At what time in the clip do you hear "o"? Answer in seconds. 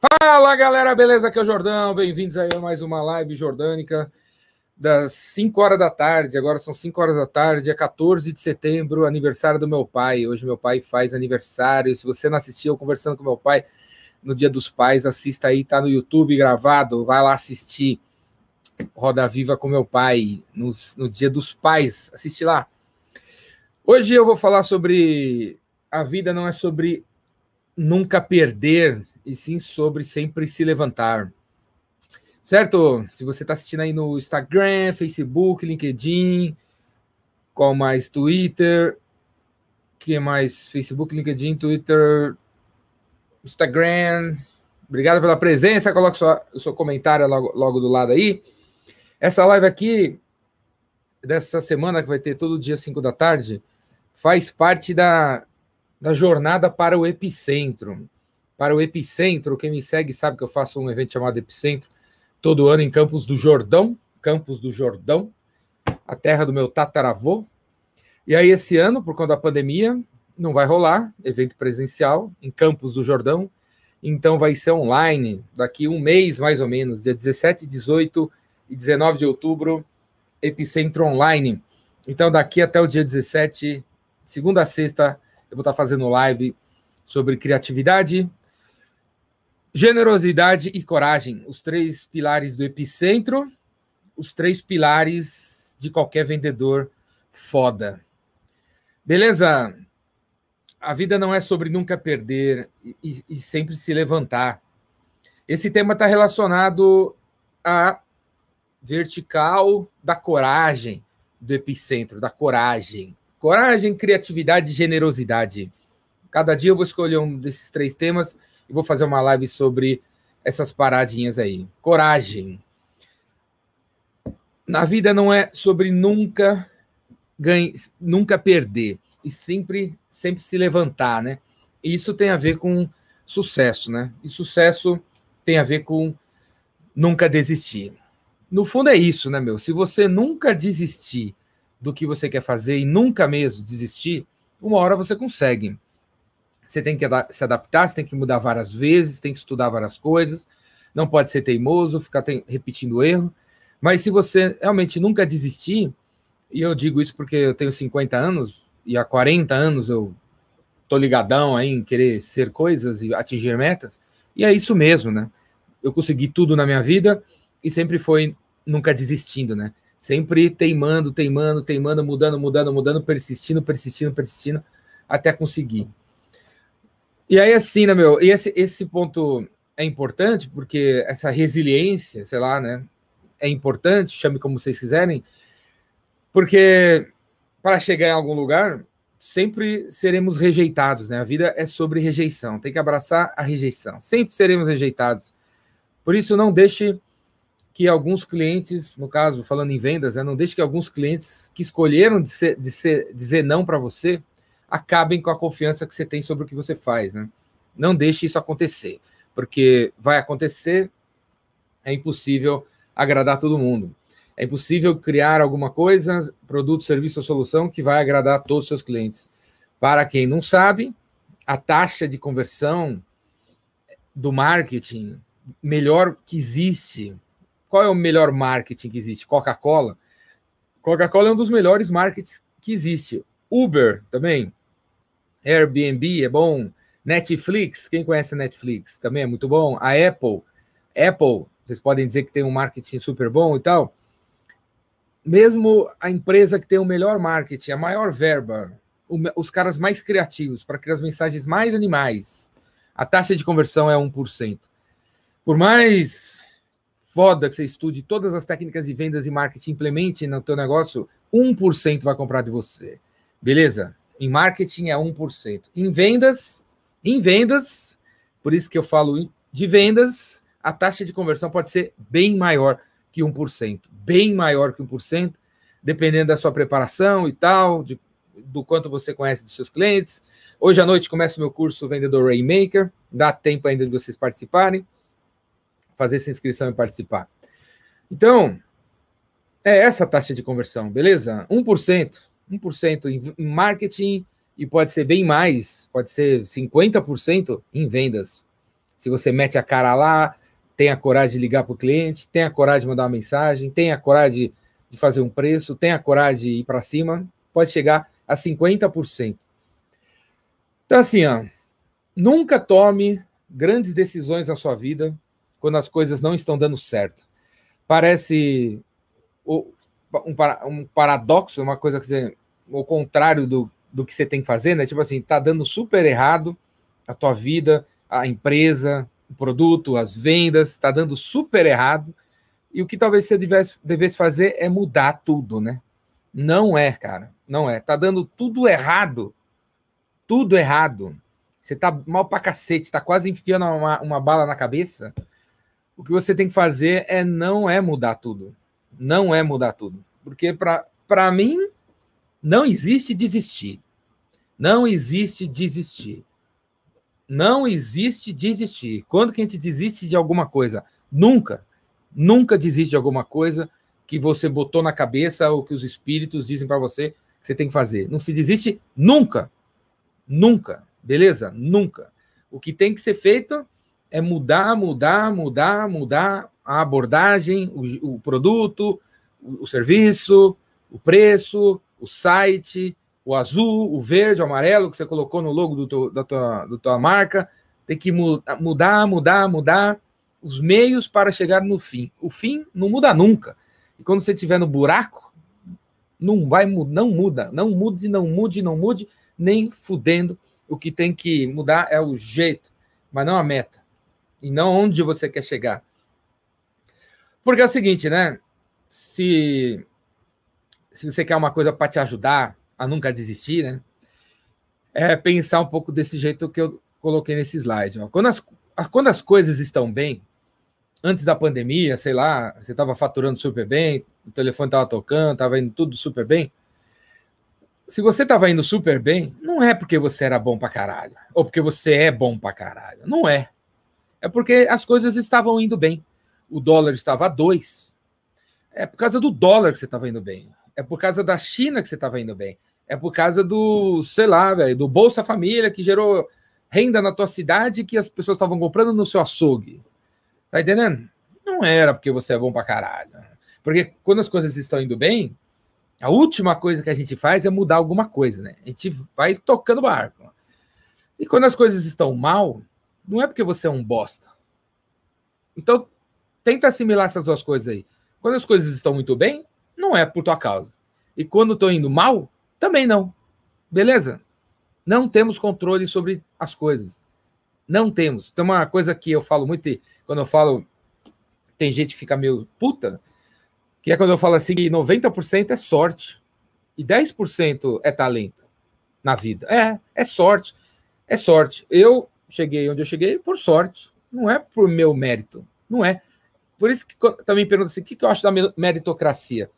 1.42-1.44, 46.52-46.58, 56.98-57.06, 58.74-58.80, 82.80-82.86, 206.44-206.46, 227.88-227.94, 246.78-246.84, 281.38-281.40, 301.72-301.76, 322.68-322.84, 329.30-329.34, 332.82-332.86, 345.98-346.04, 372.52-372.60, 377.74-378.14, 378.14-378.20, 379.40-379.64, 379.64-379.66, 380.90-380.98, 382.00-382.06, 383.24-383.34, 383.94-384.00, 384.40-384.44, 392.20-392.30, 400.68-400.76, 402.00-402.16, 407.64-407.68, 424.26-424.30, 436.50-436.60, 497.80-497.84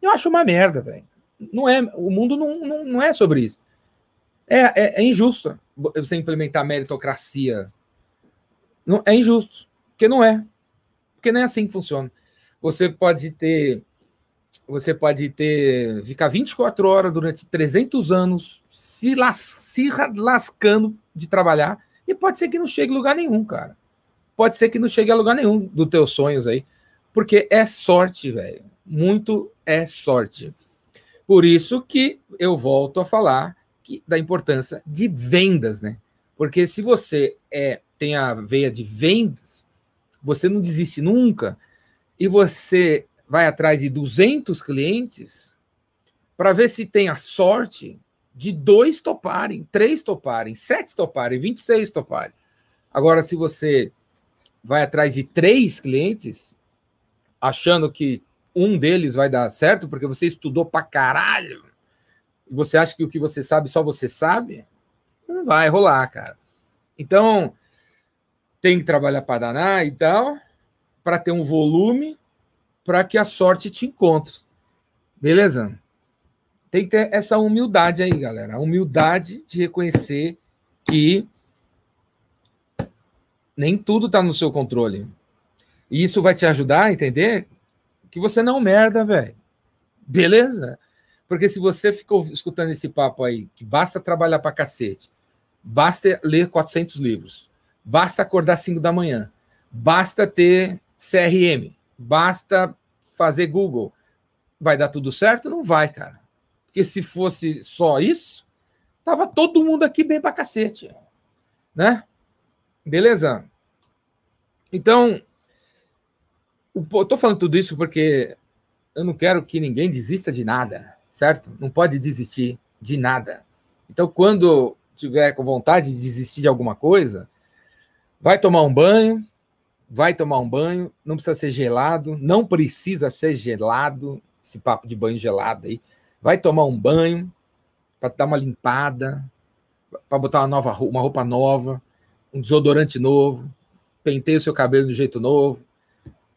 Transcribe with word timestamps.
Eu 0.00 0.10
acho 0.10 0.28
uma 0.28 0.44
merda, 0.44 0.82
velho. 0.82 1.06
Não 1.52 1.68
é, 1.68 1.80
o 1.94 2.10
mundo 2.10 2.36
não, 2.36 2.60
não, 2.60 2.84
não 2.84 3.02
é 3.02 3.12
sobre 3.12 3.40
isso. 3.40 3.58
É, 4.46 4.60
é, 4.60 5.00
é 5.00 5.02
injusto 5.02 5.58
você 5.76 6.16
implementar 6.16 6.66
meritocracia. 6.66 7.66
Não, 8.84 9.02
é 9.06 9.14
injusto, 9.14 9.68
porque 9.90 10.08
não 10.08 10.22
é. 10.22 10.44
Porque 11.14 11.32
não 11.32 11.40
é 11.40 11.44
assim 11.44 11.66
que 11.66 11.72
funciona. 11.72 12.10
Você 12.60 12.88
pode 12.88 13.30
ter 13.30 13.82
você 14.68 14.92
pode 14.92 15.30
ter 15.30 16.04
ficar 16.04 16.28
24 16.28 16.86
horas 16.86 17.12
durante 17.12 17.46
300 17.46 18.12
anos 18.12 18.62
se, 18.68 19.14
las, 19.14 19.36
se 19.36 19.88
lascando 20.14 20.94
de 21.14 21.26
trabalhar 21.26 21.78
e 22.06 22.14
pode 22.14 22.38
ser 22.38 22.48
que 22.48 22.58
não 22.58 22.66
chegue 22.66 22.92
a 22.92 22.96
lugar 22.96 23.16
nenhum, 23.16 23.44
cara. 23.44 23.76
Pode 24.36 24.56
ser 24.56 24.68
que 24.68 24.78
não 24.78 24.88
chegue 24.88 25.10
a 25.10 25.14
lugar 25.14 25.34
nenhum 25.34 25.58
dos 25.58 25.88
teus 25.88 26.10
sonhos 26.10 26.46
aí, 26.46 26.64
porque 27.12 27.46
é 27.50 27.64
sorte, 27.66 28.30
velho. 28.30 28.64
Muito 28.84 29.50
é 29.64 29.86
sorte. 29.86 30.54
Por 31.26 31.44
isso 31.44 31.82
que 31.82 32.18
eu 32.38 32.56
volto 32.56 33.00
a 33.00 33.04
falar 33.04 33.56
que, 33.82 34.02
da 34.06 34.18
importância 34.18 34.82
de 34.86 35.08
vendas, 35.08 35.80
né? 35.80 35.98
Porque 36.36 36.66
se 36.66 36.82
você 36.82 37.36
é, 37.50 37.80
tem 37.98 38.16
a 38.16 38.34
veia 38.34 38.70
de 38.70 38.82
vendas, 38.82 39.64
você 40.22 40.48
não 40.48 40.60
desiste 40.60 41.00
nunca 41.00 41.56
e 42.18 42.26
você 42.26 43.06
vai 43.28 43.46
atrás 43.46 43.80
de 43.80 43.88
200 43.88 44.60
clientes 44.62 45.52
para 46.36 46.52
ver 46.52 46.68
se 46.68 46.84
tem 46.84 47.08
a 47.08 47.14
sorte 47.14 48.00
de 48.34 48.52
dois 48.52 49.00
toparem, 49.00 49.68
três 49.70 50.02
toparem, 50.02 50.54
sete 50.54 50.96
toparem, 50.96 51.38
26 51.38 51.90
toparem. 51.90 52.34
Agora, 52.92 53.22
se 53.22 53.36
você 53.36 53.92
vai 54.62 54.82
atrás 54.82 55.14
de 55.14 55.24
três 55.24 55.80
clientes, 55.80 56.56
achando 57.40 57.90
que 57.90 58.22
um 58.54 58.78
deles 58.78 59.14
vai 59.14 59.28
dar 59.28 59.50
certo 59.50 59.88
porque 59.88 60.06
você 60.06 60.26
estudou 60.26 60.64
pra 60.64 60.82
caralho 60.82 61.64
e 62.50 62.54
você 62.54 62.76
acha 62.76 62.94
que 62.94 63.04
o 63.04 63.08
que 63.08 63.18
você 63.18 63.42
sabe 63.42 63.68
só 63.68 63.82
você 63.82 64.08
sabe, 64.08 64.66
não 65.26 65.44
vai 65.44 65.68
rolar, 65.68 66.06
cara. 66.08 66.38
Então, 66.98 67.54
tem 68.60 68.78
que 68.78 68.84
trabalhar 68.84 69.22
para 69.22 69.40
danar, 69.40 69.86
então, 69.86 70.40
para 71.02 71.18
ter 71.18 71.32
um 71.32 71.42
volume 71.42 72.18
para 72.84 73.02
que 73.04 73.18
a 73.18 73.24
sorte 73.24 73.70
te 73.70 73.86
encontre. 73.86 74.34
Beleza? 75.20 75.78
Tem 76.72 76.84
que 76.84 76.90
ter 76.90 77.08
essa 77.12 77.36
humildade 77.36 78.02
aí, 78.02 78.10
galera. 78.10 78.54
A 78.54 78.58
humildade 78.58 79.44
de 79.46 79.58
reconhecer 79.58 80.38
que 80.84 81.28
nem 83.54 83.76
tudo 83.76 84.06
está 84.06 84.22
no 84.22 84.32
seu 84.32 84.50
controle. 84.50 85.06
E 85.90 86.02
isso 86.02 86.22
vai 86.22 86.34
te 86.34 86.46
ajudar 86.46 86.84
a 86.84 86.92
entender 86.92 87.46
que 88.10 88.18
você 88.18 88.42
não 88.42 88.58
merda, 88.58 89.04
velho. 89.04 89.36
Beleza? 90.04 90.78
Porque 91.28 91.48
se 91.48 91.60
você 91.60 91.92
ficou 91.92 92.24
escutando 92.24 92.70
esse 92.70 92.88
papo 92.88 93.22
aí, 93.22 93.48
que 93.54 93.64
basta 93.64 94.00
trabalhar 94.00 94.38
pra 94.38 94.50
cacete, 94.50 95.10
basta 95.62 96.18
ler 96.24 96.48
400 96.48 96.96
livros, 96.96 97.52
Basta 97.84 98.22
acordar 98.22 98.56
5 98.56 98.80
da 98.80 98.92
manhã. 98.92 99.30
Basta 99.70 100.26
ter 100.26 100.80
CRM. 100.98 101.74
Basta 101.98 102.74
fazer 103.16 103.48
Google. 103.48 103.92
Vai 104.60 104.76
dar 104.76 104.88
tudo 104.88 105.10
certo? 105.10 105.50
Não 105.50 105.62
vai, 105.62 105.88
cara. 105.88 106.21
Porque 106.72 106.84
se 106.84 107.02
fosse 107.02 107.62
só 107.62 108.00
isso, 108.00 108.46
tava 109.04 109.26
todo 109.26 109.62
mundo 109.62 109.82
aqui 109.82 110.02
bem 110.02 110.22
pra 110.22 110.32
cacete. 110.32 110.90
Né? 111.74 112.02
Beleza? 112.84 113.44
Então, 114.72 115.20
eu 116.74 117.04
tô 117.04 117.18
falando 117.18 117.38
tudo 117.38 117.58
isso 117.58 117.76
porque 117.76 118.38
eu 118.94 119.04
não 119.04 119.12
quero 119.12 119.44
que 119.44 119.60
ninguém 119.60 119.90
desista 119.90 120.32
de 120.32 120.46
nada, 120.46 120.96
certo? 121.10 121.54
Não 121.60 121.68
pode 121.68 121.98
desistir 121.98 122.58
de 122.80 122.96
nada. 122.96 123.44
Então, 123.90 124.08
quando 124.08 124.74
tiver 124.96 125.32
com 125.32 125.44
vontade 125.44 125.94
de 125.94 126.00
desistir 126.00 126.40
de 126.40 126.48
alguma 126.48 126.74
coisa, 126.74 127.28
vai 128.18 128.38
tomar 128.38 128.62
um 128.62 128.72
banho, 128.72 129.22
vai 129.90 130.14
tomar 130.14 130.38
um 130.38 130.48
banho, 130.48 130.90
não 131.04 131.16
precisa 131.16 131.34
ser 131.34 131.50
gelado, 131.50 132.16
não 132.18 132.46
precisa 132.46 133.10
ser 133.10 133.36
gelado, 133.36 134.22
esse 134.42 134.58
papo 134.58 134.88
de 134.88 134.96
banho 134.96 135.18
gelado 135.18 135.66
aí. 135.66 135.78
Vai 136.22 136.38
tomar 136.38 136.64
um 136.64 136.78
banho 136.78 137.30
para 138.00 138.08
dar 138.16 138.24
uma 138.26 138.36
limpada, 138.36 139.24
para 140.08 140.18
botar 140.18 140.40
uma 140.40 140.48
nova 140.48 140.72
uma 140.80 141.00
roupa 141.00 141.24
nova, 141.24 141.82
um 142.32 142.40
desodorante 142.40 142.98
novo, 142.98 143.52
penteia 144.02 144.38
o 144.38 144.40
seu 144.40 144.54
cabelo 144.54 144.86
de 144.86 144.94
jeito 144.94 145.20
novo, 145.20 145.64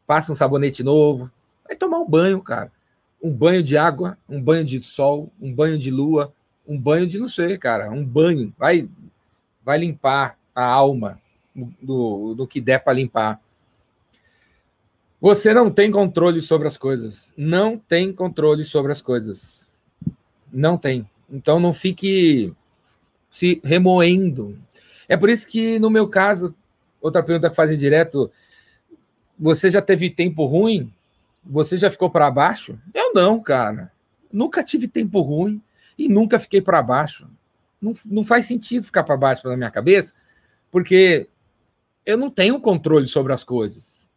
passa 0.06 0.32
um 0.32 0.36
sabonete 0.36 0.84
novo, 0.84 1.32
vai 1.63 1.75
tomar 1.75 2.00
um 2.00 2.10
banho, 2.10 2.42
cara. 2.42 2.72
Um 3.22 3.34
banho 3.34 3.63
de 3.63 3.77
água, 3.77 4.18
um 4.27 4.42
banho 4.42 4.63
de 4.63 4.82
sol, 4.82 5.32
um 5.42 5.54
banho 5.54 5.77
de 5.77 5.89
lua, 5.89 6.34
um 6.68 6.80
banho 6.80 7.08
de 7.08 7.18
não 7.18 7.27
sei, 7.27 7.58
cara, 7.58 7.89
um 7.89 8.04
banho. 8.04 8.54
Vai, 8.58 8.89
vai 9.63 9.77
limpar 9.77 10.38
a 10.54 10.65
alma 10.65 11.20
do, 11.82 12.36
do 12.36 12.48
que 12.48 12.60
der 12.60 12.84
para 12.84 12.94
limpar. 12.94 13.39
Você 15.20 15.54
não 15.54 15.72
tem 15.72 15.89
controle 15.89 16.42
sobre 16.42 16.68
as 16.68 16.77
coisas. 16.77 17.32
Não 17.36 17.77
tem 17.77 18.13
controle 18.13 18.63
sobre 18.63 18.92
as 18.92 19.01
coisas. 19.01 19.65
Não 20.56 20.78
tem. 20.78 21.08
Então 21.30 21.60
não 21.60 21.74
fique 21.74 22.54
se 23.30 23.60
remoendo. 23.62 24.58
É 25.08 25.18
por 25.18 25.30
isso 25.30 25.46
que, 25.46 25.78
no 25.80 25.90
meu 25.90 26.08
caso, 26.08 26.56
outra 27.02 27.22
pergunta 27.22 27.50
que 27.50 27.56
fazem 27.56 27.78
direto, 27.78 28.32
você 29.38 29.70
já 29.70 29.82
teve 29.82 30.10
tempo 30.10 30.46
ruim? 30.46 30.92
Você 31.44 31.78
já 31.78 31.92
ficou 31.92 32.10
para 32.10 32.32
baixo? 32.32 32.80
Eu 32.94 33.14
não, 33.14 33.40
cara. 33.42 33.92
Nunca 34.32 34.64
tive 34.64 34.88
tempo 34.88 35.20
ruim 35.20 35.62
e 35.98 36.08
nunca 36.08 36.40
fiquei 36.40 36.62
para 36.62 36.82
baixo. 36.82 37.30
Não, 37.82 37.94
não 38.06 38.24
faz 38.24 38.46
sentido 38.46 38.86
ficar 38.86 39.04
para 39.04 39.18
baixo 39.18 39.46
na 39.48 39.58
minha 39.58 39.70
cabeça, 39.70 40.14
porque 40.72 41.28
eu 42.06 42.18
não 42.18 42.30
tenho 42.30 42.60
controle 42.62 43.08
sobre 43.08 43.34
as 43.34 43.44
coisas. 43.44 44.08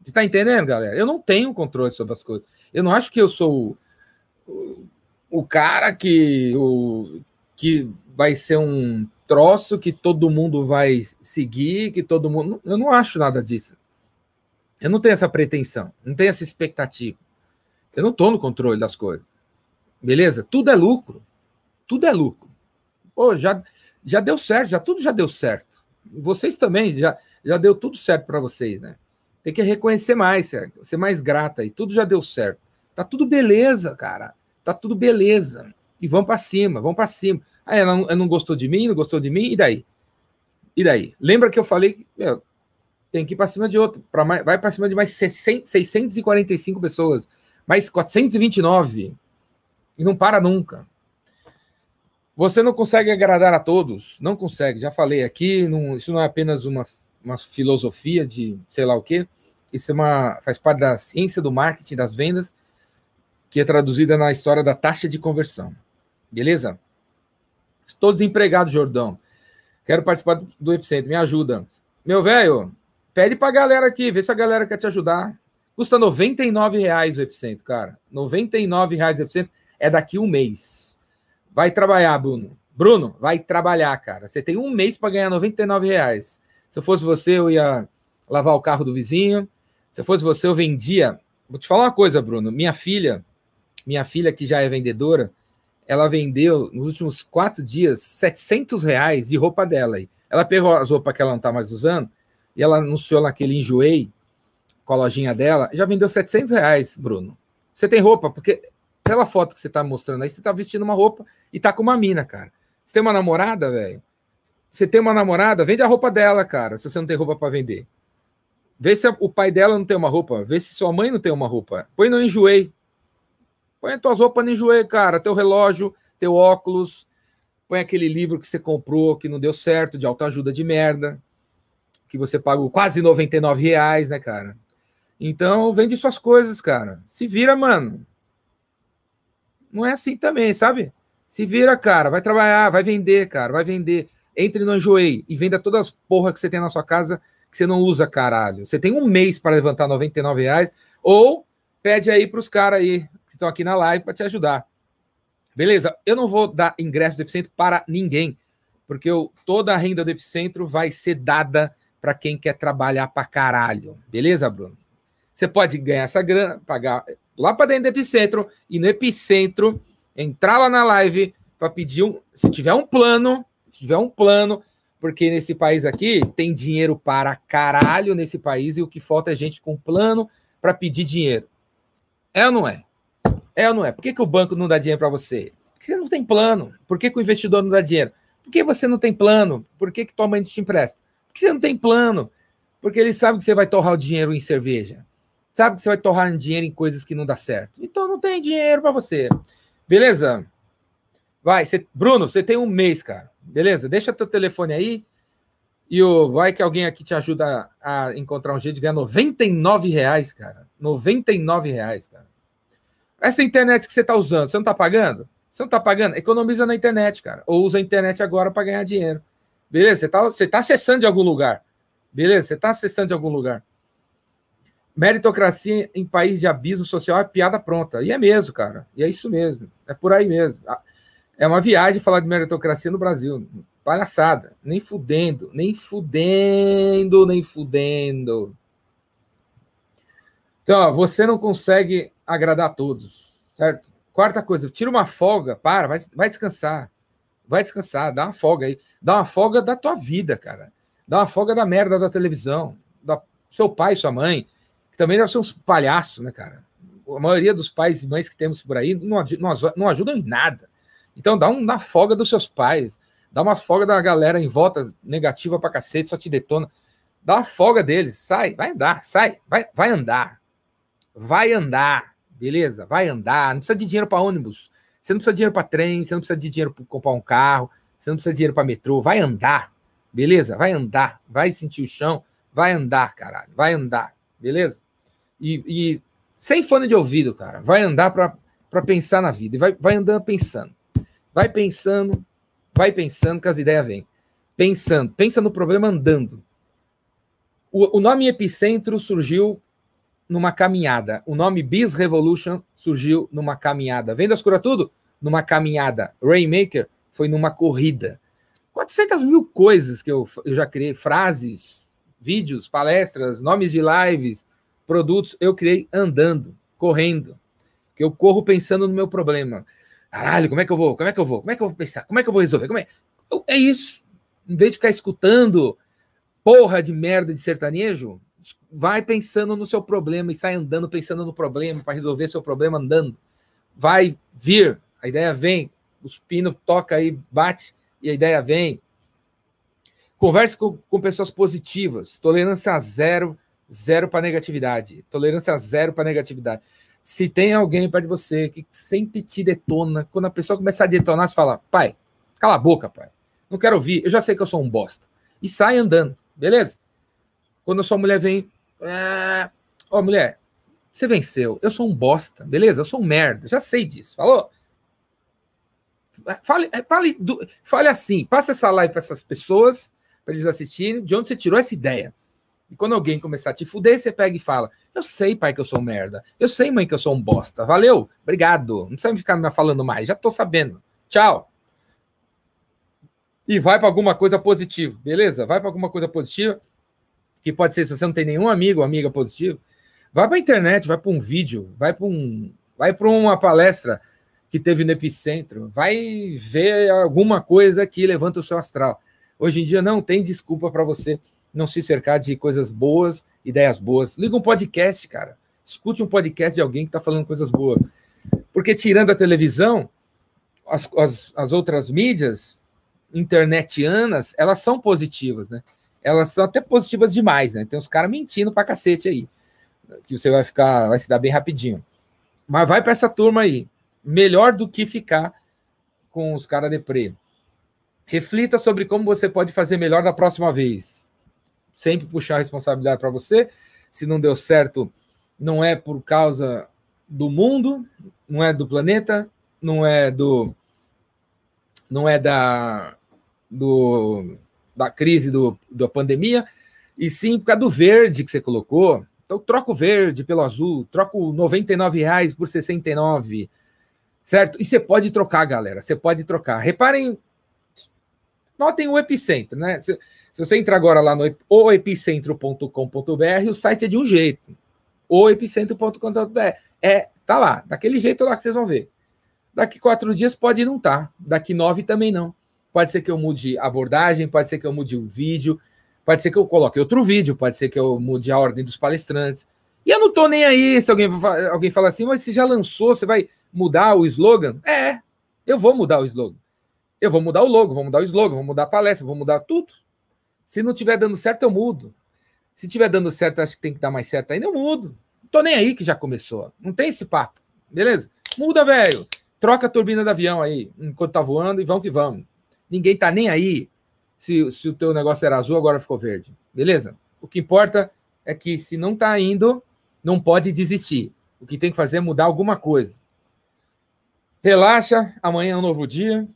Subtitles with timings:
[0.00, 0.96] Você está entendendo, galera?
[0.96, 2.46] Eu não tenho controle sobre as coisas.
[2.72, 3.76] Eu não acho que eu sou
[5.32, 7.22] o, cara que, o,
[7.56, 12.60] que vai ser um troço que todo mundo vai seguir, que todo mundo.
[12.62, 13.74] Eu não acho nada disso.
[14.78, 17.16] Eu não tenho essa pretensão, não tenho essa expectativa.
[17.96, 19.26] Eu não estou no controle das coisas.
[20.02, 20.46] Beleza?
[20.48, 21.22] Tudo é lucro.
[21.86, 22.50] Tudo é lucro.
[23.14, 23.62] Pô, já,
[24.04, 25.82] já deu certo, já tudo já deu certo.
[26.04, 28.96] Vocês também já, já deu tudo certo para vocês, né?
[29.42, 32.60] Tem que reconhecer mais, ser mais grata e tudo já deu certo.
[32.94, 34.34] Tá tudo beleza, cara.
[34.64, 35.74] Tá tudo beleza.
[36.00, 37.40] E vamos para cima, vamos para cima.
[37.64, 39.86] Ah, ela não, ela não, gostou de mim, não gostou de mim, e daí?
[40.76, 41.14] E daí?
[41.20, 42.42] Lembra que eu falei que meu,
[43.10, 44.02] tem que ir para cima de outro.
[44.10, 47.28] Pra mais, vai para cima de mais 600, 645 pessoas,
[47.66, 49.14] mais 429.
[49.96, 50.86] E não para nunca.
[52.34, 54.80] Você não consegue agradar a todos, não consegue.
[54.80, 56.84] Já falei aqui, não, isso não é apenas uma,
[57.22, 59.28] uma filosofia de sei lá o quê.
[59.72, 62.52] Isso é uma, faz parte da ciência do marketing, das vendas,
[63.52, 65.76] que é traduzida na história da taxa de conversão.
[66.30, 66.78] Beleza?
[67.86, 69.18] Estou desempregado, Jordão.
[69.84, 71.10] Quero participar do Epicentro.
[71.10, 71.66] Me ajuda.
[72.02, 72.74] Meu velho,
[73.12, 75.38] pede para a galera aqui, vê se a galera quer te ajudar.
[75.76, 77.98] Custa R$ reais o Epicentro, cara.
[78.10, 80.96] R$ reais o Epicentro é daqui um mês.
[81.54, 82.56] Vai trabalhar, Bruno.
[82.74, 84.28] Bruno, vai trabalhar, cara.
[84.28, 86.40] Você tem um mês para ganhar 99 reais.
[86.70, 87.86] Se eu fosse você, eu ia
[88.30, 89.46] lavar o carro do vizinho.
[89.90, 91.20] Se eu fosse você, eu vendia.
[91.50, 92.50] Vou te falar uma coisa, Bruno.
[92.50, 93.22] Minha filha,
[93.86, 95.32] minha filha que já é vendedora,
[95.86, 99.96] ela vendeu nos últimos quatro dias 700 reais de roupa dela.
[100.30, 102.08] Ela pegou as roupas que ela não está mais usando
[102.56, 104.10] e ela anunciou naquele enjoei
[104.84, 105.68] com a lojinha dela.
[105.72, 107.36] Já vendeu 700 reais, Bruno.
[107.74, 108.30] Você tem roupa?
[108.30, 108.68] Porque
[109.02, 111.82] pela foto que você tá mostrando aí, você tá vestindo uma roupa e tá com
[111.82, 112.52] uma mina, cara.
[112.84, 114.02] Você tem uma namorada, velho?
[114.70, 117.50] Você tem uma namorada, vende a roupa dela, cara, se você não tem roupa para
[117.50, 117.86] vender.
[118.80, 121.30] Vê se o pai dela não tem uma roupa, vê se sua mãe não tem
[121.30, 121.86] uma roupa.
[121.94, 122.72] Põe no enjoei.
[123.82, 127.04] Põe as tuas roupas no enjoei, cara, teu relógio, teu óculos,
[127.66, 131.20] põe aquele livro que você comprou que não deu certo, de autoajuda de merda,
[132.08, 134.56] que você pagou quase 99 reais, né, cara?
[135.18, 137.02] Então, vende suas coisas, cara.
[137.04, 138.06] Se vira, mano.
[139.72, 140.92] Não é assim também, sabe?
[141.28, 144.08] Se vira, cara, vai trabalhar, vai vender, cara, vai vender.
[144.36, 147.20] Entre no Enjoei e venda todas as porra que você tem na sua casa
[147.50, 148.64] que você não usa, caralho.
[148.64, 150.70] Você tem um mês para levantar 99 reais
[151.02, 151.44] ou
[151.82, 153.08] pede aí para os caras aí
[153.42, 154.66] estão aqui na live para te ajudar.
[155.54, 155.94] Beleza?
[156.06, 158.38] Eu não vou dar ingresso do Epicentro para ninguém,
[158.86, 163.24] porque eu, toda a renda do Epicentro vai ser dada para quem quer trabalhar para
[163.24, 163.98] caralho.
[164.08, 164.76] Beleza, Bruno?
[165.34, 167.04] Você pode ganhar essa grana, pagar
[167.36, 169.82] lá para dentro do Epicentro e no Epicentro
[170.16, 172.20] entrar lá na live para pedir um.
[172.34, 174.62] Se tiver um plano, se tiver um plano,
[175.00, 179.36] porque nesse país aqui tem dinheiro para caralho nesse país e o que falta é
[179.36, 180.28] gente com plano
[180.60, 181.48] para pedir dinheiro.
[182.32, 182.84] É ou não é?
[183.54, 183.92] É ou não é?
[183.92, 185.52] Por que, que o banco não dá dinheiro para você?
[185.74, 186.72] Porque você não tem plano.
[186.86, 188.12] Por que, que o investidor não dá dinheiro?
[188.42, 189.66] Por que você não tem plano?
[189.78, 190.98] Por que, que tua mãe te empresta?
[191.28, 192.30] Porque você não tem plano.
[192.80, 195.04] Porque ele sabe que você vai torrar o dinheiro em cerveja
[195.52, 197.82] sabe que você vai torrar dinheiro em coisas que não dá certo.
[197.82, 199.28] Então não tem dinheiro para você.
[199.86, 200.46] Beleza?
[201.42, 203.30] Vai, você, Bruno, você tem um mês, cara.
[203.40, 203.88] Beleza?
[203.88, 205.04] Deixa teu telefone aí.
[205.90, 209.88] E o, vai que alguém aqui te ajuda a encontrar um jeito de ganhar 99
[209.88, 210.66] reais, cara.
[210.80, 212.26] 99 reais, cara.
[213.22, 215.28] Essa internet que você está usando, você não está pagando?
[215.52, 216.16] Você não está pagando?
[216.16, 217.44] Economiza na internet, cara.
[217.46, 219.22] Ou usa a internet agora para ganhar dinheiro.
[219.70, 220.00] Beleza?
[220.00, 221.62] Você está você tá acessando de algum lugar.
[222.12, 222.48] Beleza?
[222.48, 223.62] Você está acessando de algum lugar.
[224.94, 228.02] Meritocracia em país de abismo social é piada pronta.
[228.02, 228.88] E é mesmo, cara.
[228.96, 229.70] E é isso mesmo.
[229.86, 230.58] É por aí mesmo.
[231.38, 233.48] É uma viagem falar de meritocracia no Brasil.
[233.84, 234.56] Palhaçada.
[234.64, 235.48] Nem fudendo.
[235.54, 238.56] Nem fudendo, nem fudendo.
[240.62, 243.90] Então, ó, você não consegue agradar a todos, certo?
[244.12, 246.90] Quarta coisa, tira uma folga, para, vai, vai descansar.
[247.46, 248.78] Vai descansar, dá uma folga aí.
[249.00, 250.72] Dá uma folga da tua vida, cara.
[251.06, 254.46] Dá uma folga da merda da televisão, da seu pai, sua mãe,
[254.90, 256.64] que também deve ser uns palhaços, né, cara?
[257.08, 260.22] A maioria dos pais e mães que temos por aí não, não, não ajudam em
[260.22, 260.68] nada.
[261.16, 262.98] Então dá uma folga dos seus pais,
[263.30, 266.70] dá uma folga da galera em volta negativa pra cacete, só te detona.
[267.22, 270.41] Dá uma folga deles, sai, vai andar, sai, vai, vai andar.
[271.14, 272.86] Vai andar, beleza?
[272.86, 274.70] Vai andar, não precisa de dinheiro para ônibus.
[275.00, 277.20] Você não precisa de dinheiro para trem, você não precisa de dinheiro para comprar um
[277.20, 279.72] carro, você não precisa de dinheiro para metrô, vai andar.
[280.12, 280.56] Beleza?
[280.56, 284.78] Vai andar, vai sentir o chão, vai andar, caralho, vai andar, beleza?
[285.40, 286.02] E, e
[286.36, 290.22] sem fone de ouvido, cara, vai andar para pensar na vida, e vai, vai andando
[290.22, 290.74] pensando.
[291.34, 292.24] Vai pensando,
[292.74, 294.06] vai pensando que as ideias vêm.
[294.54, 296.44] Pensando, pensa no problema andando.
[297.70, 299.62] O, o nome Epicentro surgiu
[300.28, 301.22] numa caminhada.
[301.26, 304.14] O nome Biz Revolution surgiu numa caminhada.
[304.14, 304.90] Vendas cura tudo?
[305.20, 306.14] Numa caminhada.
[306.22, 308.20] Rainmaker foi numa corrida.
[308.72, 314.44] 400 mil coisas que eu, eu já criei, frases, vídeos, palestras, nomes de lives,
[314.86, 317.38] produtos, eu criei andando, correndo.
[317.98, 319.64] Eu corro pensando no meu problema.
[320.10, 320.96] Caralho, como é que eu vou?
[320.96, 321.40] Como é que eu vou?
[321.40, 322.04] Como é que eu vou pensar?
[322.04, 322.66] Como é que eu vou resolver?
[322.66, 322.86] Como é?
[323.46, 324.02] é isso.
[324.48, 325.78] Em vez de ficar escutando
[326.42, 328.20] porra de merda de sertanejo,
[328.70, 332.78] vai pensando no seu problema e sai andando pensando no problema para resolver seu problema
[332.78, 333.16] andando.
[333.76, 335.70] Vai vir, a ideia vem,
[336.02, 338.80] os pinos toca aí, bate e a ideia vem.
[340.18, 342.18] Converse com, com pessoas positivas.
[342.18, 343.38] Tolerância zero,
[343.72, 345.04] zero para negatividade.
[345.10, 346.62] Tolerância zero para negatividade.
[347.02, 350.86] Se tem alguém perto de você que sempre te detona, quando a pessoa começar a
[350.86, 351.96] detonar, você fala: pai,
[352.38, 353.08] cala a boca, pai.
[353.50, 355.06] Não quero ouvir, eu já sei que eu sou um bosta.
[355.42, 356.78] E sai andando, beleza?
[357.64, 359.50] Quando a sua mulher vem, é...
[359.90, 360.38] ó, oh, mulher,
[360.92, 362.80] você venceu, eu sou um bosta, beleza?
[362.80, 364.16] Eu sou um merda, já sei disso.
[364.16, 364.50] Falou?
[366.42, 367.18] Fale, é, fale,
[367.64, 369.90] fale assim, passa essa live para essas pessoas,
[370.24, 372.14] para eles assistirem, de onde você tirou essa ideia.
[372.70, 375.60] E quando alguém começar a te fuder, você pega e fala: Eu sei, pai, que
[375.60, 376.24] eu sou um merda.
[376.40, 377.66] Eu sei, mãe, que eu sou um bosta.
[377.66, 378.84] Valeu, obrigado.
[378.84, 380.82] Não precisa ficar me falando mais, já tô sabendo.
[381.06, 381.52] Tchau.
[383.46, 385.44] E vai para alguma coisa positiva, beleza?
[385.44, 386.58] Vai para alguma coisa positiva,
[387.42, 389.58] que pode ser se você não tem nenhum amigo ou amiga positivo.
[390.12, 394.00] Vai para a internet, vai para um vídeo, vai para um, vai para uma palestra
[394.48, 399.00] que teve no Epicentro, vai ver alguma coisa que levanta o seu astral.
[399.38, 401.18] Hoje em dia não tem desculpa para você
[401.52, 404.16] não se cercar de coisas boas, ideias boas.
[404.16, 405.36] Liga um podcast, cara.
[405.64, 407.80] Escute um podcast de alguém que está falando coisas boas.
[408.52, 409.88] Porque tirando a televisão,
[410.66, 412.58] as, as, as outras mídias
[413.12, 415.62] internetianas, elas são positivas, né?
[416.02, 417.64] Elas são até positivas demais, né?
[417.64, 419.28] Tem os caras mentindo pra cacete aí.
[420.04, 421.84] Que você vai ficar, vai se dar bem rapidinho.
[422.46, 423.68] Mas vai para essa turma aí
[424.04, 425.32] melhor do que ficar
[426.10, 427.14] com os caras deprê.
[428.04, 431.08] Reflita sobre como você pode fazer melhor da próxima vez.
[431.72, 433.48] Sempre puxar a responsabilidade para você.
[433.90, 434.92] Se não deu certo,
[435.38, 436.68] não é por causa
[437.08, 437.86] do mundo,
[438.28, 439.28] não é do planeta,
[439.60, 440.54] não é do
[441.88, 442.96] não é da
[443.50, 444.36] do
[444.74, 446.44] da crise do, da pandemia,
[446.96, 449.06] e sim por causa do verde que você colocou.
[449.24, 453.48] Então troca o verde pelo azul, troca 99 reais por 69
[454.22, 454.60] certo?
[454.60, 455.80] E você pode trocar, galera.
[455.80, 456.58] Você pode trocar.
[456.58, 457.18] Reparem,
[458.58, 459.80] notem o epicentro, né?
[459.80, 459.98] Se,
[460.32, 464.56] se você entrar agora lá no oepicentro.com.br, o site é de um jeito.
[465.08, 466.40] oepicentro.com.br.
[466.80, 468.88] É, tá lá, daquele jeito lá que vocês vão ver.
[469.52, 471.08] Daqui quatro dias pode não estar.
[471.08, 471.12] Tá.
[471.18, 472.34] Daqui nove também não.
[472.72, 475.60] Pode ser que eu mude a abordagem, pode ser que eu mude o vídeo,
[476.04, 478.76] pode ser que eu coloque outro vídeo, pode ser que eu mude a ordem dos
[478.76, 479.46] palestrantes.
[479.84, 481.08] E eu não tô nem aí se alguém,
[481.50, 484.60] alguém fala assim, mas você já lançou, você vai mudar o slogan?
[484.64, 485.00] É,
[485.46, 486.36] eu vou mudar o slogan.
[487.00, 489.40] Eu vou mudar o logo, vou mudar o slogan, vou mudar a palestra, vou mudar
[489.40, 489.72] tudo.
[490.46, 491.92] Se não tiver dando certo, eu mudo.
[492.54, 494.96] Se tiver dando certo, acho que tem que dar mais certo ainda, eu mudo.
[495.22, 496.52] Não tô nem aí que já começou.
[496.60, 497.40] Não tem esse papo.
[497.70, 498.08] Beleza?
[498.38, 499.06] Muda, velho.
[499.40, 502.24] Troca a turbina do avião aí, enquanto tá voando e vamos que vamos.
[502.72, 503.68] Ninguém tá nem aí
[504.16, 506.34] se, se o teu negócio era azul, agora ficou verde.
[506.54, 506.96] Beleza?
[507.20, 507.90] O que importa
[508.24, 509.62] é que se não está indo,
[510.02, 511.12] não pode desistir.
[511.38, 512.98] O que tem que fazer é mudar alguma coisa.
[514.42, 516.26] Relaxa, amanhã é um novo dia.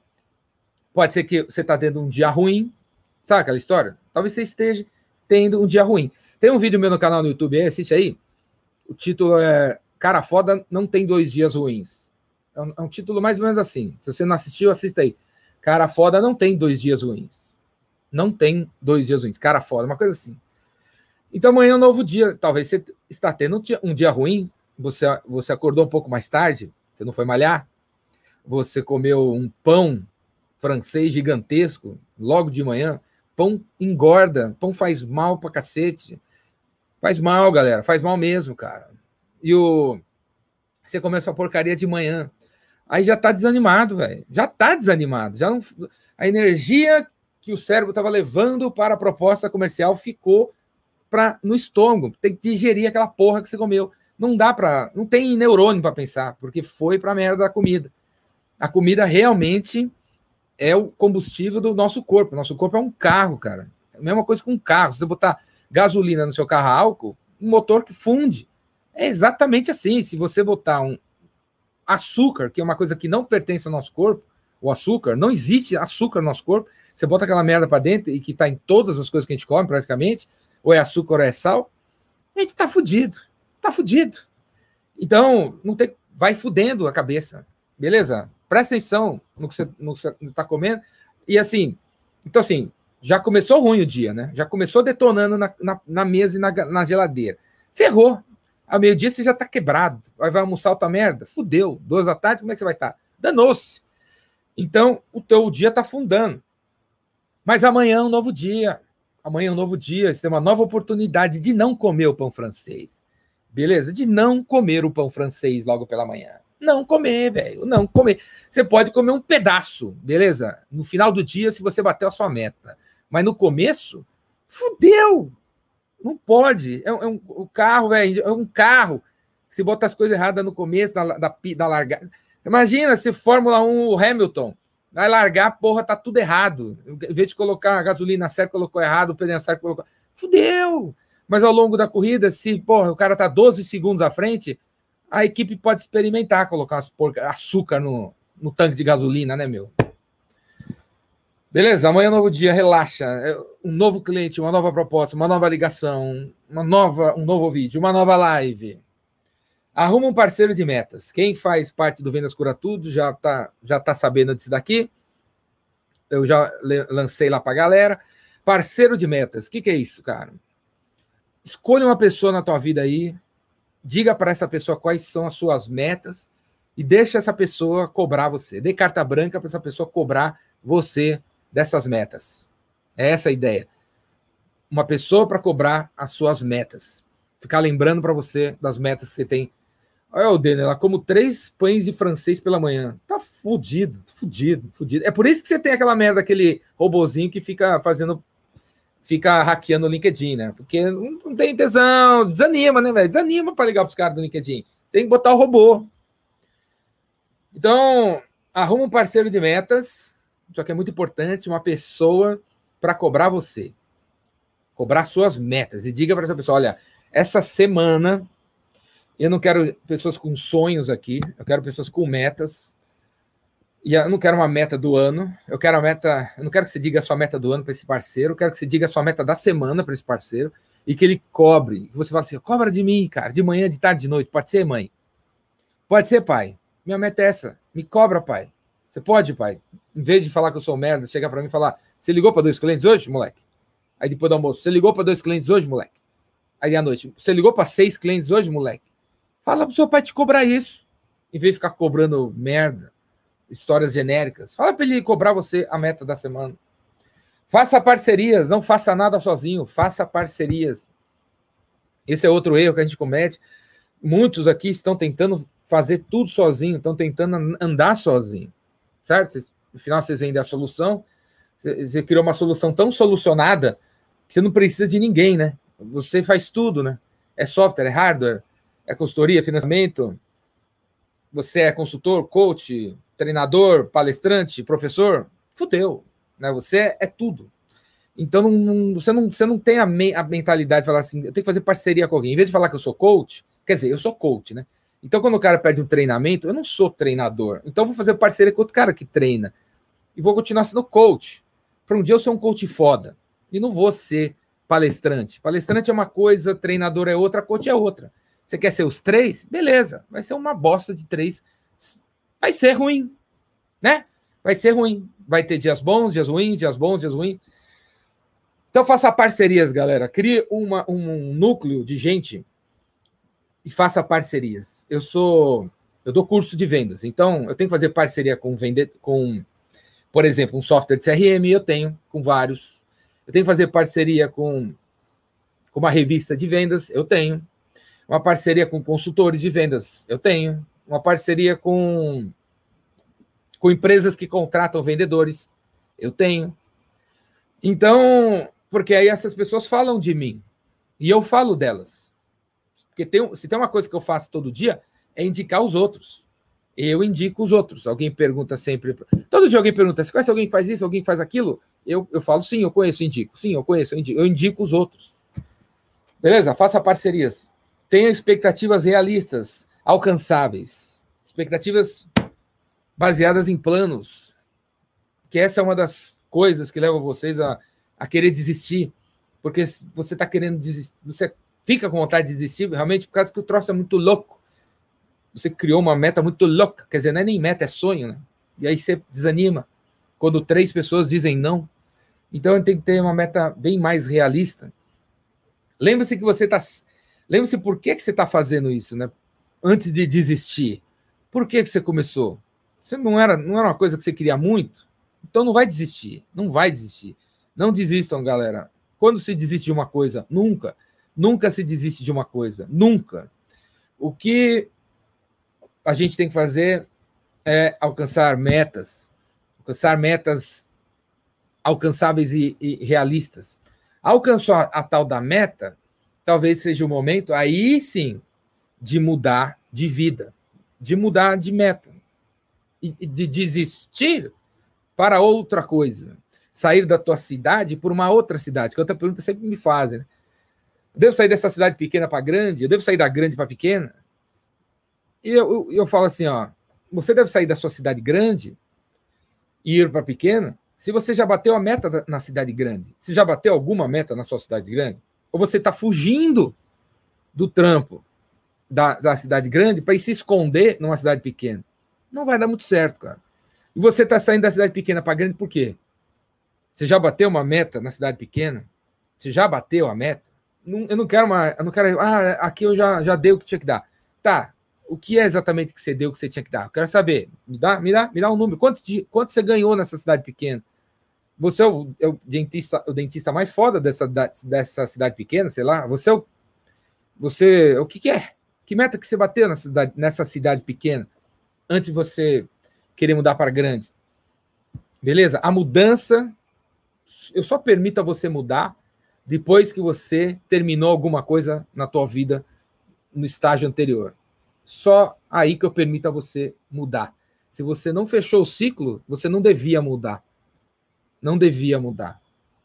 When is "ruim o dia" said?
93.61-94.12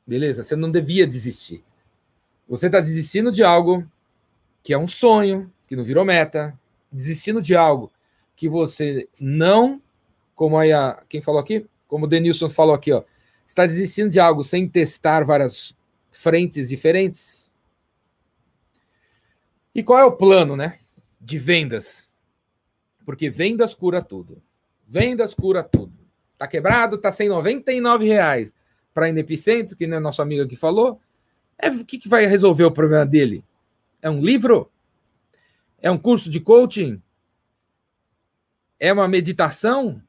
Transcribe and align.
Beleza? 0.05 0.43
Você 0.43 0.55
não 0.55 0.71
devia 0.71 1.05
desistir. 1.05 1.63
Você 2.49 2.65
está 2.65 2.81
desistindo 2.81 3.31
de 3.31 3.43
algo 3.43 3.87
que 4.63 4.73
é 4.73 4.77
um 4.79 4.87
sonho, 4.87 5.53
que 5.67 5.75
não 5.75 5.83
virou 5.83 6.03
meta, 6.03 6.59
desistindo 6.91 7.39
de 7.39 7.55
algo 7.55 7.91
que 8.35 8.49
você 8.49 9.07
não, 9.19 9.79
como 10.33 10.57
aí 10.57 10.73
a, 10.73 11.03
quem 11.07 11.21
falou 11.21 11.39
aqui, 11.39 11.67
como 11.87 12.05
o 12.05 12.07
Denilson 12.07 12.49
falou 12.49 12.73
aqui, 12.73 12.91
ó, 12.91 13.03
Está 13.51 13.65
desistindo 13.65 14.09
de 14.09 14.17
algo 14.17 14.45
sem 14.45 14.65
testar 14.65 15.25
várias 15.25 15.75
frentes 16.09 16.69
diferentes? 16.69 17.51
E 19.75 19.83
qual 19.83 19.99
é 19.99 20.05
o 20.05 20.13
plano, 20.13 20.55
né? 20.55 20.79
De 21.21 21.37
vendas. 21.37 22.09
Porque 23.05 23.29
vendas 23.29 23.73
cura 23.73 24.01
tudo. 24.01 24.41
Vendas 24.87 25.33
cura 25.33 25.63
tudo. 25.63 25.93
Tá 26.37 26.47
quebrado, 26.47 26.97
tá 26.97 27.11
sem 27.11 27.29
99 27.29 28.05
reais 28.07 28.53
para 28.93 29.07
Inepicentro, 29.07 29.77
que 29.77 29.85
é 29.85 29.99
nosso 29.99 30.21
amigo 30.21 30.43
aqui 30.43 30.55
falou. 30.55 30.99
É, 31.57 31.69
o 31.69 31.85
que, 31.85 31.99
que 31.99 32.09
vai 32.09 32.25
resolver 32.25 32.63
o 32.63 32.71
problema 32.71 33.05
dele? 33.05 33.45
É 34.01 34.09
um 34.09 34.21
livro? 34.21 34.71
É 35.79 35.89
um 35.91 35.97
curso 35.97 36.29
de 36.29 36.39
coaching? 36.39 37.01
É 38.79 38.91
uma 38.91 39.07
meditação? 39.07 40.01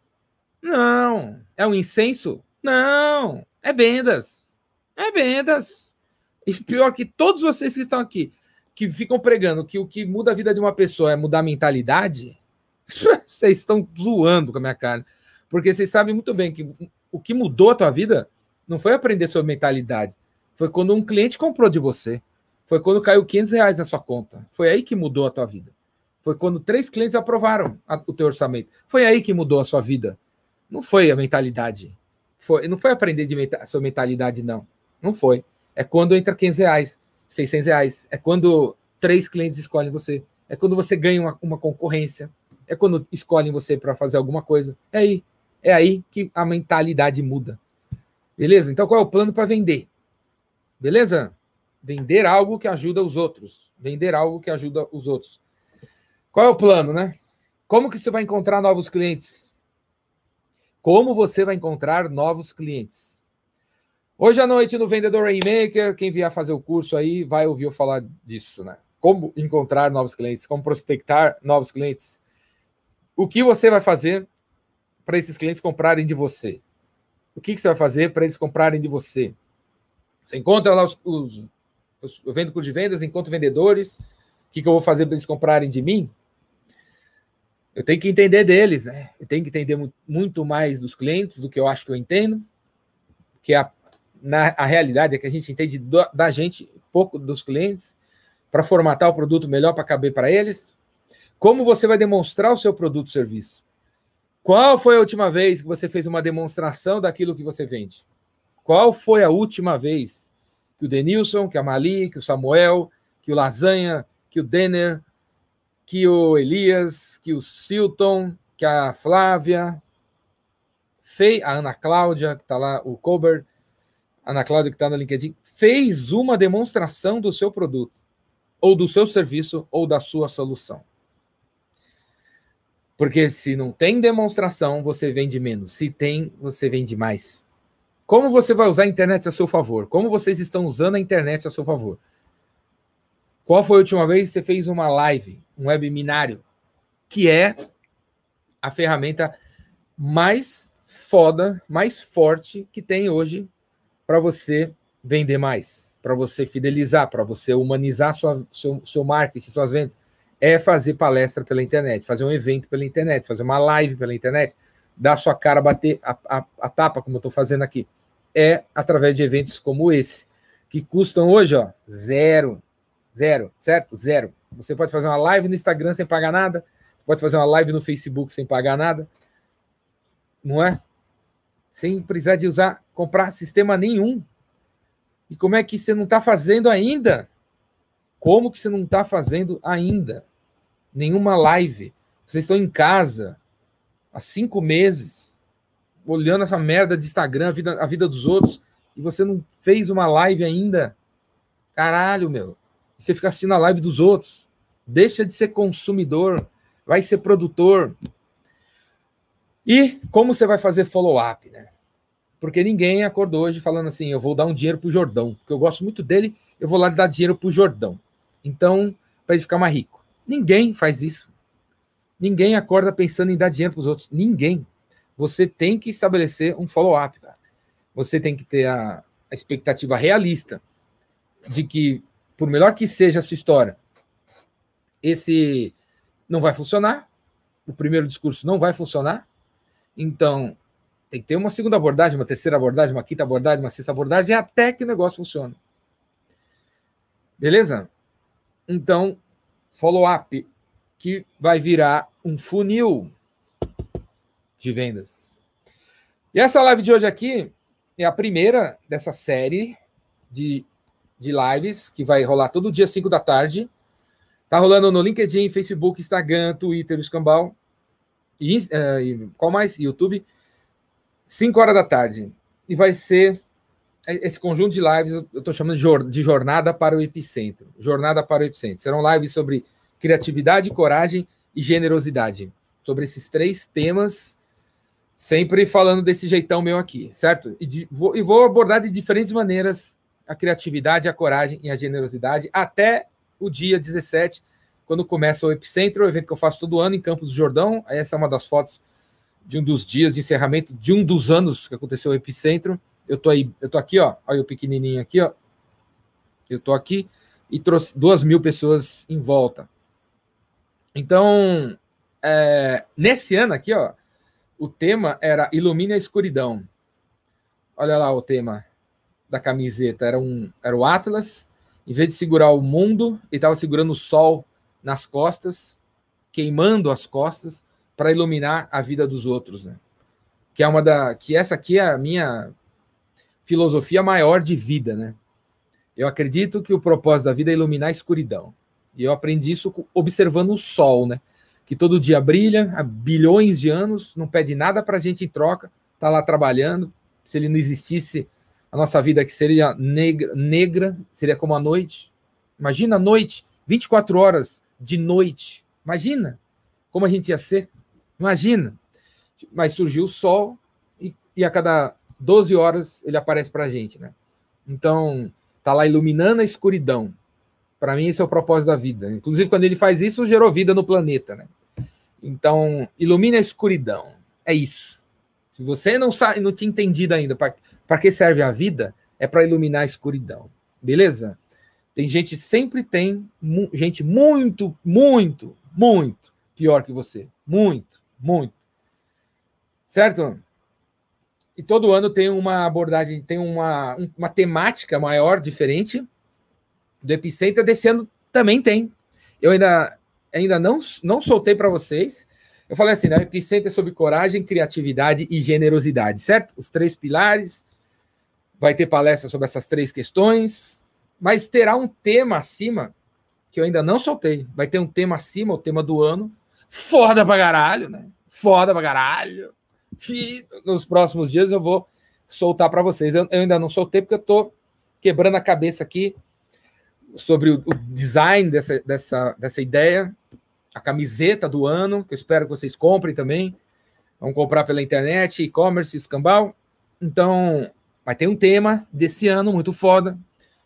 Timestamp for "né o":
403.08-403.22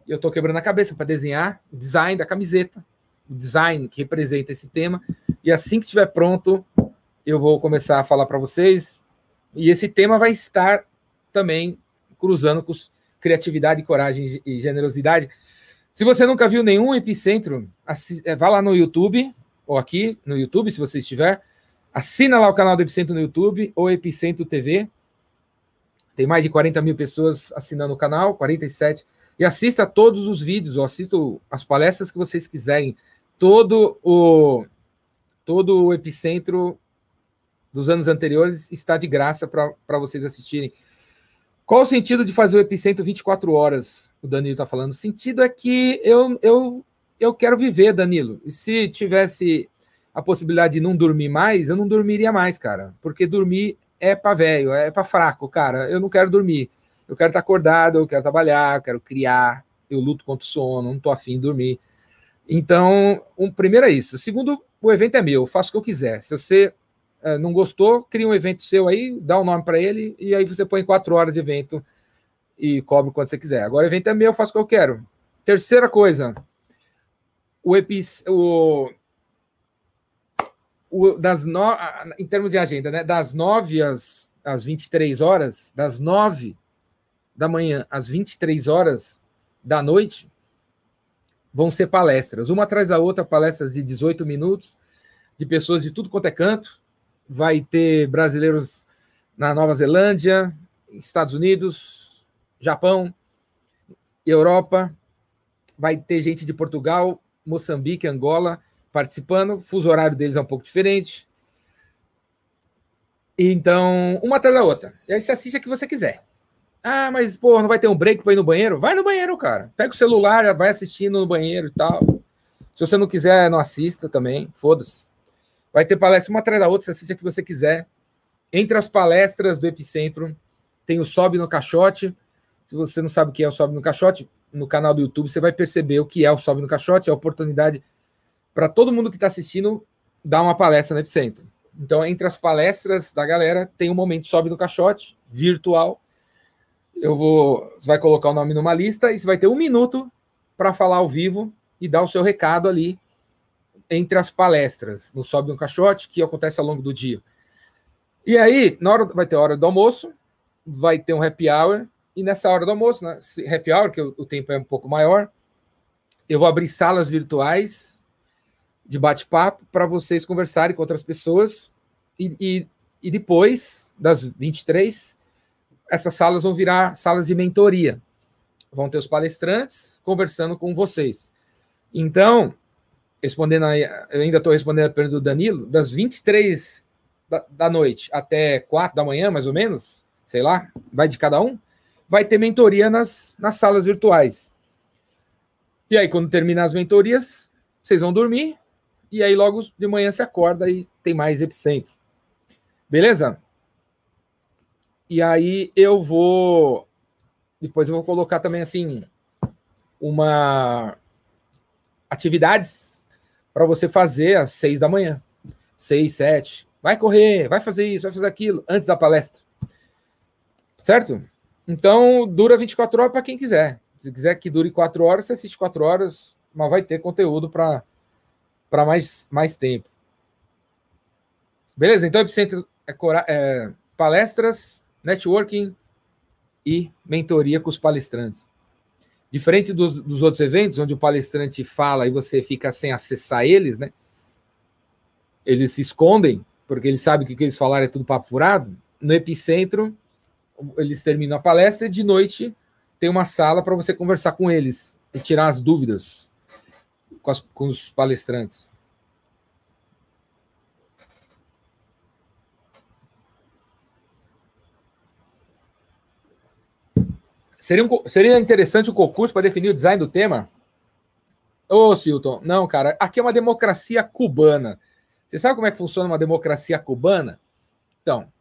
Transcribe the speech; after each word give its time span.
E 0.06 0.12
eu 0.12 0.16
estou 0.16 0.30
quebrando 0.30 0.56
a 0.56 0.62
cabeça 0.62 0.94
para 0.94 1.06
desenhar 1.06 1.60
o 1.72 1.76
design 1.76 2.16
da 2.16 2.26
camiseta, 2.26 2.84
o 3.28 3.34
design 3.34 3.88
que 3.88 4.02
representa 4.02 4.52
esse 4.52 4.68
tema. 4.68 5.02
E 5.42 5.50
assim 5.50 5.78
que 5.78 5.86
estiver 5.86 6.06
pronto, 6.06 6.64
eu 7.24 7.40
vou 7.40 7.60
começar 7.60 7.98
a 7.98 8.04
falar 8.04 8.26
para 8.26 8.38
vocês. 8.38 9.02
E 9.54 9.70
esse 9.70 9.88
tema 9.88 10.18
vai 10.18 10.30
estar 10.30 10.84
também 11.32 11.78
cruzando 12.18 12.62
com 12.62 12.72
criatividade, 13.20 13.82
coragem 13.82 14.40
e 14.46 14.60
generosidade. 14.60 15.28
Se 15.92 16.04
você 16.04 16.26
nunca 16.26 16.48
viu 16.48 16.62
nenhum 16.62 16.94
epicentro, 16.94 17.68
é, 18.24 18.36
vá 18.36 18.48
lá 18.48 18.62
no 18.62 18.76
YouTube, 18.76 19.34
ou 19.66 19.76
aqui 19.76 20.18
no 20.24 20.36
YouTube, 20.36 20.70
se 20.70 20.78
você 20.78 20.98
estiver. 20.98 21.42
Assina 21.92 22.38
lá 22.38 22.48
o 22.48 22.54
canal 22.54 22.76
do 22.76 22.82
Epicentro 22.82 23.14
no 23.14 23.20
YouTube, 23.20 23.72
ou 23.74 23.90
Epicentro 23.90 24.44
TV. 24.44 24.88
Tem 26.14 26.26
mais 26.26 26.44
de 26.44 26.50
40 26.50 26.80
mil 26.82 26.94
pessoas 26.94 27.52
assinando 27.56 27.94
o 27.94 27.96
canal, 27.96 28.34
47. 28.34 29.04
E 29.38 29.44
assista 29.44 29.86
todos 29.86 30.26
os 30.26 30.40
vídeos, 30.40 30.76
ou 30.76 30.84
assista 30.84 31.16
as 31.50 31.64
palestras 31.64 32.10
que 32.10 32.18
vocês 32.18 32.46
quiserem. 32.46 32.96
Todo 33.38 33.98
o, 34.02 34.64
todo 35.44 35.84
o 35.84 35.92
Epicentro 35.92 36.78
dos 37.72 37.90
anos 37.90 38.08
anteriores 38.08 38.70
está 38.72 38.96
de 38.96 39.06
graça 39.06 39.46
para 39.46 39.98
vocês 39.98 40.24
assistirem. 40.24 40.72
Qual 41.66 41.82
o 41.82 41.86
sentido 41.86 42.24
de 42.24 42.32
fazer 42.32 42.56
o 42.56 42.60
Epicentro 42.60 43.04
24 43.04 43.52
horas? 43.52 44.10
O 44.22 44.28
Danilo 44.28 44.52
está 44.52 44.64
falando. 44.64 44.92
O 44.92 44.94
sentido 44.94 45.42
é 45.42 45.48
que 45.48 46.00
eu, 46.02 46.38
eu, 46.40 46.84
eu 47.20 47.34
quero 47.34 47.58
viver, 47.58 47.92
Danilo. 47.92 48.40
E 48.44 48.52
se 48.52 48.88
tivesse 48.88 49.68
a 50.14 50.22
possibilidade 50.22 50.74
de 50.74 50.80
não 50.80 50.96
dormir 50.96 51.28
mais, 51.28 51.68
eu 51.68 51.76
não 51.76 51.86
dormiria 51.86 52.32
mais, 52.32 52.56
cara. 52.56 52.94
Porque 53.02 53.26
dormir 53.26 53.76
é 54.00 54.14
para 54.14 54.32
velho, 54.32 54.72
é 54.72 54.90
para 54.90 55.04
fraco, 55.04 55.48
cara. 55.48 55.90
Eu 55.90 56.00
não 56.00 56.08
quero 56.08 56.30
dormir. 56.30 56.70
Eu 57.08 57.16
quero 57.16 57.30
estar 57.30 57.40
acordado, 57.40 57.98
eu 57.98 58.06
quero 58.06 58.22
trabalhar, 58.22 58.78
eu 58.78 58.82
quero 58.82 59.00
criar. 59.00 59.64
Eu 59.88 60.00
luto 60.00 60.24
contra 60.24 60.44
o 60.44 60.46
sono, 60.46 60.88
não 60.88 60.96
estou 60.96 61.12
afim 61.12 61.34
de 61.34 61.40
dormir. 61.40 61.78
Então, 62.48 63.20
um, 63.38 63.50
primeiro 63.50 63.86
é 63.86 63.90
isso. 63.90 64.18
Segundo, 64.18 64.62
o 64.80 64.92
evento 64.92 65.16
é 65.16 65.22
meu, 65.22 65.42
eu 65.42 65.46
faço 65.46 65.68
o 65.68 65.72
que 65.72 65.78
eu 65.78 65.82
quiser. 65.82 66.20
Se 66.20 66.36
você 66.36 66.72
é, 67.22 67.38
não 67.38 67.52
gostou, 67.52 68.04
cria 68.04 68.26
um 68.26 68.34
evento 68.34 68.62
seu 68.62 68.88
aí, 68.88 69.18
dá 69.20 69.40
um 69.40 69.44
nome 69.44 69.64
para 69.64 69.80
ele 69.80 70.14
e 70.18 70.34
aí 70.34 70.44
você 70.44 70.64
põe 70.64 70.84
quatro 70.84 71.14
horas 71.14 71.34
de 71.34 71.40
evento 71.40 71.84
e 72.58 72.82
cobre 72.82 73.12
quando 73.12 73.28
você 73.28 73.38
quiser. 73.38 73.62
Agora 73.62 73.84
o 73.84 73.88
evento 73.88 74.08
é 74.08 74.14
meu, 74.14 74.30
eu 74.30 74.34
faço 74.34 74.50
o 74.50 74.52
que 74.54 74.58
eu 74.58 74.66
quero. 74.66 75.06
Terceira 75.44 75.88
coisa, 75.88 76.34
o, 77.62 77.76
epis, 77.76 78.22
o, 78.28 78.90
o 80.90 81.14
das 81.18 81.44
no, 81.44 81.76
em 82.18 82.26
termos 82.26 82.52
de 82.52 82.58
agenda, 82.58 82.90
né, 82.90 83.02
das 83.02 83.32
9 83.32 83.82
às, 83.82 84.30
às 84.44 84.64
23 84.64 85.20
horas, 85.20 85.72
das 85.74 85.98
9 85.98 86.56
da 87.36 87.48
manhã 87.48 87.86
às 87.90 88.08
23 88.08 88.66
horas 88.66 89.20
da 89.62 89.82
noite, 89.82 90.30
vão 91.52 91.70
ser 91.70 91.86
palestras, 91.86 92.50
uma 92.50 92.64
atrás 92.64 92.88
da 92.88 92.98
outra, 92.98 93.24
palestras 93.24 93.74
de 93.74 93.82
18 93.82 94.24
minutos, 94.26 94.76
de 95.38 95.46
pessoas 95.46 95.82
de 95.82 95.90
tudo 95.90 96.08
quanto 96.08 96.26
é 96.26 96.30
canto, 96.30 96.80
vai 97.28 97.60
ter 97.60 98.06
brasileiros 98.06 98.86
na 99.36 99.54
Nova 99.54 99.74
Zelândia, 99.74 100.56
Estados 100.88 101.34
Unidos, 101.34 102.26
Japão, 102.60 103.12
Europa, 104.24 104.94
vai 105.78 105.96
ter 105.96 106.20
gente 106.20 106.44
de 106.44 106.54
Portugal, 106.54 107.22
Moçambique, 107.44 108.06
Angola 108.06 108.60
participando. 108.92 109.56
O 109.56 109.60
fuso 109.60 109.90
horário 109.90 110.16
deles 110.16 110.36
é 110.36 110.40
um 110.40 110.44
pouco 110.44 110.64
diferente. 110.64 111.28
Então, 113.38 114.18
uma 114.22 114.36
atrás 114.36 114.54
da 114.54 114.64
outra. 114.64 114.94
E 115.06 115.12
aí 115.12 115.20
você 115.20 115.32
assiste 115.32 115.56
a 115.56 115.60
que 115.60 115.68
você 115.68 115.86
quiser. 115.86 116.24
Ah, 116.82 117.10
mas, 117.10 117.36
pô, 117.36 117.60
não 117.60 117.68
vai 117.68 117.78
ter 117.78 117.88
um 117.88 117.96
break 117.96 118.22
para 118.22 118.32
ir 118.32 118.36
no 118.36 118.44
banheiro? 118.44 118.78
Vai 118.78 118.94
no 118.94 119.02
banheiro, 119.02 119.36
cara. 119.36 119.72
Pega 119.76 119.92
o 119.92 119.96
celular, 119.96 120.54
vai 120.54 120.68
assistindo 120.68 121.18
no 121.18 121.26
banheiro 121.26 121.68
e 121.68 121.72
tal. 121.72 122.00
Se 122.74 122.86
você 122.86 122.96
não 122.96 123.08
quiser, 123.08 123.50
não 123.50 123.58
assista 123.58 124.08
também. 124.08 124.52
Foda-se. 124.54 125.06
Vai 125.72 125.84
ter 125.84 125.96
palestra 125.96 126.32
uma 126.32 126.40
atrás 126.40 126.60
da 126.60 126.68
outra, 126.68 126.84
você 126.84 126.90
assiste 126.92 127.12
a 127.12 127.16
que 127.16 127.24
você 127.24 127.42
quiser. 127.42 127.86
Entre 128.52 128.78
as 128.78 128.88
palestras 128.88 129.58
do 129.58 129.66
Epicentro, 129.66 130.36
tem 130.86 131.00
o 131.00 131.04
Sobe 131.04 131.38
no 131.38 131.48
Caixote. 131.48 132.16
Se 132.64 132.74
você 132.74 133.02
não 133.02 133.08
sabe 133.08 133.30
o 133.30 133.32
que 133.32 133.42
é 133.42 133.48
o 133.48 133.52
Sobe 133.52 133.74
no 133.74 133.82
Caixote, 133.82 134.28
no 134.52 134.66
canal 134.66 134.94
do 134.94 135.00
YouTube 135.00 135.28
você 135.28 135.40
vai 135.40 135.52
perceber 135.52 136.00
o 136.00 136.06
que 136.06 136.24
é 136.24 136.30
o 136.30 136.38
Sobe 136.38 136.62
no 136.62 136.68
Caixote. 136.68 137.10
É 137.10 137.12
a 137.12 137.14
oportunidade 137.14 137.82
para 138.54 138.68
todo 138.68 138.92
mundo 138.92 139.10
que 139.10 139.16
está 139.16 139.26
assistindo 139.26 139.84
dar 140.24 140.42
uma 140.42 140.56
palestra 140.56 140.94
no 140.94 141.00
Epicentro. 141.00 141.46
Então, 141.78 142.04
entre 142.04 142.26
as 142.26 142.38
palestras 142.38 143.12
da 143.12 143.26
galera, 143.26 143.70
tem 143.76 143.90
um 143.90 143.94
momento 143.94 144.26
Sobe 144.26 144.48
no 144.48 144.56
Caixote, 144.56 145.18
virtual. 145.30 146.00
Eu 146.96 147.16
vou. 147.16 147.72
Você 147.78 147.86
vai 147.86 147.98
colocar 147.98 148.30
o 148.30 148.34
nome 148.34 148.54
numa 148.54 148.74
lista 148.74 149.12
e 149.12 149.18
você 149.18 149.26
vai 149.26 149.38
ter 149.38 149.46
um 149.46 149.56
minuto 149.56 150.10
para 150.56 150.72
falar 150.72 150.96
ao 150.96 151.08
vivo 151.08 151.52
e 151.80 151.88
dar 151.88 152.02
o 152.02 152.08
seu 152.08 152.22
recado 152.22 152.68
ali 152.68 152.98
entre 153.88 154.18
as 154.18 154.30
palestras 154.30 155.12
no 155.14 155.22
Sobe 155.22 155.52
um 155.52 155.56
Caixote, 155.56 156.08
que 156.08 156.22
acontece 156.22 156.60
ao 156.60 156.66
longo 156.66 156.82
do 156.82 156.92
dia. 156.92 157.22
E 158.26 158.36
aí, 158.36 158.76
na 158.80 158.92
hora, 158.92 159.04
vai 159.04 159.26
ter 159.26 159.36
hora 159.36 159.56
do 159.56 159.66
almoço, 159.66 160.12
vai 160.66 160.98
ter 160.98 161.14
um 161.14 161.22
happy 161.22 161.48
hour, 161.48 161.86
e 162.14 162.22
nessa 162.22 162.48
hora 162.48 162.64
do 162.64 162.72
almoço, 162.72 163.04
né, 163.04 163.20
happy 163.54 163.72
hour, 163.72 163.90
que 163.90 164.00
o, 164.00 164.14
o 164.16 164.26
tempo 164.26 164.50
é 164.50 164.58
um 164.58 164.64
pouco 164.64 164.88
maior, 164.88 165.30
eu 166.28 166.40
vou 166.40 166.48
abrir 166.48 166.66
salas 166.66 167.08
virtuais 167.08 168.00
de 168.84 168.98
bate-papo 168.98 169.64
para 169.70 169.86
vocês 169.86 170.24
conversarem 170.24 170.74
com 170.74 170.82
outras 170.82 171.04
pessoas, 171.04 171.70
e, 172.18 172.36
e, 172.40 172.66
e 173.00 173.10
depois 173.10 173.92
das 173.96 174.24
23, 174.24 175.15
essas 175.90 176.14
salas 176.14 176.42
vão 176.42 176.54
virar 176.54 176.96
salas 176.96 177.26
de 177.26 177.34
mentoria. 177.34 178.00
Vão 178.72 178.88
ter 178.88 178.98
os 178.98 179.06
palestrantes 179.06 180.00
conversando 180.04 180.56
com 180.56 180.74
vocês. 180.74 181.32
Então, 181.94 182.54
respondendo 183.22 183.66
aí, 183.66 183.82
eu 184.10 184.20
ainda 184.20 184.38
estou 184.38 184.52
respondendo 184.52 184.86
a 184.86 184.90
pergunta 184.90 185.16
do 185.16 185.22
Danilo, 185.22 185.66
das 185.66 185.90
23 185.90 186.84
da, 187.28 187.44
da 187.50 187.70
noite 187.70 188.10
até 188.12 188.60
4 188.60 188.94
da 188.94 189.04
manhã, 189.04 189.30
mais 189.30 189.46
ou 189.46 189.52
menos, 189.52 190.04
sei 190.24 190.42
lá, 190.42 190.68
vai 190.92 191.08
de 191.08 191.18
cada 191.18 191.40
um, 191.40 191.58
vai 192.08 192.24
ter 192.24 192.38
mentoria 192.38 192.90
nas, 192.90 193.36
nas 193.38 193.56
salas 193.56 193.84
virtuais. 193.84 194.52
E 195.90 195.96
aí, 195.96 196.08
quando 196.08 196.28
terminar 196.28 196.64
as 196.64 196.72
mentorias, 196.72 197.50
vocês 197.82 198.00
vão 198.00 198.12
dormir, 198.12 198.58
e 199.10 199.22
aí 199.22 199.34
logo 199.34 199.62
de 199.78 199.86
manhã 199.86 200.10
você 200.10 200.22
acorda 200.22 200.68
e 200.68 200.86
tem 201.02 201.14
mais 201.14 201.40
epicentro. 201.40 201.92
Beleza? 202.88 203.40
E 205.08 205.22
aí 205.22 205.72
eu 205.76 206.02
vou. 206.02 206.88
Depois 207.60 207.88
eu 207.88 207.94
vou 207.94 208.04
colocar 208.04 208.40
também 208.40 208.60
assim 208.60 209.02
uma 210.00 210.96
atividades 212.10 213.04
para 213.52 213.64
você 213.64 213.88
fazer 213.88 214.36
às 214.36 214.52
seis 214.52 214.78
da 214.78 214.88
manhã, 214.88 215.22
seis, 215.78 216.14
sete. 216.14 216.66
Vai 216.82 216.96
correr, 216.96 217.48
vai 217.48 217.60
fazer 217.60 217.86
isso, 217.86 218.02
vai 218.02 218.12
fazer 218.12 218.26
aquilo 218.26 218.64
antes 218.68 218.86
da 218.86 218.96
palestra, 218.96 219.40
certo? 220.76 221.22
Então 221.66 222.26
dura 222.26 222.56
24 222.56 223.00
horas 223.00 223.12
para 223.12 223.22
quem 223.22 223.38
quiser. 223.38 223.80
Se 223.98 224.12
quiser 224.12 224.34
que 224.36 224.50
dure 224.50 224.70
quatro 224.70 225.04
horas, 225.04 225.24
você 225.24 225.32
assiste 225.32 225.58
quatro 225.58 225.84
horas, 225.84 226.36
mas 226.54 226.70
vai 226.70 226.82
ter 226.82 226.98
conteúdo 226.98 227.48
para 227.48 227.82
mais 228.70 229.26
mais 229.30 229.56
tempo. 229.56 229.88
Beleza? 231.76 232.06
Então, 232.06 232.22
Epicentro 232.22 232.66
é, 232.86 232.94
é 233.28 233.72
palestras, 233.96 234.82
networking 235.06 235.74
e 236.64 236.90
mentoria 237.06 237.60
com 237.60 237.70
os 237.70 237.78
palestrantes. 237.78 238.44
Diferente 239.30 239.72
dos, 239.72 240.02
dos, 240.02 240.20
outros 240.20 240.40
eventos, 240.40 240.80
onde 240.80 240.94
o 240.94 240.98
palestrante 240.98 241.62
fala 241.62 242.08
e 242.08 242.10
você 242.10 242.42
fica 242.42 242.72
sem 242.72 242.90
acessar 242.90 243.44
eles, 243.44 243.78
né? 243.78 243.92
Eles 245.44 245.72
se 245.72 245.80
escondem, 245.80 246.44
porque 246.66 246.88
eles 246.88 247.00
sabem 247.00 247.24
que 247.24 247.34
o 247.34 247.36
que 247.36 247.44
eles 247.44 247.56
falaram 247.56 247.84
é 247.84 247.88
tudo 247.88 248.04
papo 248.04 248.28
furado. 248.28 248.76
No 249.00 249.12
Epicentro, 249.12 249.96
eles 250.76 251.04
terminam 251.04 251.36
a 251.36 251.40
palestra 251.40 251.86
e 251.86 251.90
de 251.90 252.02
noite 252.02 252.54
tem 252.98 253.08
uma 253.08 253.24
sala 253.24 253.62
para 253.62 253.76
você 253.76 253.94
conversar 253.94 254.32
com 254.32 254.50
eles 254.50 254.98
e 255.14 255.20
tirar 255.20 255.46
as 255.46 255.60
dúvidas 255.60 256.32
com, 257.22 257.30
as, 257.30 257.40
com 257.54 257.68
os 257.68 257.90
palestrantes. 257.90 258.68
Seria, 267.66 267.84
um, 267.84 267.88
seria 268.06 268.38
interessante 268.38 268.88
o 268.88 268.94
concurso 268.94 269.34
para 269.34 269.42
definir 269.42 269.70
o 269.70 269.74
design 269.74 269.98
do 269.98 270.06
tema? 270.06 270.48
Ô, 271.68 271.96
Silton, 271.96 272.40
não, 272.44 272.64
cara, 272.68 272.96
aqui 273.00 273.18
é 273.18 273.22
uma 273.24 273.32
democracia 273.32 274.04
cubana. 274.04 274.78
Você 275.26 275.36
sabe 275.36 275.56
como 275.56 275.66
é 275.66 275.72
que 275.72 275.76
funciona 275.76 276.08
uma 276.08 276.16
democracia 276.16 276.78
cubana? 276.78 277.40
Então, 278.00 278.32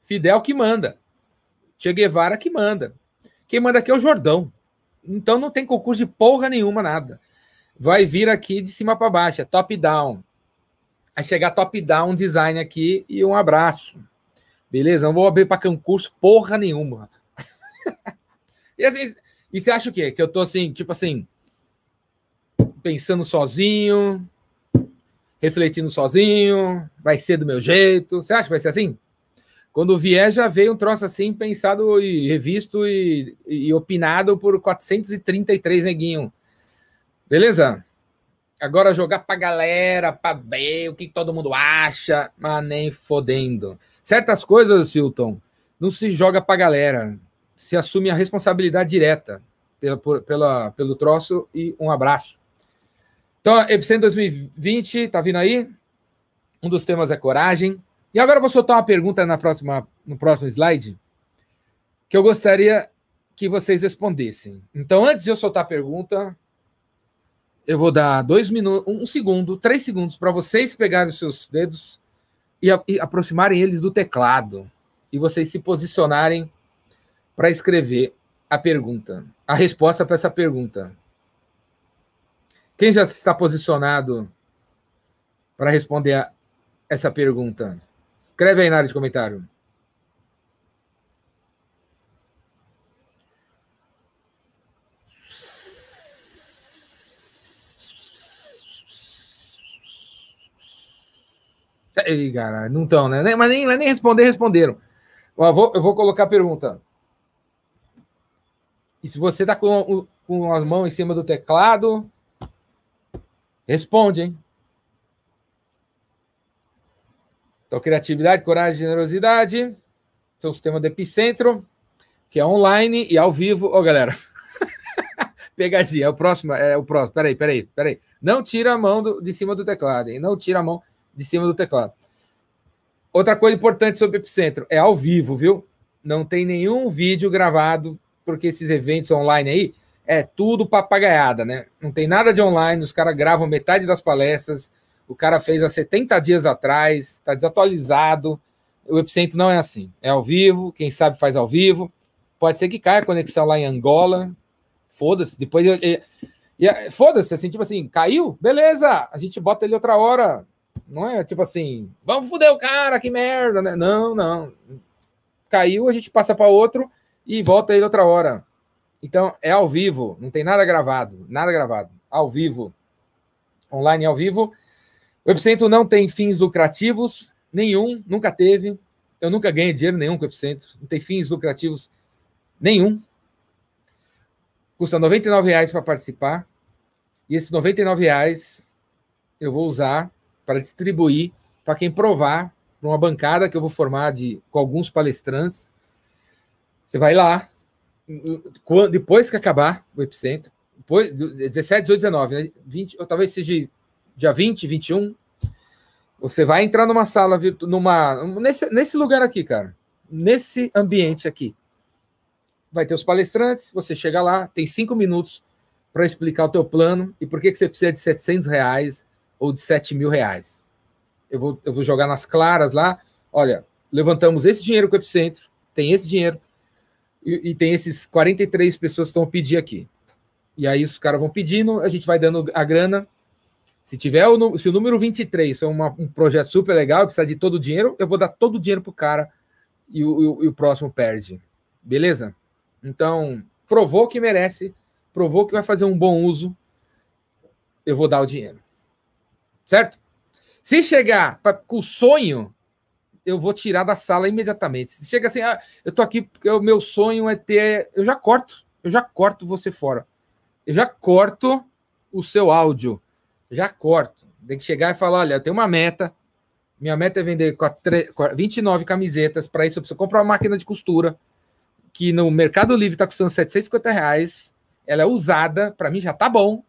Fidel 0.00 0.40
que 0.40 0.54
manda, 0.54 0.96
Che 1.76 1.92
Guevara 1.92 2.36
que 2.36 2.48
manda. 2.48 2.94
Quem 3.48 3.58
manda 3.58 3.80
aqui 3.80 3.90
é 3.90 3.94
o 3.94 3.98
Jordão. 3.98 4.52
Então 5.02 5.36
não 5.36 5.50
tem 5.50 5.66
concurso 5.66 6.06
de 6.06 6.12
porra 6.12 6.48
nenhuma, 6.48 6.80
nada. 6.80 7.20
Vai 7.76 8.06
vir 8.06 8.28
aqui 8.28 8.62
de 8.62 8.70
cima 8.70 8.96
para 8.96 9.10
baixo, 9.10 9.42
é 9.42 9.44
top-down. 9.44 10.22
Vai 11.12 11.24
chegar 11.24 11.50
top-down 11.50 12.14
design 12.14 12.60
aqui 12.60 13.04
e 13.08 13.24
um 13.24 13.34
abraço. 13.34 13.98
Beleza? 14.70 15.08
Não 15.08 15.12
vou 15.12 15.26
abrir 15.26 15.46
para 15.46 15.60
concurso 15.60 16.12
porra 16.20 16.56
nenhuma. 16.56 17.10
E 18.80 18.86
às 18.86 18.94
vezes, 18.94 19.16
e 19.52 19.60
você 19.60 19.70
acha 19.70 19.90
o 19.90 19.92
quê? 19.92 20.10
Que 20.10 20.22
eu 20.22 20.26
tô 20.26 20.40
assim, 20.40 20.72
tipo 20.72 20.90
assim, 20.90 21.28
pensando 22.82 23.22
sozinho, 23.22 24.26
refletindo 25.40 25.90
sozinho, 25.90 26.88
vai 27.04 27.18
ser 27.18 27.36
do 27.36 27.44
meu 27.44 27.60
jeito. 27.60 28.22
Você 28.22 28.32
acha 28.32 28.44
que 28.44 28.48
vai 28.48 28.58
ser 28.58 28.70
assim? 28.70 28.96
Quando 29.70 29.98
vier, 29.98 30.32
já 30.32 30.48
veio 30.48 30.72
um 30.72 30.76
troço 30.78 31.04
assim, 31.04 31.30
pensado 31.30 32.00
e 32.00 32.26
revisto 32.26 32.86
e, 32.86 33.36
e 33.46 33.72
opinado 33.74 34.38
por 34.38 34.58
433 34.58 35.84
neguinho. 35.84 36.32
Beleza? 37.28 37.84
Agora 38.58 38.94
jogar 38.94 39.18
pra 39.20 39.36
galera, 39.36 40.10
pra 40.10 40.32
ver 40.32 40.88
o 40.88 40.94
que 40.94 41.06
todo 41.06 41.34
mundo 41.34 41.52
acha, 41.52 42.30
mas 42.38 42.64
nem 42.64 42.90
fodendo. 42.90 43.78
Certas 44.02 44.42
coisas, 44.42 44.88
Silton, 44.88 45.38
não 45.78 45.90
se 45.90 46.10
joga 46.10 46.40
pra 46.40 46.56
galera 46.56 47.20
se 47.60 47.76
assume 47.76 48.08
a 48.08 48.14
responsabilidade 48.14 48.88
direta 48.88 49.42
pela, 49.78 49.98
pela, 49.98 50.70
pelo 50.70 50.96
troço 50.96 51.46
e 51.54 51.76
um 51.78 51.90
abraço. 51.90 52.38
Então, 53.42 53.60
Epicentro 53.68 54.00
2020, 54.00 55.08
tá 55.08 55.20
vindo 55.20 55.36
aí? 55.36 55.68
Um 56.62 56.70
dos 56.70 56.86
temas 56.86 57.10
é 57.10 57.18
coragem. 57.18 57.78
E 58.14 58.18
agora 58.18 58.38
eu 58.38 58.40
vou 58.40 58.48
soltar 58.48 58.78
uma 58.78 58.82
pergunta 58.82 59.26
na 59.26 59.36
próxima, 59.36 59.86
no 60.06 60.16
próximo 60.16 60.48
slide 60.48 60.98
que 62.08 62.16
eu 62.16 62.22
gostaria 62.22 62.88
que 63.36 63.46
vocês 63.46 63.82
respondessem. 63.82 64.62
Então, 64.74 65.04
antes 65.04 65.22
de 65.22 65.28
eu 65.28 65.36
soltar 65.36 65.62
a 65.62 65.66
pergunta, 65.66 66.34
eu 67.66 67.78
vou 67.78 67.92
dar 67.92 68.22
dois 68.22 68.48
minutos, 68.48 68.90
um 68.90 69.04
segundo, 69.04 69.58
três 69.58 69.82
segundos 69.82 70.16
para 70.16 70.32
vocês 70.32 70.74
pegarem 70.74 71.10
os 71.10 71.18
seus 71.18 71.46
dedos 71.46 72.00
e, 72.62 72.68
e 72.88 72.98
aproximarem 72.98 73.60
eles 73.60 73.82
do 73.82 73.90
teclado 73.90 74.68
e 75.12 75.18
vocês 75.18 75.50
se 75.50 75.58
posicionarem 75.58 76.50
para 77.40 77.48
escrever 77.48 78.14
a 78.50 78.58
pergunta, 78.58 79.24
a 79.46 79.54
resposta 79.54 80.04
para 80.04 80.14
essa 80.14 80.28
pergunta. 80.28 80.92
Quem 82.76 82.92
já 82.92 83.04
está 83.04 83.32
posicionado 83.32 84.30
para 85.56 85.70
responder 85.70 86.12
a 86.12 86.30
essa 86.86 87.10
pergunta? 87.10 87.80
Escreve 88.20 88.60
aí 88.60 88.68
na 88.68 88.76
área 88.76 88.88
de 88.88 88.92
comentário. 88.92 89.42
Ei, 102.04 102.30
cara, 102.34 102.68
não 102.68 102.84
estão, 102.84 103.08
né? 103.08 103.34
Mas 103.34 103.48
nem, 103.48 103.66
nem 103.66 103.88
responder, 103.88 104.24
responderam. 104.24 104.76
Vou, 105.34 105.72
eu 105.74 105.80
vou 105.80 105.94
colocar 105.94 106.24
a 106.24 106.26
pergunta. 106.26 106.82
E 109.02 109.08
se 109.08 109.18
você 109.18 109.42
está 109.44 109.56
com, 109.56 110.06
com 110.26 110.52
as 110.52 110.64
mãos 110.64 110.86
em 110.86 110.90
cima 110.90 111.14
do 111.14 111.24
teclado, 111.24 112.08
responde, 113.66 114.22
hein? 114.22 114.38
Então, 117.66 117.80
criatividade, 117.80 118.42
coragem, 118.42 118.80
generosidade 118.80 119.76
são 120.36 120.50
os 120.50 120.60
temas 120.60 120.80
do 120.80 120.86
Epicentro, 120.86 121.64
que 122.28 122.40
é 122.40 122.44
online 122.44 123.06
e 123.08 123.16
ao 123.16 123.30
vivo. 123.30 123.68
Ô, 123.68 123.78
oh, 123.78 123.82
galera, 123.82 124.16
pegadinha, 125.54 126.06
é 126.06 126.08
o 126.08 126.14
próximo, 126.14 126.52
é 126.52 126.76
o 126.76 126.82
próximo. 126.82 127.12
Peraí, 127.14 127.36
peraí, 127.36 127.62
peraí. 127.64 128.00
Não 128.20 128.42
tira 128.42 128.72
a 128.72 128.78
mão 128.78 129.02
do, 129.02 129.22
de 129.22 129.32
cima 129.32 129.54
do 129.54 129.64
teclado, 129.64 130.08
hein? 130.08 130.18
Não 130.18 130.36
tira 130.36 130.58
a 130.58 130.62
mão 130.62 130.82
de 131.14 131.24
cima 131.24 131.46
do 131.46 131.54
teclado. 131.54 131.92
Outra 133.12 133.36
coisa 133.36 133.56
importante 133.56 133.98
sobre 133.98 134.18
o 134.18 134.20
Epicentro 134.20 134.66
é 134.68 134.78
ao 134.78 134.96
vivo, 134.96 135.36
viu? 135.36 135.66
Não 136.02 136.24
tem 136.24 136.44
nenhum 136.44 136.90
vídeo 136.90 137.30
gravado 137.30 137.98
porque 138.30 138.48
esses 138.48 138.70
eventos 138.70 139.10
online 139.10 139.50
aí 139.50 139.74
é 140.06 140.22
tudo 140.22 140.66
papagaiada, 140.66 141.44
né? 141.44 141.66
Não 141.80 141.92
tem 141.92 142.08
nada 142.08 142.32
de 142.32 142.42
online, 142.42 142.82
os 142.82 142.90
caras 142.90 143.14
gravam 143.14 143.46
metade 143.46 143.86
das 143.86 144.00
palestras, 144.00 144.72
o 145.06 145.14
cara 145.14 145.38
fez 145.38 145.62
há 145.62 145.70
70 145.70 146.18
dias 146.18 146.46
atrás, 146.46 147.14
está 147.14 147.34
desatualizado. 147.34 148.40
O 148.88 148.98
Epicentro 148.98 149.38
não 149.38 149.50
é 149.50 149.58
assim. 149.58 149.92
É 150.02 150.10
ao 150.10 150.22
vivo, 150.22 150.72
quem 150.72 150.90
sabe 150.90 151.18
faz 151.18 151.36
ao 151.36 151.46
vivo. 151.46 151.92
Pode 152.38 152.58
ser 152.58 152.68
que 152.68 152.78
caia 152.78 153.00
a 153.00 153.04
conexão 153.04 153.44
lá 153.44 153.58
em 153.58 153.64
Angola. 153.64 154.34
Foda-se. 154.88 155.38
Depois 155.38 155.64
eu 155.66 155.78
foda-se, 156.90 157.32
assim, 157.32 157.48
tipo 157.48 157.62
assim, 157.62 157.86
caiu? 157.88 158.36
Beleza, 158.40 159.08
a 159.12 159.18
gente 159.18 159.38
bota 159.38 159.64
ele 159.64 159.74
outra 159.74 159.96
hora. 159.96 160.44
Não 160.88 161.08
é 161.08 161.22
tipo 161.22 161.42
assim, 161.42 161.88
vamos 162.04 162.28
foder 162.28 162.50
o 162.50 162.58
cara, 162.58 162.98
que 162.98 163.10
merda, 163.10 163.62
né? 163.62 163.76
Não, 163.76 164.14
não. 164.14 164.52
Caiu, 165.48 165.88
a 165.88 165.92
gente 165.92 166.10
passa 166.10 166.34
para 166.34 166.48
outro 166.48 166.90
e 167.30 167.44
volta 167.44 167.72
aí 167.72 167.80
outra 167.80 168.04
hora. 168.04 168.44
Então, 169.00 169.32
é 169.40 169.52
ao 169.52 169.68
vivo, 169.68 170.18
não 170.20 170.32
tem 170.32 170.42
nada 170.42 170.64
gravado, 170.64 171.24
nada 171.28 171.52
gravado. 171.52 171.88
Ao 172.10 172.28
vivo. 172.28 172.74
Online 173.72 174.04
ao 174.04 174.16
vivo. 174.16 174.52
O 175.24 175.30
Epicentro 175.30 175.68
não 175.68 175.86
tem 175.86 176.08
fins 176.08 176.40
lucrativos, 176.40 177.30
nenhum, 177.52 178.02
nunca 178.04 178.32
teve. 178.32 178.76
Eu 179.20 179.30
nunca 179.30 179.48
ganhei 179.52 179.72
dinheiro 179.72 179.96
nenhum 179.96 180.18
com 180.18 180.24
o 180.24 180.26
Epicentro. 180.26 180.70
Não 180.80 180.88
tem 180.88 180.98
fins 180.98 181.30
lucrativos 181.30 181.88
nenhum. 182.60 183.00
Custa 184.76 184.98
R$ 184.98 185.42
reais 185.44 185.70
para 185.70 185.82
participar. 185.82 186.44
E 187.28 187.36
esses 187.36 187.50
R$ 187.52 187.94
reais 187.94 188.66
eu 189.38 189.52
vou 189.52 189.68
usar 189.68 190.10
para 190.44 190.58
distribuir 190.58 191.30
para 191.64 191.76
quem 191.76 191.92
provar 191.92 192.52
para 192.80 192.88
uma 192.88 192.98
bancada 192.98 193.48
que 193.48 193.56
eu 193.56 193.60
vou 193.60 193.70
formar 193.70 194.10
de, 194.10 194.42
com 194.50 194.58
alguns 194.58 194.90
palestrantes 194.90 195.72
você 196.90 196.98
vai 196.98 197.14
lá, 197.14 197.48
depois 198.90 199.30
que 199.30 199.36
acabar 199.36 199.86
o 199.96 200.02
Epicentro, 200.02 200.50
depois, 200.76 201.12
17, 201.12 201.82
18, 201.82 202.00
19, 202.00 202.34
né? 202.34 202.50
20, 202.66 202.96
ou 202.98 203.06
talvez 203.06 203.32
seja 203.32 203.68
dia 204.16 204.32
20, 204.32 204.66
21, 204.66 205.14
você 206.18 206.44
vai 206.44 206.64
entrar 206.64 206.86
numa 206.86 207.06
sala, 207.06 207.38
numa, 207.62 208.24
nesse, 208.40 208.68
nesse 208.74 208.96
lugar 208.96 209.22
aqui, 209.22 209.44
cara, 209.44 209.76
nesse 210.10 210.68
ambiente 210.74 211.28
aqui. 211.28 211.54
vai 212.72 212.84
ter 212.84 212.94
os 212.94 213.04
palestrantes, 213.04 213.70
você 213.72 213.94
chega 213.94 214.20
lá, 214.20 214.48
tem 214.48 214.66
cinco 214.66 214.96
minutos 214.96 215.44
para 215.92 216.04
explicar 216.04 216.46
o 216.46 216.48
teu 216.48 216.64
plano 216.64 217.14
e 217.20 217.26
por 217.26 217.40
que, 217.40 217.52
que 217.52 217.56
você 217.56 217.68
precisa 217.68 217.92
de 217.92 218.00
700 218.00 218.48
reais 218.48 219.06
ou 219.38 219.52
de 219.52 219.60
7 219.60 219.94
mil 219.94 220.08
reais. 220.08 220.64
Eu 221.30 221.38
vou, 221.38 221.60
eu 221.64 221.72
vou 221.72 221.84
jogar 221.84 222.08
nas 222.08 222.26
claras 222.26 222.72
lá, 222.72 222.98
olha, 223.32 223.64
levantamos 223.92 224.44
esse 224.44 224.60
dinheiro 224.60 224.88
com 224.88 224.96
o 224.96 224.98
Epicentro, 224.98 225.48
tem 225.72 225.92
esse 225.92 226.08
dinheiro, 226.08 226.40
e, 227.24 227.50
e 227.50 227.54
tem 227.54 227.72
esses 227.72 228.06
43 228.06 228.76
pessoas 228.76 229.08
que 229.08 229.10
estão 229.10 229.22
a 229.22 229.26
pedir 229.26 229.56
aqui. 229.56 229.88
E 230.56 230.66
aí 230.66 230.84
os 230.84 230.98
caras 230.98 231.20
vão 231.20 231.30
pedindo, 231.30 231.80
a 231.80 231.88
gente 231.88 232.06
vai 232.06 232.18
dando 232.18 232.50
a 232.54 232.64
grana. 232.64 233.06
Se 233.82 233.96
tiver 233.96 234.26
o, 234.26 234.58
se 234.58 234.68
o 234.68 234.72
número 234.72 234.98
23 234.98 235.58
for 235.58 235.68
uma, 235.68 235.94
um 235.98 236.06
projeto 236.06 236.46
super 236.46 236.74
legal, 236.74 237.04
precisa 237.04 237.26
de 237.26 237.36
todo 237.36 237.54
o 237.54 237.60
dinheiro, 237.60 237.96
eu 237.98 238.06
vou 238.06 238.18
dar 238.18 238.28
todo 238.28 238.56
o 238.56 238.60
dinheiro 238.60 238.82
pro 238.82 238.92
cara 238.92 239.28
e 239.88 240.04
o, 240.04 240.44
e 240.44 240.48
o 240.48 240.52
próximo 240.52 240.92
perde. 240.92 241.40
Beleza? 241.82 242.34
Então, 242.82 243.42
provou 243.66 244.06
que 244.06 244.20
merece, 244.20 244.74
provou 245.12 245.46
que 245.46 245.52
vai 245.52 245.62
fazer 245.62 245.84
um 245.84 245.96
bom 245.96 246.24
uso, 246.24 246.56
eu 247.84 247.96
vou 247.96 248.06
dar 248.06 248.20
o 248.20 248.26
dinheiro. 248.26 248.58
Certo? 249.64 249.98
Se 250.62 250.82
chegar 250.82 251.40
pra, 251.42 251.52
com 251.52 251.78
o 251.78 251.82
sonho, 251.82 252.54
eu 253.24 253.38
vou 253.38 253.52
tirar 253.52 253.84
da 253.84 253.94
sala 253.94 254.28
imediatamente. 254.28 255.04
Chega 255.04 255.28
assim, 255.28 255.40
ah, 255.40 255.58
eu 255.84 255.92
tô 255.92 256.02
aqui 256.02 256.22
porque 256.22 256.48
o 256.48 256.60
meu 256.60 256.80
sonho 256.80 257.28
é 257.28 257.36
ter. 257.36 257.90
Eu 257.94 258.04
já 258.04 258.14
corto, 258.14 258.64
eu 258.82 258.90
já 258.90 259.02
corto 259.02 259.46
você 259.46 259.70
fora. 259.70 260.06
Eu 260.66 260.74
já 260.74 260.86
corto 260.86 261.64
o 262.12 262.22
seu 262.22 262.50
áudio. 262.50 263.00
Já 263.50 263.68
corto. 263.68 264.26
Tem 264.46 264.58
que 264.58 264.64
chegar 264.64 264.90
e 264.90 264.98
falar: 264.98 265.18
olha, 265.20 265.34
eu 265.34 265.40
tenho 265.40 265.54
uma 265.54 265.68
meta. 265.68 266.12
Minha 266.80 266.96
meta 266.96 267.20
é 267.20 267.22
vender 267.22 267.56
29 268.34 268.84
camisetas. 268.84 269.46
Para 269.46 269.66
isso, 269.66 269.78
eu 269.78 269.82
preciso 269.82 269.98
comprar 269.98 270.20
uma 270.20 270.28
máquina 270.28 270.56
de 270.56 270.64
costura 270.64 271.18
que 271.92 272.12
no 272.12 272.30
Mercado 272.30 272.74
Livre 272.74 272.94
está 272.94 273.06
custando 273.06 273.30
750 273.30 273.90
reais. 273.90 274.54
Ela 274.86 275.02
é 275.02 275.06
usada, 275.06 275.72
para 275.72 275.90
mim 275.90 276.00
já 276.00 276.12
tá 276.12 276.28
bom. 276.28 276.64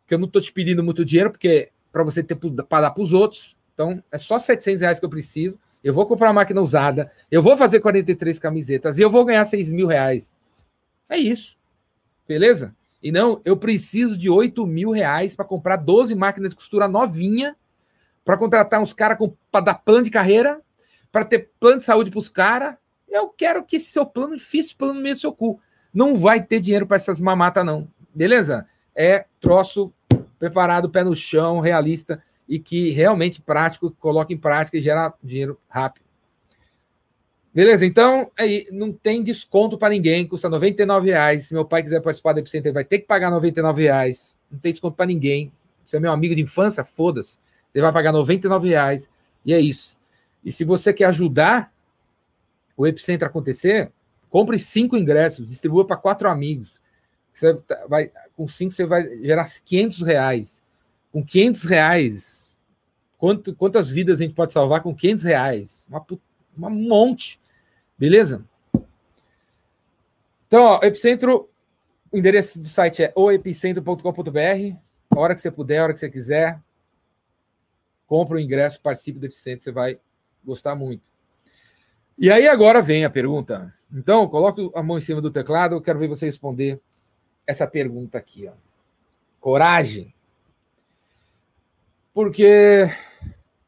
Porque 0.00 0.14
eu 0.14 0.18
não 0.18 0.26
estou 0.26 0.40
te 0.40 0.52
pedindo 0.52 0.82
muito 0.82 1.04
dinheiro, 1.04 1.30
porque 1.30 1.70
para 1.92 2.02
você 2.02 2.22
ter 2.22 2.34
para 2.34 2.80
dar 2.80 2.90
para 2.90 3.02
os 3.02 3.12
outros. 3.12 3.56
Então, 3.74 4.02
é 4.10 4.18
só 4.18 4.38
700 4.38 4.80
reais 4.80 4.98
que 4.98 5.04
eu 5.04 5.10
preciso. 5.10 5.58
Eu 5.82 5.92
vou 5.92 6.06
comprar 6.06 6.28
uma 6.28 6.34
máquina 6.34 6.60
usada. 6.60 7.10
Eu 7.30 7.42
vou 7.42 7.56
fazer 7.56 7.80
43 7.80 8.38
camisetas 8.38 8.98
e 8.98 9.02
eu 9.02 9.10
vou 9.10 9.24
ganhar 9.24 9.44
6 9.44 9.70
mil 9.70 9.86
reais. 9.86 10.40
É 11.08 11.16
isso. 11.16 11.58
Beleza? 12.26 12.74
E 13.02 13.10
não, 13.10 13.40
eu 13.44 13.56
preciso 13.56 14.16
de 14.16 14.30
8 14.30 14.64
mil 14.66 14.90
reais 14.90 15.34
para 15.34 15.44
comprar 15.44 15.76
12 15.76 16.14
máquinas 16.14 16.50
de 16.50 16.56
costura 16.56 16.86
novinha, 16.86 17.56
para 18.24 18.36
contratar 18.36 18.80
uns 18.80 18.92
caras 18.92 19.18
para 19.50 19.64
dar 19.64 19.74
plano 19.74 20.04
de 20.04 20.10
carreira, 20.10 20.60
para 21.10 21.24
ter 21.24 21.50
plano 21.58 21.78
de 21.78 21.84
saúde 21.84 22.10
para 22.10 22.18
os 22.18 22.28
caras, 22.28 22.76
eu 23.08 23.28
quero 23.28 23.64
que 23.64 23.76
esse 23.76 23.90
seu 23.90 24.06
plano 24.06 24.34
esse 24.34 24.74
plano 24.74 24.94
no 24.94 25.00
meio 25.00 25.16
do 25.16 25.20
seu 25.20 25.32
cu. 25.32 25.60
Não 25.92 26.16
vai 26.16 26.42
ter 26.42 26.60
dinheiro 26.60 26.86
para 26.86 26.96
essas 26.96 27.20
mamatas, 27.20 27.64
não. 27.64 27.88
Beleza? 28.14 28.66
É 28.94 29.26
troço 29.40 29.92
preparado, 30.38 30.88
pé 30.88 31.04
no 31.04 31.14
chão, 31.14 31.60
realista 31.60 32.22
e 32.52 32.58
que 32.58 32.90
realmente 32.90 33.40
prático, 33.40 33.90
coloca 33.92 34.30
em 34.30 34.36
prática 34.36 34.76
e 34.76 34.82
gera 34.82 35.14
dinheiro 35.24 35.58
rápido. 35.66 36.04
Beleza? 37.54 37.86
Então, 37.86 38.30
aí 38.38 38.66
não 38.70 38.92
tem 38.92 39.22
desconto 39.22 39.78
para 39.78 39.88
ninguém, 39.88 40.26
custa 40.26 40.50
R$ 40.50 41.00
reais. 41.02 41.46
Se 41.46 41.54
meu 41.54 41.64
pai 41.64 41.82
quiser 41.82 42.02
participar 42.02 42.34
do 42.34 42.40
Epicenter, 42.40 42.68
ele 42.68 42.74
vai 42.74 42.84
ter 42.84 42.98
que 42.98 43.06
pagar 43.06 43.32
R$ 43.32 43.72
reais. 43.74 44.36
Não 44.50 44.58
tem 44.58 44.70
desconto 44.70 44.94
para 44.94 45.06
ninguém. 45.06 45.50
Você 45.82 45.96
é 45.96 46.00
meu 46.00 46.12
amigo 46.12 46.34
de 46.34 46.42
infância, 46.42 46.84
foda-se. 46.84 47.38
Você 47.72 47.80
vai 47.80 47.90
pagar 47.90 48.12
R$ 48.12 48.68
reais 48.68 49.08
e 49.46 49.54
é 49.54 49.58
isso. 49.58 49.98
E 50.44 50.52
se 50.52 50.62
você 50.62 50.92
quer 50.92 51.06
ajudar 51.06 51.72
o 52.76 52.86
Epicentro 52.86 53.26
acontecer, 53.26 53.90
compre 54.28 54.58
cinco 54.58 54.94
ingressos, 54.94 55.46
distribua 55.46 55.86
para 55.86 55.96
quatro 55.96 56.28
amigos. 56.28 56.82
Você 57.32 57.58
vai, 57.88 58.10
com 58.36 58.46
cinco 58.46 58.74
você 58.74 58.84
vai 58.84 59.08
gerar 59.22 59.48
500 59.64 60.02
reais. 60.02 60.62
Com 61.10 61.24
500 61.24 61.62
reais, 61.64 62.41
quanto, 63.22 63.54
quantas 63.54 63.88
vidas 63.88 64.20
a 64.20 64.24
gente 64.24 64.34
pode 64.34 64.52
salvar 64.52 64.82
com 64.82 64.92
500 64.92 65.22
reais? 65.22 65.86
Uma, 65.88 66.04
uma 66.56 66.68
monte. 66.68 67.40
Beleza? 67.96 68.44
Então, 70.48 70.64
ó, 70.64 70.80
Epicentro, 70.82 71.48
o 72.10 72.18
endereço 72.18 72.60
do 72.60 72.66
site 72.66 73.04
é 73.04 73.12
oepicentro.com.br. 73.14 74.76
A 75.08 75.20
hora 75.20 75.36
que 75.36 75.40
você 75.40 75.52
puder, 75.52 75.78
a 75.78 75.84
hora 75.84 75.92
que 75.92 76.00
você 76.00 76.10
quiser, 76.10 76.60
compra 78.08 78.38
o 78.38 78.40
ingresso, 78.40 78.80
participe 78.80 79.20
do 79.20 79.26
Epicentro, 79.26 79.62
você 79.62 79.70
vai 79.70 80.00
gostar 80.44 80.74
muito. 80.74 81.04
E 82.18 82.28
aí 82.28 82.48
agora 82.48 82.82
vem 82.82 83.04
a 83.04 83.10
pergunta. 83.10 83.72
Então, 83.92 84.26
coloque 84.26 84.68
a 84.74 84.82
mão 84.82 84.98
em 84.98 85.00
cima 85.00 85.20
do 85.20 85.30
teclado, 85.30 85.76
eu 85.76 85.80
quero 85.80 86.00
ver 86.00 86.08
você 86.08 86.26
responder 86.26 86.80
essa 87.46 87.68
pergunta 87.68 88.18
aqui. 88.18 88.48
Ó. 88.48 88.52
Coragem. 89.38 90.12
Porque 92.12 92.90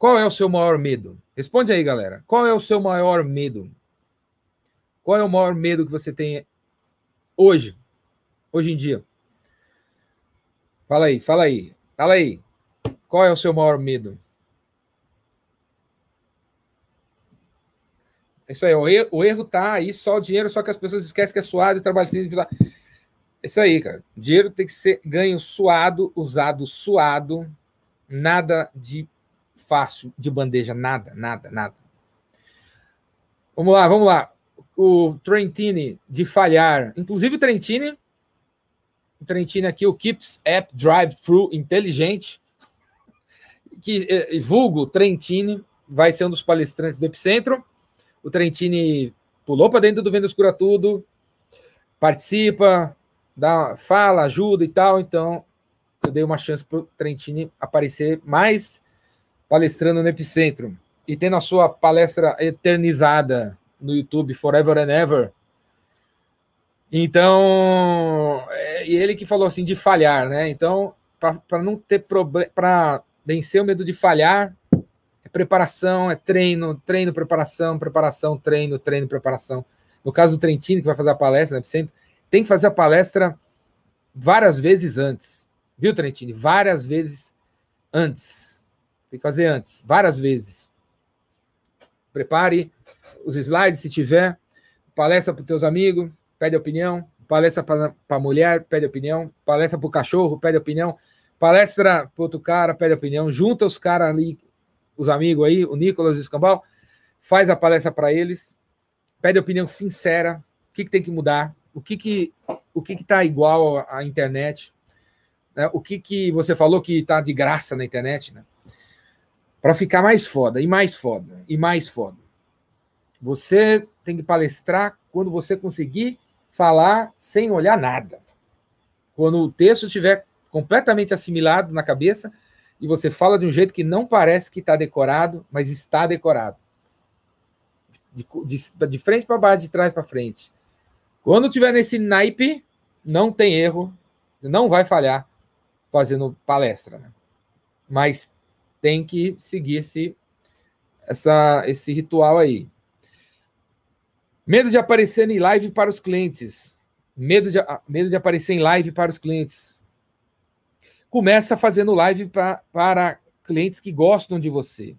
qual 0.05 0.19
é 0.19 0.27
o 0.27 0.31
seu 0.31 0.51
maior 0.51 0.77
medo? 0.77 1.19
Responde 1.35 1.73
aí, 1.73 1.83
galera. 1.83 2.23
Qual 2.27 2.47
é 2.47 2.53
o 2.53 2.61
seu 2.61 2.79
maior 2.79 3.25
medo? 3.25 3.75
Qual 5.03 5.19
é 5.19 5.23
o 5.23 5.29
maior 5.31 5.55
medo 5.55 5.87
que 5.87 5.91
você 5.91 6.13
tem 6.13 6.47
hoje? 7.35 7.75
Hoje 8.53 8.71
em 8.71 8.77
dia? 8.77 9.03
Fala 10.87 11.07
aí, 11.07 11.21
fala 11.21 11.45
aí. 11.45 11.75
Fala 11.97 12.13
aí. 12.13 12.39
Qual 13.09 13.25
é 13.25 13.33
o 13.33 13.37
seu 13.37 13.55
maior 13.55 13.79
medo? 13.79 14.19
É 18.47 18.53
isso 18.53 18.67
aí, 18.67 18.75
o 18.75 19.25
erro, 19.25 19.45
tá 19.47 19.73
aí, 19.73 19.95
só 19.95 20.19
o 20.19 20.21
dinheiro, 20.21 20.51
só 20.51 20.63
que 20.63 20.71
as 20.71 20.77
pessoas 20.77 21.07
esquecem 21.07 21.33
que 21.33 21.39
é 21.39 21.43
suado 21.43 21.79
e 21.79 21.83
trabalho 21.83 22.11
É 23.43 23.47
isso 23.47 23.59
aí, 23.59 23.81
cara. 23.81 24.05
Dinheiro 24.15 24.51
tem 24.51 24.67
que 24.67 24.73
ser 24.73 25.01
ganho 25.03 25.41
suado, 25.41 26.13
usado 26.15 26.67
suado, 26.67 27.51
nada 28.07 28.71
de 28.75 29.09
fácil, 29.57 30.13
de 30.19 30.31
bandeja, 30.31 30.75
nada, 30.75 31.13
nada, 31.15 31.51
nada. 31.51 31.75
Vamos 33.57 33.75
lá, 33.75 33.89
vamos 33.89 34.07
lá. 34.07 34.33
O 34.77 35.17
Trentini 35.23 35.99
de 36.09 36.25
falhar, 36.25 36.93
inclusive 36.97 37.37
o 37.37 37.39
Trentini, 37.39 37.97
o 39.21 39.25
Trentini 39.25 39.67
aqui, 39.67 39.87
o 39.87 39.95
Keeps 39.95 40.41
App 40.45 40.75
Drive-Thru 40.75 41.51
inteligente, 41.53 42.41
que 43.81 44.07
eh, 44.11 44.39
vulgo 44.41 44.87
Trentini, 44.87 45.65
vai 45.89 46.13
ser 46.13 46.25
um 46.25 46.31
dos 46.31 46.43
palestrantes 46.43 46.99
do 46.99 47.07
Epicentro 47.07 47.65
o 48.25 48.31
Trentini 48.31 49.15
pulou 49.45 49.69
para 49.69 49.81
dentro 49.81 50.03
do 50.03 50.11
Vendas 50.11 50.33
Cura 50.33 50.51
Tudo, 50.51 51.05
participa, 52.01 52.97
dá, 53.37 53.77
fala, 53.77 54.23
ajuda 54.23 54.65
e 54.65 54.69
tal. 54.69 54.99
Então, 54.99 55.45
eu 56.03 56.11
dei 56.11 56.25
uma 56.25 56.39
chance 56.39 56.65
para 56.65 56.79
o 56.79 56.89
Trentini 56.97 57.53
aparecer 57.61 58.21
mais 58.25 58.81
palestrando 59.55 60.03
no 60.03 60.09
Epicentro. 60.09 60.77
E 61.07 61.17
tendo 61.17 61.37
a 61.37 61.41
sua 61.41 61.69
palestra 61.69 62.35
eternizada 62.41 63.57
no 63.81 63.95
YouTube, 63.95 64.35
Forever 64.35 64.79
and 64.79 64.91
Ever. 64.91 65.33
Então, 66.91 68.45
é, 68.51 68.89
e 68.89 68.97
ele 68.97 69.15
que 69.15 69.25
falou 69.25 69.47
assim 69.47 69.65
de 69.65 69.77
falhar, 69.77 70.29
né? 70.29 70.49
Então, 70.49 70.93
para 71.21 71.63
não 71.63 71.77
ter 71.77 72.01
problema, 72.01 72.51
para 72.53 73.01
vencer 73.25 73.63
o 73.63 73.65
medo 73.65 73.85
de 73.85 73.93
falhar, 73.93 74.53
preparação, 75.31 76.11
é 76.11 76.17
treino, 76.17 76.75
treino, 76.85 77.13
preparação, 77.13 77.79
preparação, 77.79 78.37
treino, 78.37 78.77
treino, 78.77 79.07
preparação. 79.07 79.65
No 80.05 80.13
caso 80.13 80.37
do 80.37 80.41
Trentino, 80.41 80.81
que 80.81 80.87
vai 80.87 80.97
fazer 80.97 81.11
a 81.11 81.15
palestra, 81.15 81.59
né, 81.59 81.63
sempre, 81.63 81.95
tem 82.29 82.43
que 82.43 82.49
fazer 82.49 82.67
a 82.67 82.73
palestra 82.73 83.39
várias 84.13 84.59
vezes 84.59 84.99
antes. 84.99 85.49
Viu, 85.79 85.95
Trentino? 85.95 86.35
Várias 86.35 86.85
vezes 86.85 87.33
antes. 87.93 88.54
Tem 89.15 89.19
que 89.21 89.23
fazer 89.23 89.47
antes, 89.47 89.85
várias 89.87 90.19
vezes. 90.19 90.73
Prepare 92.13 92.73
os 93.25 93.37
slides, 93.37 93.79
se 93.79 93.89
tiver. 93.89 94.37
Palestra 94.93 95.33
para 95.33 95.43
os 95.43 95.47
teus 95.47 95.63
amigos, 95.63 96.11
pede 96.37 96.57
opinião. 96.57 97.09
Palestra 97.29 97.63
para 97.63 97.95
a 98.09 98.19
mulher, 98.19 98.65
pede 98.65 98.87
opinião. 98.87 99.33
Palestra 99.45 99.79
para 99.79 99.87
o 99.87 99.91
cachorro, 99.91 100.37
pede 100.37 100.59
opinião. 100.59 100.99
Palestra 101.39 102.11
para 102.13 102.23
outro 102.25 102.41
cara, 102.41 102.75
pede 102.75 102.93
opinião. 102.93 103.31
Junta 103.31 103.65
os 103.65 103.79
caras 103.79 104.09
ali 104.09 104.37
os 104.97 105.09
amigos 105.09 105.47
aí, 105.47 105.65
o 105.65 105.77
Nicolas 105.77 106.19
Escambal, 106.19 106.65
faz 107.21 107.49
a 107.49 107.55
palestra 107.55 107.93
para 107.93 108.13
eles, 108.13 108.53
pede 109.23 109.39
opinião 109.39 109.65
sincera, 109.65 110.43
o 110.71 110.75
que, 110.75 110.85
que 110.85 110.91
tem 110.91 111.03
que 111.03 111.13
mudar, 111.13 111.55
o 111.73 111.81
que 111.81 111.97
que 111.97 112.35
o 112.75 112.83
que 112.83 112.95
está 112.95 113.25
igual 113.25 113.87
à 113.89 114.03
internet, 114.03 114.75
né? 115.55 115.71
o 115.73 115.81
que, 115.81 116.01
que 116.01 116.33
você 116.33 116.57
falou 116.57 116.83
que 116.83 116.99
está 116.99 117.21
de 117.21 117.33
graça 117.33 117.77
na 117.77 117.85
internet, 117.85 118.35
né? 118.35 118.45
Para 119.65 119.73
ficar 119.75 120.03
mais 120.03 120.27
foda, 120.27 120.61
e 120.61 120.67
mais 120.67 120.95
foda, 120.95 121.43
e 121.49 121.57
mais 121.57 121.89
foda. 121.89 122.19
Você 123.19 123.89
tem 124.05 124.15
que 124.15 124.23
palestrar 124.23 124.99
quando 125.11 125.31
você 125.31 125.57
conseguir 125.57 126.19
falar 126.51 127.15
sem 127.19 127.51
olhar 127.51 127.79
nada. 127.79 128.21
Quando 129.17 129.39
o 129.39 129.51
texto 129.51 129.87
estiver 129.87 130.27
completamente 130.51 131.15
assimilado 131.15 131.73
na 131.73 131.83
cabeça 131.83 132.31
e 132.79 132.87
você 132.87 133.11
fala 133.11 133.39
de 133.39 133.47
um 133.47 133.51
jeito 133.51 133.73
que 133.73 133.83
não 133.83 134.07
parece 134.07 134.51
que 134.51 134.61
está 134.61 134.77
decorado, 134.77 135.47
mas 135.51 135.71
está 135.71 136.07
decorado. 136.07 136.59
De, 138.13 138.27
de, 138.45 138.87
de 138.87 138.99
frente 138.99 139.25
para 139.25 139.39
baixo, 139.39 139.63
de 139.63 139.71
trás 139.71 139.91
para 139.95 140.05
frente. 140.05 140.53
Quando 141.23 141.49
tiver 141.49 141.73
nesse 141.73 141.99
naipe, 141.99 142.63
não 143.03 143.33
tem 143.33 143.55
erro, 143.55 143.97
não 144.43 144.69
vai 144.69 144.85
falhar 144.85 145.27
fazendo 145.91 146.37
palestra, 146.45 146.99
né? 146.99 147.11
Mas 147.89 148.29
tem 148.85 149.03
que 149.03 149.35
seguir 149.39 149.77
esse, 149.77 150.15
essa, 151.09 151.63
esse 151.65 151.91
ritual 151.91 152.37
aí. 152.37 152.69
Medo 154.47 154.69
de 154.69 154.77
aparecer 154.77 155.31
em 155.31 155.39
live 155.39 155.71
para 155.71 155.89
os 155.89 155.99
clientes. 155.99 156.77
Medo 157.17 157.51
de, 157.51 157.57
medo 157.89 158.11
de 158.11 158.17
aparecer 158.17 158.53
em 158.53 158.59
live 158.59 158.93
para 158.93 159.11
os 159.11 159.17
clientes. 159.17 159.81
Começa 161.09 161.57
fazendo 161.57 161.95
live 161.95 162.27
pra, 162.27 162.63
para 162.71 163.19
clientes 163.43 163.81
que 163.81 163.91
gostam 163.91 164.39
de 164.39 164.51
você. 164.51 164.95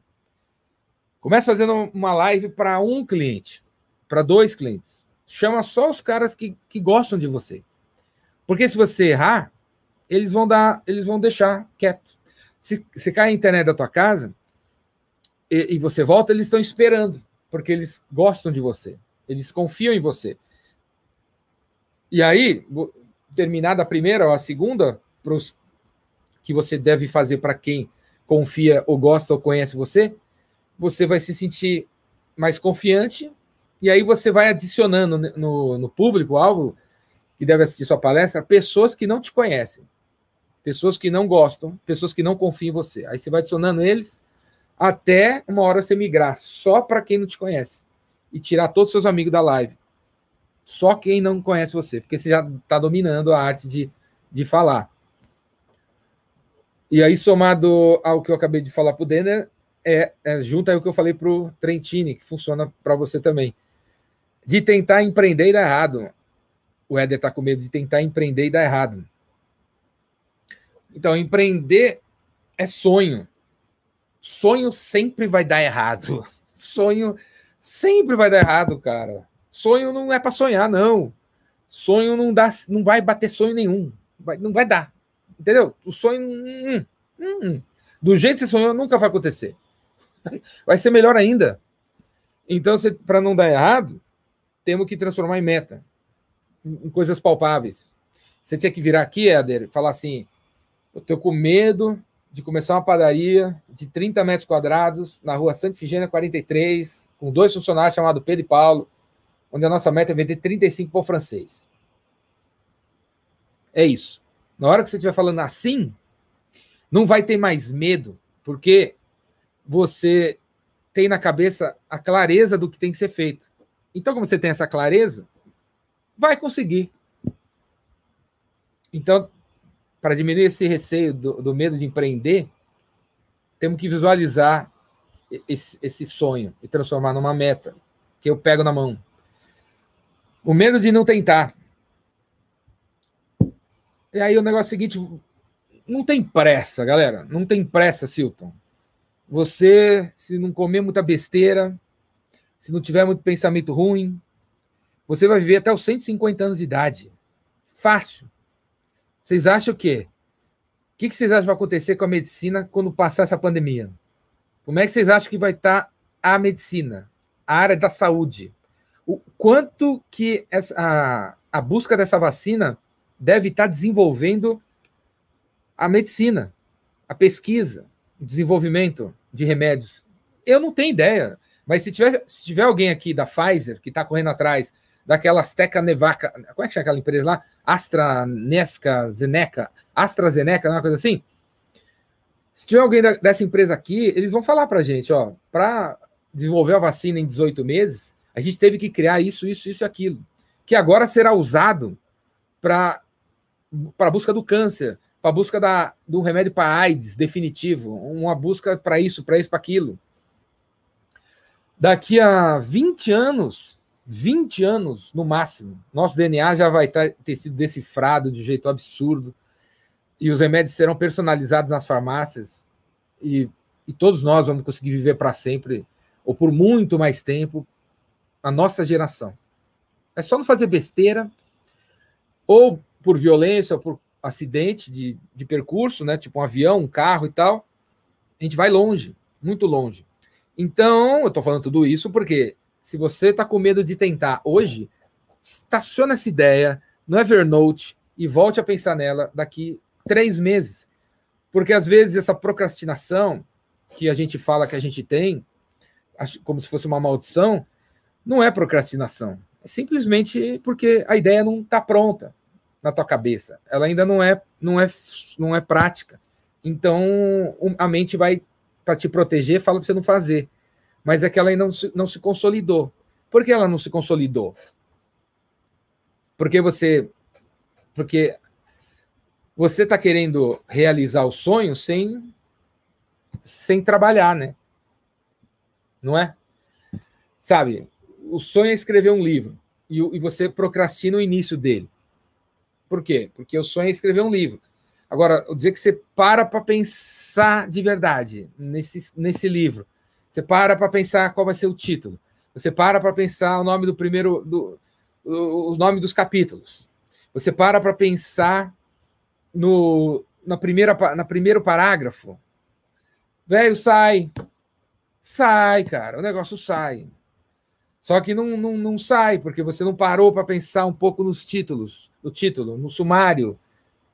Começa 1.22 1.52
fazendo 1.52 1.92
uma 1.94 2.12
live 2.12 2.50
para 2.50 2.80
um 2.80 3.06
cliente, 3.06 3.64
para 4.10 4.24
dois 4.24 4.56
clientes. 4.56 5.06
Chama 5.28 5.62
só 5.62 5.92
os 5.92 6.02
caras 6.02 6.34
que, 6.34 6.58
que 6.68 6.80
gostam 6.80 7.20
de 7.20 7.28
você. 7.28 7.64
Porque 8.48 8.68
se 8.68 8.78
você 8.78 9.10
errar, 9.10 9.52
eles 10.10 10.32
vão 10.32 10.48
dar, 10.48 10.82
eles 10.88 11.06
vão 11.06 11.20
deixar 11.20 11.70
quieto. 11.78 12.25
Se, 12.66 12.84
se 12.96 13.12
cai 13.12 13.30
a 13.30 13.32
internet 13.32 13.68
da 13.68 13.76
tua 13.76 13.88
casa 13.88 14.34
e, 15.52 15.76
e 15.76 15.78
você 15.78 16.04
volta, 16.04 16.34
eles 16.34 16.48
estão 16.48 16.60
esperando, 16.60 17.24
porque 17.52 17.72
eles 17.72 18.04
gostam 18.12 18.52
de 18.52 18.60
você. 18.60 18.98
Eles 19.30 19.52
confiam 19.52 19.94
em 19.94 20.00
você. 20.00 20.36
E 22.12 22.24
aí, 22.24 22.66
terminada 23.36 23.84
a 23.84 23.86
primeira 23.86 24.26
ou 24.26 24.34
a 24.34 24.40
segunda, 24.40 25.00
pros, 25.22 25.56
que 26.42 26.56
você 26.56 26.76
deve 26.76 27.08
fazer 27.08 27.38
para 27.38 27.54
quem 27.54 27.88
confia 28.26 28.84
ou 28.88 28.98
gosta 28.98 29.36
ou 29.36 29.40
conhece 29.40 29.76
você, 29.76 30.16
você 30.76 31.06
vai 31.06 31.20
se 31.20 31.36
sentir 31.36 31.88
mais 32.36 32.58
confiante 32.58 33.32
e 33.80 33.92
aí 33.92 34.02
você 34.02 34.32
vai 34.32 34.50
adicionando 34.50 35.20
no, 35.38 35.78
no 35.78 35.88
público-alvo 35.88 36.76
que 37.38 37.46
deve 37.46 37.62
assistir 37.62 37.86
sua 37.86 38.00
palestra 38.00 38.42
pessoas 38.42 38.96
que 38.96 39.06
não 39.06 39.22
te 39.22 39.32
conhecem, 39.32 39.88
pessoas 40.66 40.98
que 40.98 41.12
não 41.12 41.28
gostam, 41.28 41.80
pessoas 41.86 42.12
que 42.12 42.24
não 42.24 42.36
confiam 42.36 42.70
em 42.70 42.74
você. 42.74 43.06
Aí 43.06 43.20
você 43.20 43.30
vai 43.30 43.42
adicionando 43.42 43.84
eles 43.84 44.24
até 44.78 45.44
uma 45.48 45.62
hora 45.62 45.80
você 45.80 45.96
migrar 45.96 46.36
só 46.38 46.82
para 46.82 47.04
quem 47.04 47.20
não 47.20 47.28
te 47.28 47.38
conhece 47.38 47.86
e 48.34 48.40
tirar 48.40 48.70
todos 48.70 48.88
os 48.88 48.92
seus 48.92 49.06
amigos 49.06 49.32
da 49.32 49.42
live. 49.42 49.78
Só 50.64 50.96
quem 50.96 51.22
não 51.22 51.40
conhece 51.40 51.72
você, 51.72 52.02
porque 52.02 52.18
você 52.18 52.30
já 52.30 52.42
está 52.44 52.80
dominando 52.80 53.32
a 53.32 53.40
arte 53.40 53.70
de, 53.70 53.88
de 54.32 54.44
falar. 54.44 54.90
E 56.90 57.04
aí, 57.04 57.16
somado 57.16 58.02
ao 58.04 58.24
que 58.24 58.32
eu 58.32 58.36
acabei 58.36 58.60
de 58.60 58.72
falar 58.72 58.94
para 58.94 59.04
o 59.04 59.06
Denner, 59.06 59.48
é, 59.86 60.14
é, 60.24 60.42
junto 60.42 60.72
aí 60.72 60.78
o 60.78 60.82
que 60.82 60.88
eu 60.88 60.94
falei 60.94 61.14
para 61.14 61.30
o 61.30 61.52
Trentini, 61.62 62.16
que 62.16 62.26
funciona 62.26 62.74
para 62.84 62.96
você 62.96 63.20
também. 63.20 63.54
De 64.44 64.62
tentar 64.62 65.04
empreender 65.04 65.50
e 65.50 65.54
dar 65.54 65.62
errado. 65.62 66.10
O 66.90 66.98
Éder 66.98 67.18
está 67.18 67.30
com 67.30 67.44
medo 67.44 67.62
de 67.62 67.70
tentar 67.70 68.02
empreender 68.02 68.46
e 68.46 68.50
dar 68.50 68.64
errado. 68.64 69.06
Então, 70.96 71.16
empreender 71.16 72.00
é 72.58 72.66
sonho. 72.66 73.28
Sonho 74.22 74.72
sempre 74.72 75.28
vai 75.28 75.44
dar 75.44 75.62
errado. 75.62 76.24
Sonho 76.56 77.18
sempre 77.60 78.16
vai 78.16 78.30
dar 78.30 78.40
errado, 78.40 78.80
cara. 78.80 79.28
Sonho 79.52 79.92
não 79.92 80.12
é 80.12 80.20
para 80.20 80.32
sonhar, 80.32 80.70
não. 80.70 81.14
Sonho 81.68 82.16
não 82.16 82.34
dá, 82.34 82.50
não 82.70 82.84
vai 82.84 83.02
bater 83.02 83.30
sonho 83.30 83.54
nenhum. 83.54 83.92
Vai, 84.18 84.38
não 84.38 84.54
vai 84.54 84.66
dar. 84.66 84.94
Entendeu? 85.40 85.76
O 85.84 85.92
sonho. 85.92 86.22
Hum, 86.22 86.86
hum, 87.20 87.40
hum. 87.44 87.62
Do 88.02 88.16
jeito 88.16 88.36
que 88.36 88.46
você 88.46 88.48
sonhou, 88.48 88.74
nunca 88.74 88.98
vai 88.98 89.10
acontecer. 89.10 89.56
Vai 90.66 90.78
ser 90.78 90.90
melhor 90.90 91.16
ainda. 91.16 91.60
Então, 92.48 92.78
para 93.06 93.22
não 93.22 93.36
dar 93.36 93.50
errado, 93.50 94.02
temos 94.64 94.88
que 94.88 94.98
transformar 94.98 95.38
em 95.38 95.42
meta, 95.42 95.84
em 96.64 96.90
coisas 96.90 97.20
palpáveis. 97.20 97.92
Você 98.44 98.58
tinha 98.58 98.72
que 98.72 98.82
virar 98.82 99.02
aqui, 99.02 99.30
Éder, 99.30 99.70
falar 99.70 99.90
assim: 99.92 100.28
eu 100.96 101.02
estou 101.02 101.18
com 101.18 101.34
medo 101.34 102.02
de 102.32 102.42
começar 102.42 102.74
uma 102.74 102.84
padaria 102.84 103.62
de 103.70 103.86
30 103.86 104.24
metros 104.24 104.46
quadrados 104.46 105.22
na 105.22 105.36
rua 105.36 105.54
Santa 105.54 105.78
Figênia 105.78 106.08
43, 106.08 107.10
com 107.18 107.32
dois 107.32 107.54
funcionários 107.54 107.94
chamados 107.94 108.24
Pedro 108.24 108.46
e 108.46 108.48
Paulo, 108.48 108.90
onde 109.52 109.66
a 109.66 109.70
nossa 109.70 109.92
meta 109.92 110.14
é 110.14 110.16
vender 110.16 110.38
35 110.38 110.90
por 110.90 111.04
francês. 111.04 111.68
É 113.74 113.86
isso. 113.86 114.22
Na 114.58 114.70
hora 114.70 114.84
que 114.84 114.90
você 114.90 114.96
estiver 114.96 115.14
falando 115.14 115.40
assim, 115.40 115.94
não 116.90 117.06
vai 117.06 117.24
ter 117.24 117.36
mais 117.36 117.70
medo, 117.70 118.18
porque 118.42 118.96
você 119.66 120.40
tem 120.94 121.10
na 121.10 121.20
cabeça 121.20 121.76
a 121.90 122.00
clareza 122.00 122.58
do 122.58 122.70
que 122.70 122.80
tem 122.80 122.92
que 122.92 122.98
ser 122.98 123.10
feito. 123.10 123.52
Então, 123.94 124.14
como 124.14 124.26
você 124.26 124.40
tem 124.40 124.50
essa 124.50 124.66
clareza, 124.66 125.28
vai 126.18 126.38
conseguir. 126.38 126.90
Então, 128.94 129.30
para 130.06 130.14
diminuir 130.14 130.44
esse 130.44 130.68
receio 130.68 131.12
do, 131.12 131.42
do, 131.42 131.56
medo 131.56 131.80
de 131.80 131.84
empreender, 131.84 132.48
temos 133.58 133.80
que 133.80 133.90
visualizar 133.90 134.72
esse, 135.50 135.80
esse 135.82 136.06
sonho 136.06 136.54
e 136.62 136.68
transformar 136.68 137.12
numa 137.12 137.34
meta 137.34 137.76
que 138.22 138.30
eu 138.30 138.38
pego 138.38 138.64
na 138.64 138.72
mão. 138.72 139.02
O 140.44 140.54
medo 140.54 140.80
de 140.80 140.92
não 140.92 141.04
tentar. 141.04 141.56
E 144.14 144.20
aí 144.20 144.38
o 144.38 144.44
negócio 144.44 144.66
é 144.66 144.68
o 144.68 144.70
seguinte, 144.70 145.20
não 145.88 146.06
tem 146.06 146.24
pressa, 146.24 146.86
galera. 146.86 147.26
Não 147.28 147.44
tem 147.44 147.66
pressa, 147.66 148.06
Silton. 148.06 148.54
Você, 149.28 150.14
se 150.16 150.38
não 150.38 150.52
comer 150.52 150.82
muita 150.82 151.02
besteira, 151.02 151.76
se 152.60 152.72
não 152.72 152.80
tiver 152.80 153.06
muito 153.06 153.24
pensamento 153.24 153.74
ruim, 153.74 154.22
você 155.08 155.28
vai 155.28 155.40
viver 155.40 155.56
até 155.56 155.74
os 155.74 155.84
150 155.84 156.44
anos 156.44 156.60
de 156.60 156.64
idade. 156.64 157.12
Fácil. 157.66 158.30
Vocês 159.26 159.48
acham 159.48 159.74
o 159.74 159.78
quê? 159.78 160.08
O 160.94 160.98
que 161.00 161.10
vocês 161.10 161.32
acham 161.32 161.42
que 161.42 161.48
vai 161.48 161.56
acontecer 161.56 161.96
com 161.96 162.06
a 162.06 162.08
medicina 162.08 162.64
quando 162.64 162.94
passar 162.94 163.24
essa 163.24 163.36
pandemia? 163.36 163.90
Como 164.64 164.80
é 164.80 164.86
que 164.86 164.92
vocês 164.92 165.10
acham 165.10 165.32
que 165.32 165.38
vai 165.40 165.50
estar 165.50 165.92
a 166.22 166.38
medicina, 166.38 167.10
a 167.46 167.58
área 167.58 167.76
da 167.76 167.90
saúde? 167.90 168.54
O 169.04 169.20
quanto 169.36 170.00
que 170.12 170.46
essa, 170.52 170.76
a, 170.78 171.36
a 171.52 171.60
busca 171.60 171.98
dessa 171.98 172.20
vacina 172.20 172.78
deve 173.20 173.50
estar 173.50 173.66
desenvolvendo 173.66 174.62
a 175.76 175.90
medicina, 175.90 176.54
a 177.10 177.16
pesquisa, 177.16 177.88
o 178.22 178.26
desenvolvimento 178.26 179.12
de 179.34 179.44
remédios? 179.44 180.06
Eu 180.46 180.60
não 180.60 180.72
tenho 180.72 180.92
ideia. 180.92 181.40
Mas 181.66 181.82
se 181.82 181.92
tiver, 181.92 182.24
se 182.28 182.44
tiver 182.44 182.62
alguém 182.62 182.92
aqui 182.92 183.12
da 183.12 183.26
Pfizer 183.26 183.82
que 183.82 183.90
está 183.90 184.06
correndo 184.06 184.30
atrás 184.30 184.72
daquela 185.06 185.42
Azteca 185.42 185.82
Nevaca, 185.82 186.32
como 186.56 186.66
é 186.66 186.68
que 186.68 186.74
chama 186.74 186.82
aquela 186.82 187.00
empresa 187.00 187.26
lá? 187.26 187.44
AstraNesca, 187.64 189.12
Zeneca, 189.12 189.70
AstraZeneca, 189.96 190.70
uma 190.70 190.82
coisa 190.82 190.96
assim? 190.96 191.22
Se 192.54 192.66
tiver 192.66 192.82
alguém 192.82 193.02
da, 193.02 193.14
dessa 193.14 193.44
empresa 193.44 193.74
aqui, 193.74 194.06
eles 194.16 194.32
vão 194.32 194.42
falar 194.42 194.66
para 194.68 194.80
a 194.80 194.84
gente, 194.84 195.12
ó, 195.14 195.34
para 195.52 195.98
desenvolver 196.34 196.76
a 196.76 196.80
vacina 196.80 197.20
em 197.20 197.26
18 197.26 197.64
meses, 197.64 198.16
a 198.34 198.42
gente 198.42 198.58
teve 198.58 198.78
que 198.78 198.90
criar 198.90 199.22
isso, 199.22 199.48
isso, 199.48 199.70
isso 199.70 199.84
e 199.84 199.86
aquilo, 199.86 200.26
que 200.66 200.76
agora 200.76 201.06
será 201.08 201.34
usado 201.34 201.98
para 202.60 203.02
a 204.00 204.12
busca 204.12 204.34
do 204.34 204.44
câncer, 204.44 204.98
para 205.22 205.32
busca 205.32 205.60
da, 205.60 205.94
um 206.08 206.22
remédio 206.22 206.52
para 206.52 206.80
AIDS 206.80 207.16
definitivo, 207.16 207.96
uma 207.96 208.36
busca 208.36 208.78
para 208.78 209.00
isso, 209.00 209.24
para 209.24 209.38
isso, 209.38 209.50
para 209.50 209.60
aquilo. 209.60 210.00
Daqui 211.78 212.20
a 212.20 212.58
20 212.58 213.12
anos, 213.12 213.78
20 214.06 214.64
anos 214.64 215.12
no 215.14 215.26
máximo, 215.26 215.84
nosso 215.94 216.16
DNA 216.16 216.56
já 216.56 216.70
vai 216.70 216.88
ter 216.88 217.36
sido 217.36 217.56
decifrado 217.56 218.32
de 218.32 218.44
jeito 218.44 218.70
absurdo 218.70 219.34
e 220.20 220.30
os 220.30 220.40
remédios 220.40 220.76
serão 220.76 220.96
personalizados 220.96 221.72
nas 221.72 221.88
farmácias 221.88 222.66
e, 223.22 223.50
e 223.88 223.94
todos 223.94 224.22
nós 224.22 224.48
vamos 224.48 224.64
conseguir 224.64 224.92
viver 224.92 225.16
para 225.16 225.34
sempre 225.34 225.86
ou 226.24 226.36
por 226.36 226.52
muito 226.52 227.00
mais 227.00 227.24
tempo 227.24 227.66
a 228.42 228.52
nossa 228.52 228.86
geração. 228.86 229.36
É 230.16 230.22
só 230.22 230.38
não 230.38 230.46
fazer 230.46 230.68
besteira 230.68 231.30
ou 232.46 232.80
por 233.02 233.18
violência 233.18 233.76
ou 233.76 233.82
por 233.82 234.00
acidente 234.22 234.92
de, 234.92 235.18
de 235.36 235.46
percurso, 235.46 236.06
né? 236.06 236.18
Tipo 236.18 236.40
um 236.40 236.44
avião, 236.44 236.80
um 236.80 236.88
carro 236.88 237.26
e 237.26 237.32
tal, 237.32 237.68
a 238.40 238.44
gente 238.44 238.56
vai 238.56 238.70
longe, 238.70 239.16
muito 239.42 239.66
longe. 239.66 240.06
Então, 240.58 241.22
eu 241.22 241.28
estou 241.28 241.44
falando 241.44 241.64
tudo 241.64 241.86
isso 241.86 242.10
porque 242.10 242.56
se 242.86 242.98
você 242.98 243.30
está 243.30 243.44
com 243.44 243.58
medo 243.58 243.84
de 243.84 243.96
tentar 243.96 244.42
hoje, 244.44 244.88
estaciona 245.42 246.14
essa 246.14 246.30
ideia 246.30 246.80
no 247.08 247.20
Evernote 247.20 247.98
e 248.16 248.28
volte 248.28 248.60
a 248.60 248.64
pensar 248.64 248.96
nela 248.96 249.32
daqui 249.34 249.82
três 250.08 250.38
meses. 250.38 250.88
Porque 251.52 251.74
às 251.74 251.88
vezes 251.88 252.16
essa 252.16 252.36
procrastinação 252.36 253.44
que 253.98 254.08
a 254.08 254.14
gente 254.14 254.38
fala 254.38 254.68
que 254.68 254.76
a 254.76 254.80
gente 254.80 255.02
tem, 255.02 255.44
como 256.44 256.62
se 256.62 256.68
fosse 256.68 256.86
uma 256.86 257.00
maldição, 257.00 257.66
não 258.24 258.44
é 258.44 258.52
procrastinação. 258.52 259.42
É 259.64 259.68
simplesmente 259.68 260.62
porque 260.64 261.04
a 261.08 261.18
ideia 261.18 261.44
não 261.44 261.62
está 261.62 261.82
pronta 261.82 262.36
na 262.84 262.92
tua 262.92 263.04
cabeça. 263.04 263.60
Ela 263.68 263.88
ainda 263.88 264.06
não 264.06 264.22
é, 264.22 264.40
não 264.62 264.80
é, 264.80 264.88
não 265.40 265.56
é 265.56 265.60
prática. 265.60 266.22
Então 266.64 267.58
a 267.80 267.88
mente 267.88 268.16
vai 268.16 268.44
para 268.86 268.96
te 268.96 269.10
proteger, 269.10 269.60
fala 269.60 269.80
para 269.80 269.88
você 269.88 269.94
não 269.96 270.04
fazer. 270.04 270.48
Mas 271.06 271.24
é 271.24 271.30
que 271.30 271.38
ela 271.38 271.56
não 271.56 271.70
se, 271.70 271.92
não 271.94 272.08
se 272.08 272.20
consolidou. 272.20 272.92
Por 273.30 273.46
que 273.46 273.52
ela 273.54 273.68
não 273.68 273.78
se 273.78 273.92
consolidou? 273.92 274.56
Porque 276.36 276.60
você. 276.60 277.08
Porque 277.94 278.36
você 279.56 279.84
está 279.84 279.98
querendo 279.98 280.62
realizar 280.68 281.24
o 281.24 281.32
sonho 281.32 281.76
sem, 281.76 282.34
sem 283.44 283.82
trabalhar, 283.82 284.36
né? 284.36 284.56
Não 286.02 286.18
é? 286.18 286.36
Sabe, 287.40 287.88
o 288.30 288.40
sonho 288.40 288.72
é 288.72 288.74
escrever 288.74 289.12
um 289.12 289.24
livro 289.24 289.58
e, 289.90 290.00
e 290.00 290.20
você 290.20 290.50
procrastina 290.50 291.18
o 291.18 291.22
início 291.22 291.56
dele. 291.56 291.88
Por 292.90 293.02
quê? 293.02 293.32
Porque 293.34 293.58
o 293.58 293.64
sonho 293.64 293.88
é 293.88 293.92
escrever 293.92 294.22
um 294.22 294.32
livro. 294.32 294.60
Agora, 295.10 295.46
dizer 295.56 295.72
que 295.72 295.80
você 295.80 295.94
para 296.16 296.44
para 296.44 296.62
pensar 296.62 297.70
de 297.70 297.82
verdade 297.82 298.50
nesse, 298.58 299.12
nesse 299.16 299.48
livro. 299.48 299.86
Você 300.36 300.42
para 300.42 300.76
para 300.76 300.90
pensar 300.90 301.34
qual 301.34 301.46
vai 301.46 301.56
ser 301.56 301.66
o 301.66 301.74
título. 301.74 302.20
Você 302.54 302.70
para 302.70 303.00
para 303.00 303.14
pensar 303.14 303.58
o 303.58 303.64
nome 303.64 303.86
do 303.86 303.96
primeiro. 303.96 304.44
Do, 304.44 304.78
o, 305.24 305.78
nome 305.78 306.02
dos 306.02 306.12
capítulos. 306.12 306.90
Você 307.34 307.54
para 307.54 307.80
para 307.80 307.94
pensar 307.94 308.76
no, 309.54 310.26
na, 310.46 310.58
primeira, 310.58 310.94
na 311.16 311.24
primeiro 311.24 311.62
parágrafo. 311.62 312.38
Velho, 313.48 313.78
sai. 313.78 314.30
Sai, 315.22 315.86
cara. 315.86 316.20
O 316.20 316.22
negócio 316.22 316.58
sai. 316.58 317.08
Só 318.02 318.20
que 318.20 318.34
não, 318.34 318.58
não, 318.58 318.78
não 318.78 318.98
sai, 318.98 319.40
porque 319.40 319.64
você 319.64 319.86
não 319.86 319.96
parou 319.96 320.34
para 320.34 320.44
pensar 320.44 320.86
um 320.86 320.94
pouco 320.94 321.24
nos 321.24 321.46
títulos, 321.46 322.12
no 322.22 322.30
título, 322.30 322.78
no 322.78 322.90
sumário. 322.90 323.58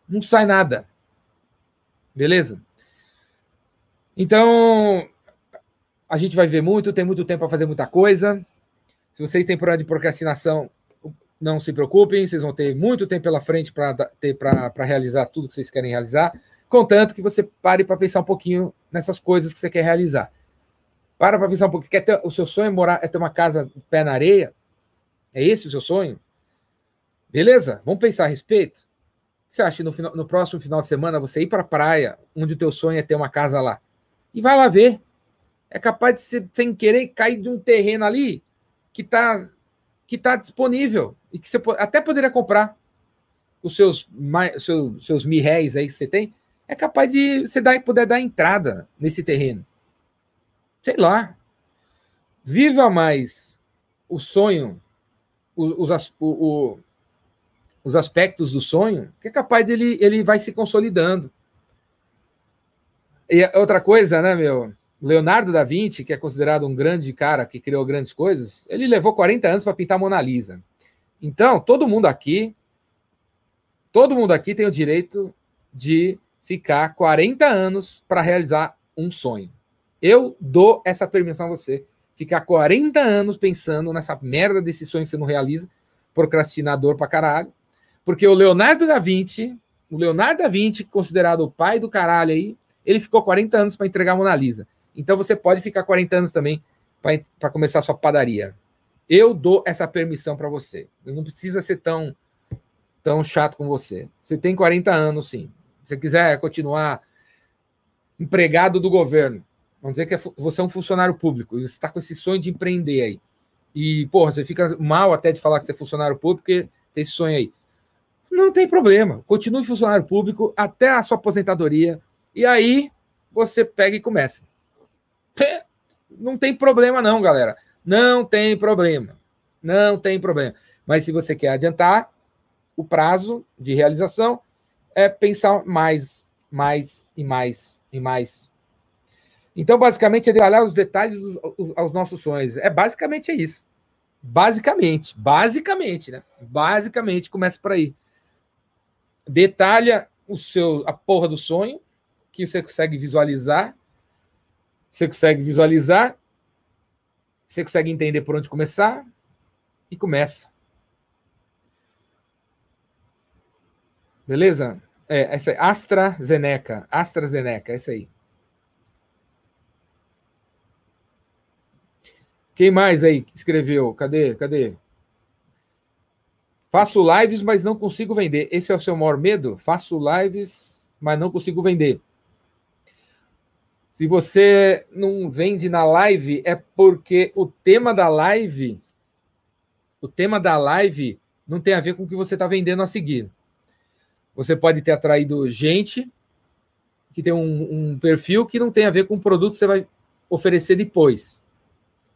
Não 0.08 0.22
sai 0.22 0.46
nada. 0.46 0.88
Beleza? 2.14 2.62
Então, 4.16 5.10
a 6.12 6.18
gente 6.18 6.36
vai 6.36 6.46
ver 6.46 6.62
muito, 6.62 6.92
tem 6.92 7.06
muito 7.06 7.24
tempo 7.24 7.40
para 7.40 7.48
fazer 7.48 7.66
muita 7.66 7.88
coisa. 7.88 8.46
Se 9.14 9.26
vocês 9.26 9.46
têm 9.46 9.58
problema 9.58 9.78
de 9.78 9.86
procrastinação, 9.86 10.70
não 11.40 11.58
se 11.58 11.72
preocupem, 11.72 12.28
vocês 12.28 12.42
vão 12.42 12.54
ter 12.54 12.76
muito 12.76 13.08
tempo 13.08 13.24
pela 13.24 13.40
frente 13.40 13.72
para 13.72 14.12
realizar 14.80 15.26
tudo 15.28 15.48
que 15.48 15.54
vocês 15.54 15.70
querem 15.70 15.90
realizar, 15.90 16.34
contanto 16.68 17.16
que 17.16 17.22
você 17.22 17.44
pare 17.44 17.86
para 17.86 17.96
pensar 17.96 18.20
um 18.20 18.26
pouquinho 18.26 18.74
nessas 18.92 19.22
coisas 19.22 19.54
que 19.54 19.60
você 19.60 19.70
quer 19.70 19.86
realizar. 19.86 20.30
Para 21.18 21.40
para 21.40 21.48
pensar 21.48 21.68
um 21.68 21.72
pouquinho. 21.72 21.92
Quer 21.92 22.02
ter, 22.02 22.20
o 22.26 22.30
seu 22.30 22.46
sonho 22.46 22.68
é, 22.68 22.70
morar, 22.70 23.00
é 23.02 23.08
ter 23.08 23.18
uma 23.18 23.30
casa 23.30 23.72
pé 23.90 24.04
na 24.04 24.12
areia? 24.12 24.54
É 25.34 25.42
esse 25.42 25.68
o 25.68 25.72
seu 25.72 25.80
sonho? 25.80 26.20
Beleza? 27.30 27.82
Vamos 27.86 28.02
pensar 28.02 28.26
a 28.26 28.28
respeito? 28.28 28.86
Você 29.48 29.62
acha 29.62 29.78
que 29.78 29.84
no, 29.84 29.94
final, 29.94 30.14
no 30.14 30.26
próximo 30.26 30.60
final 30.60 30.82
de 30.82 30.88
semana 30.88 31.22
você 31.22 31.42
ir 31.42 31.48
para 31.48 31.62
a 31.62 31.66
praia, 31.66 32.20
onde 32.36 32.54
o 32.54 32.58
teu 32.58 32.70
sonho 32.70 33.00
é 33.00 33.02
ter 33.02 33.16
uma 33.16 33.30
casa 33.30 33.62
lá? 33.62 33.80
E 34.34 34.42
vai 34.42 34.58
lá 34.58 34.68
ver. 34.68 35.00
É 35.72 35.80
capaz 35.80 36.30
de, 36.30 36.48
sem 36.54 36.76
querer, 36.76 37.08
cair 37.08 37.42
de 37.42 37.50
um 37.50 37.58
terreno 37.58 38.06
ali 38.06 38.44
que 38.94 39.02
está 39.02 39.50
que 40.06 40.18
tá 40.18 40.36
disponível 40.36 41.16
e 41.32 41.40
que 41.40 41.48
você 41.48 41.58
até 41.78 42.02
poderia 42.02 42.30
comprar 42.30 42.78
os 43.64 43.78
seus, 43.78 44.10
seus, 44.60 45.06
seus 45.06 45.24
mil 45.24 45.42
réis 45.42 45.78
aí 45.78 45.88
que 45.88 45.94
você 45.94 46.06
tem. 46.06 46.34
É 46.68 46.76
capaz 46.76 47.12
de 47.12 47.48
você 47.48 47.62
dar, 47.62 47.82
poder 47.82 48.06
dar 48.06 48.20
entrada 48.20 48.90
nesse 49.00 49.24
terreno 49.24 49.66
sei 50.82 50.96
lá, 50.98 51.38
viva 52.44 52.90
mais 52.90 53.56
o 54.10 54.20
sonho, 54.20 54.82
os, 55.56 55.90
os, 55.90 56.14
o, 56.20 56.80
os 57.84 57.96
aspectos 57.96 58.54
do 58.54 58.62
sonho, 58.62 59.14
que 59.22 59.28
é 59.28 59.32
capaz 59.32 59.66
dele 59.66 59.98
ele 60.02 60.24
vai 60.24 60.40
se 60.40 60.52
consolidando. 60.52 61.32
E 63.30 63.50
outra 63.58 63.80
coisa, 63.80 64.22
né, 64.22 64.36
meu? 64.36 64.74
Leonardo 65.02 65.52
da 65.52 65.64
Vinci, 65.64 66.06
que 66.06 66.14
é 66.14 66.18
considerado 66.18 66.68
um 66.68 66.76
grande 66.76 67.12
cara 67.12 67.46
que 67.46 67.60
criou 67.60 67.84
grandes 67.86 68.14
coisas, 68.14 68.66
ele 68.70 68.88
levou 68.88 69.16
40 69.16 69.50
anos 69.50 69.64
para 69.64 69.74
pintar 69.74 69.96
a 69.96 70.00
Mona 70.00 70.22
Lisa. 70.22 70.62
Então, 71.20 71.60
todo 71.60 71.88
mundo 71.88 72.06
aqui, 72.06 72.56
todo 73.92 74.16
mundo 74.16 74.32
aqui 74.32 74.54
tem 74.54 74.66
o 74.66 74.72
direito 74.72 75.34
de 75.74 76.20
ficar 76.42 76.94
40 76.94 77.46
anos 77.46 78.04
para 78.08 78.22
realizar 78.22 78.78
um 78.96 79.10
sonho. 79.10 79.52
Eu 80.02 80.36
dou 80.40 80.82
essa 80.86 81.08
permissão 81.08 81.48
a 81.48 81.50
você. 81.50 81.86
Ficar 82.16 82.42
40 82.42 83.00
anos 83.00 83.38
pensando 83.38 83.92
nessa 83.92 84.18
merda 84.22 84.62
desse 84.62 84.86
sonho 84.86 85.04
que 85.04 85.10
você 85.10 85.18
não 85.18 85.26
realiza, 85.26 85.68
procrastinador 86.14 86.96
pra 86.96 87.08
caralho. 87.08 87.52
Porque 88.06 88.28
o 88.28 88.34
Leonardo 88.34 88.86
da 88.86 89.00
Vinci, 89.00 89.58
o 89.90 89.98
Leonardo 89.98 90.44
da 90.44 90.50
Vinci, 90.50 90.84
considerado 90.84 91.42
o 91.42 91.52
pai 91.52 91.80
do 91.80 91.90
caralho 91.90 92.32
aí, 92.32 92.58
ele 92.86 93.00
ficou 93.00 93.24
40 93.24 93.58
anos 93.58 93.78
para 93.78 93.88
entregar 93.88 94.14
a 94.14 94.16
Mona 94.16 94.36
Lisa. 94.36 94.68
Então 94.96 95.18
você 95.18 95.36
pode 95.36 95.62
ficar 95.62 95.84
40 95.84 96.18
anos 96.18 96.32
também 96.32 96.64
para 97.02 97.50
começar 97.50 97.80
a 97.80 97.82
sua 97.82 97.96
padaria. 97.96 98.56
Eu 99.10 99.34
dou 99.34 99.64
essa 99.66 99.88
permissão 99.88 100.38
para 100.38 100.50
você. 100.50 100.88
Não 101.06 101.24
precisa 101.24 101.62
ser 101.62 101.78
tão 101.78 102.16
tão 103.04 103.24
chato 103.24 103.58
com 103.58 103.68
você. 103.68 104.08
Você 104.22 104.38
tem 104.38 104.56
40 104.56 104.94
anos, 104.94 105.30
sim. 105.30 105.52
Se 105.84 105.90
você 105.90 105.98
quiser 105.98 106.40
continuar 106.40 107.02
empregado 108.20 108.80
do 108.80 108.92
governo, 108.92 109.44
Vamos 109.82 109.96
dizer 109.96 110.06
que 110.06 110.14
é 110.14 110.20
você 110.38 110.62
é 110.62 110.64
um 110.64 110.70
funcionário 110.70 111.16
público 111.16 111.58
e 111.58 111.62
você 111.62 111.74
está 111.74 111.90
com 111.90 111.98
esse 111.98 112.14
sonho 112.14 112.40
de 112.40 112.52
empreender 112.52 113.02
aí. 113.02 113.20
E, 113.74 114.06
porra, 114.08 114.32
você 114.32 114.46
fica 114.46 114.78
mal 114.80 115.12
até 115.12 115.32
de 115.32 115.42
falar 115.42 115.60
que 115.60 115.66
você 115.66 115.72
é 115.72 115.76
funcionário 115.76 116.18
público 116.18 116.44
porque 116.44 116.70
tem 116.94 117.02
esse 117.02 117.12
sonho 117.12 117.36
aí. 117.36 117.52
Não 118.30 118.52
tem 118.52 118.68
problema. 118.68 119.24
Continue 119.26 119.66
funcionário 119.66 120.06
público 120.06 120.54
até 120.56 120.90
a 120.90 121.02
sua 121.02 121.18
aposentadoria. 121.18 122.00
E 122.36 122.46
aí 122.46 122.92
você 123.32 123.66
pega 123.66 123.96
e 123.96 124.00
começa. 124.00 124.44
Não 126.10 126.38
tem 126.38 126.56
problema, 126.56 127.02
não, 127.02 127.22
galera. 127.22 127.56
Não 127.86 128.24
tem 128.24 128.58
problema. 128.58 129.18
Não 129.62 129.98
tem 129.98 130.20
problema. 130.20 130.54
Mas 130.86 131.06
se 131.06 131.12
você 131.12 131.36
quer 131.36 131.50
adiantar, 131.50 132.12
o 132.76 132.84
prazo 132.84 133.46
de 133.58 133.74
realização 133.74 134.42
é 134.94 135.08
pensar 135.08 135.66
mais, 135.66 136.28
mais 136.52 137.08
e 137.16 137.24
mais 137.24 137.82
e 137.92 138.00
mais 138.00 138.52
então, 139.56 139.78
basicamente, 139.78 140.30
é 140.30 140.34
detalhar 140.34 140.64
os 140.64 140.74
detalhes 140.74 141.18
aos 141.76 141.92
nossos 141.92 142.22
sonhos. 142.22 142.58
É 142.58 142.70
basicamente 142.70 143.32
é 143.32 143.36
isso. 143.36 143.66
Basicamente, 144.22 145.18
basicamente, 145.18 146.12
né? 146.12 146.24
Basicamente 146.40 147.30
começa 147.30 147.60
por 147.60 147.72
aí. 147.72 147.96
Detalha 149.28 150.08
o 150.28 150.38
seu 150.38 150.84
a 150.88 150.94
porra 150.94 151.28
do 151.28 151.38
sonho 151.38 151.82
que 152.32 152.46
você 152.46 152.62
consegue 152.62 152.98
visualizar. 152.98 153.76
Você 154.92 155.08
consegue 155.08 155.42
visualizar. 155.42 156.18
Você 157.48 157.64
consegue 157.64 157.90
entender 157.90 158.22
por 158.22 158.36
onde 158.36 158.50
começar 158.50 159.06
e 159.90 159.98
começa. 159.98 160.50
Beleza? 164.28 164.82
É, 165.08 165.36
essa 165.36 165.52
é 165.52 165.60
AstraZeneca. 165.60 166.88
AstraZeneca, 166.90 167.74
essa 167.74 167.92
aí. 167.92 168.08
Quem 172.56 172.72
mais 172.72 173.04
aí 173.04 173.26
escreveu? 173.34 173.94
Cadê? 173.94 174.36
Cadê? 174.36 174.76
Faço 176.72 177.04
lives, 177.04 177.42
mas 177.42 177.64
não 177.64 177.76
consigo 177.76 178.16
vender. 178.16 178.48
Esse 178.52 178.72
é 178.72 178.76
o 178.76 178.80
seu 178.80 178.96
maior 178.96 179.18
medo? 179.18 179.58
Faço 179.58 180.00
lives, 180.00 180.90
mas 181.00 181.20
não 181.20 181.30
consigo 181.30 181.62
vender. 181.62 182.00
Se 184.02 184.08
você 184.08 184.88
não 184.92 185.30
vende 185.30 185.70
na 185.70 185.86
live, 185.86 186.42
é 186.44 186.56
porque 186.56 187.32
o 187.36 187.46
tema 187.46 187.94
da 187.94 188.10
live, 188.10 188.82
o 190.02 190.08
tema 190.08 190.40
da 190.40 190.58
live 190.58 191.20
não 191.48 191.62
tem 191.62 191.76
a 191.76 191.80
ver 191.80 191.94
com 191.94 192.02
o 192.02 192.08
que 192.08 192.16
você 192.16 192.34
está 192.34 192.48
vendendo 192.48 192.82
a 192.82 192.88
seguir. 192.88 193.30
Você 194.36 194.56
pode 194.56 194.82
ter 194.82 194.90
atraído 194.90 195.48
gente 195.52 196.12
que 197.14 197.22
tem 197.22 197.32
um, 197.32 197.92
um 197.92 198.00
perfil 198.00 198.44
que 198.44 198.58
não 198.58 198.72
tem 198.72 198.86
a 198.86 198.90
ver 198.90 199.06
com 199.06 199.18
o 199.18 199.22
produto 199.22 199.54
que 199.54 199.60
você 199.60 199.68
vai 199.68 199.88
oferecer 200.28 200.76
depois. 200.76 201.40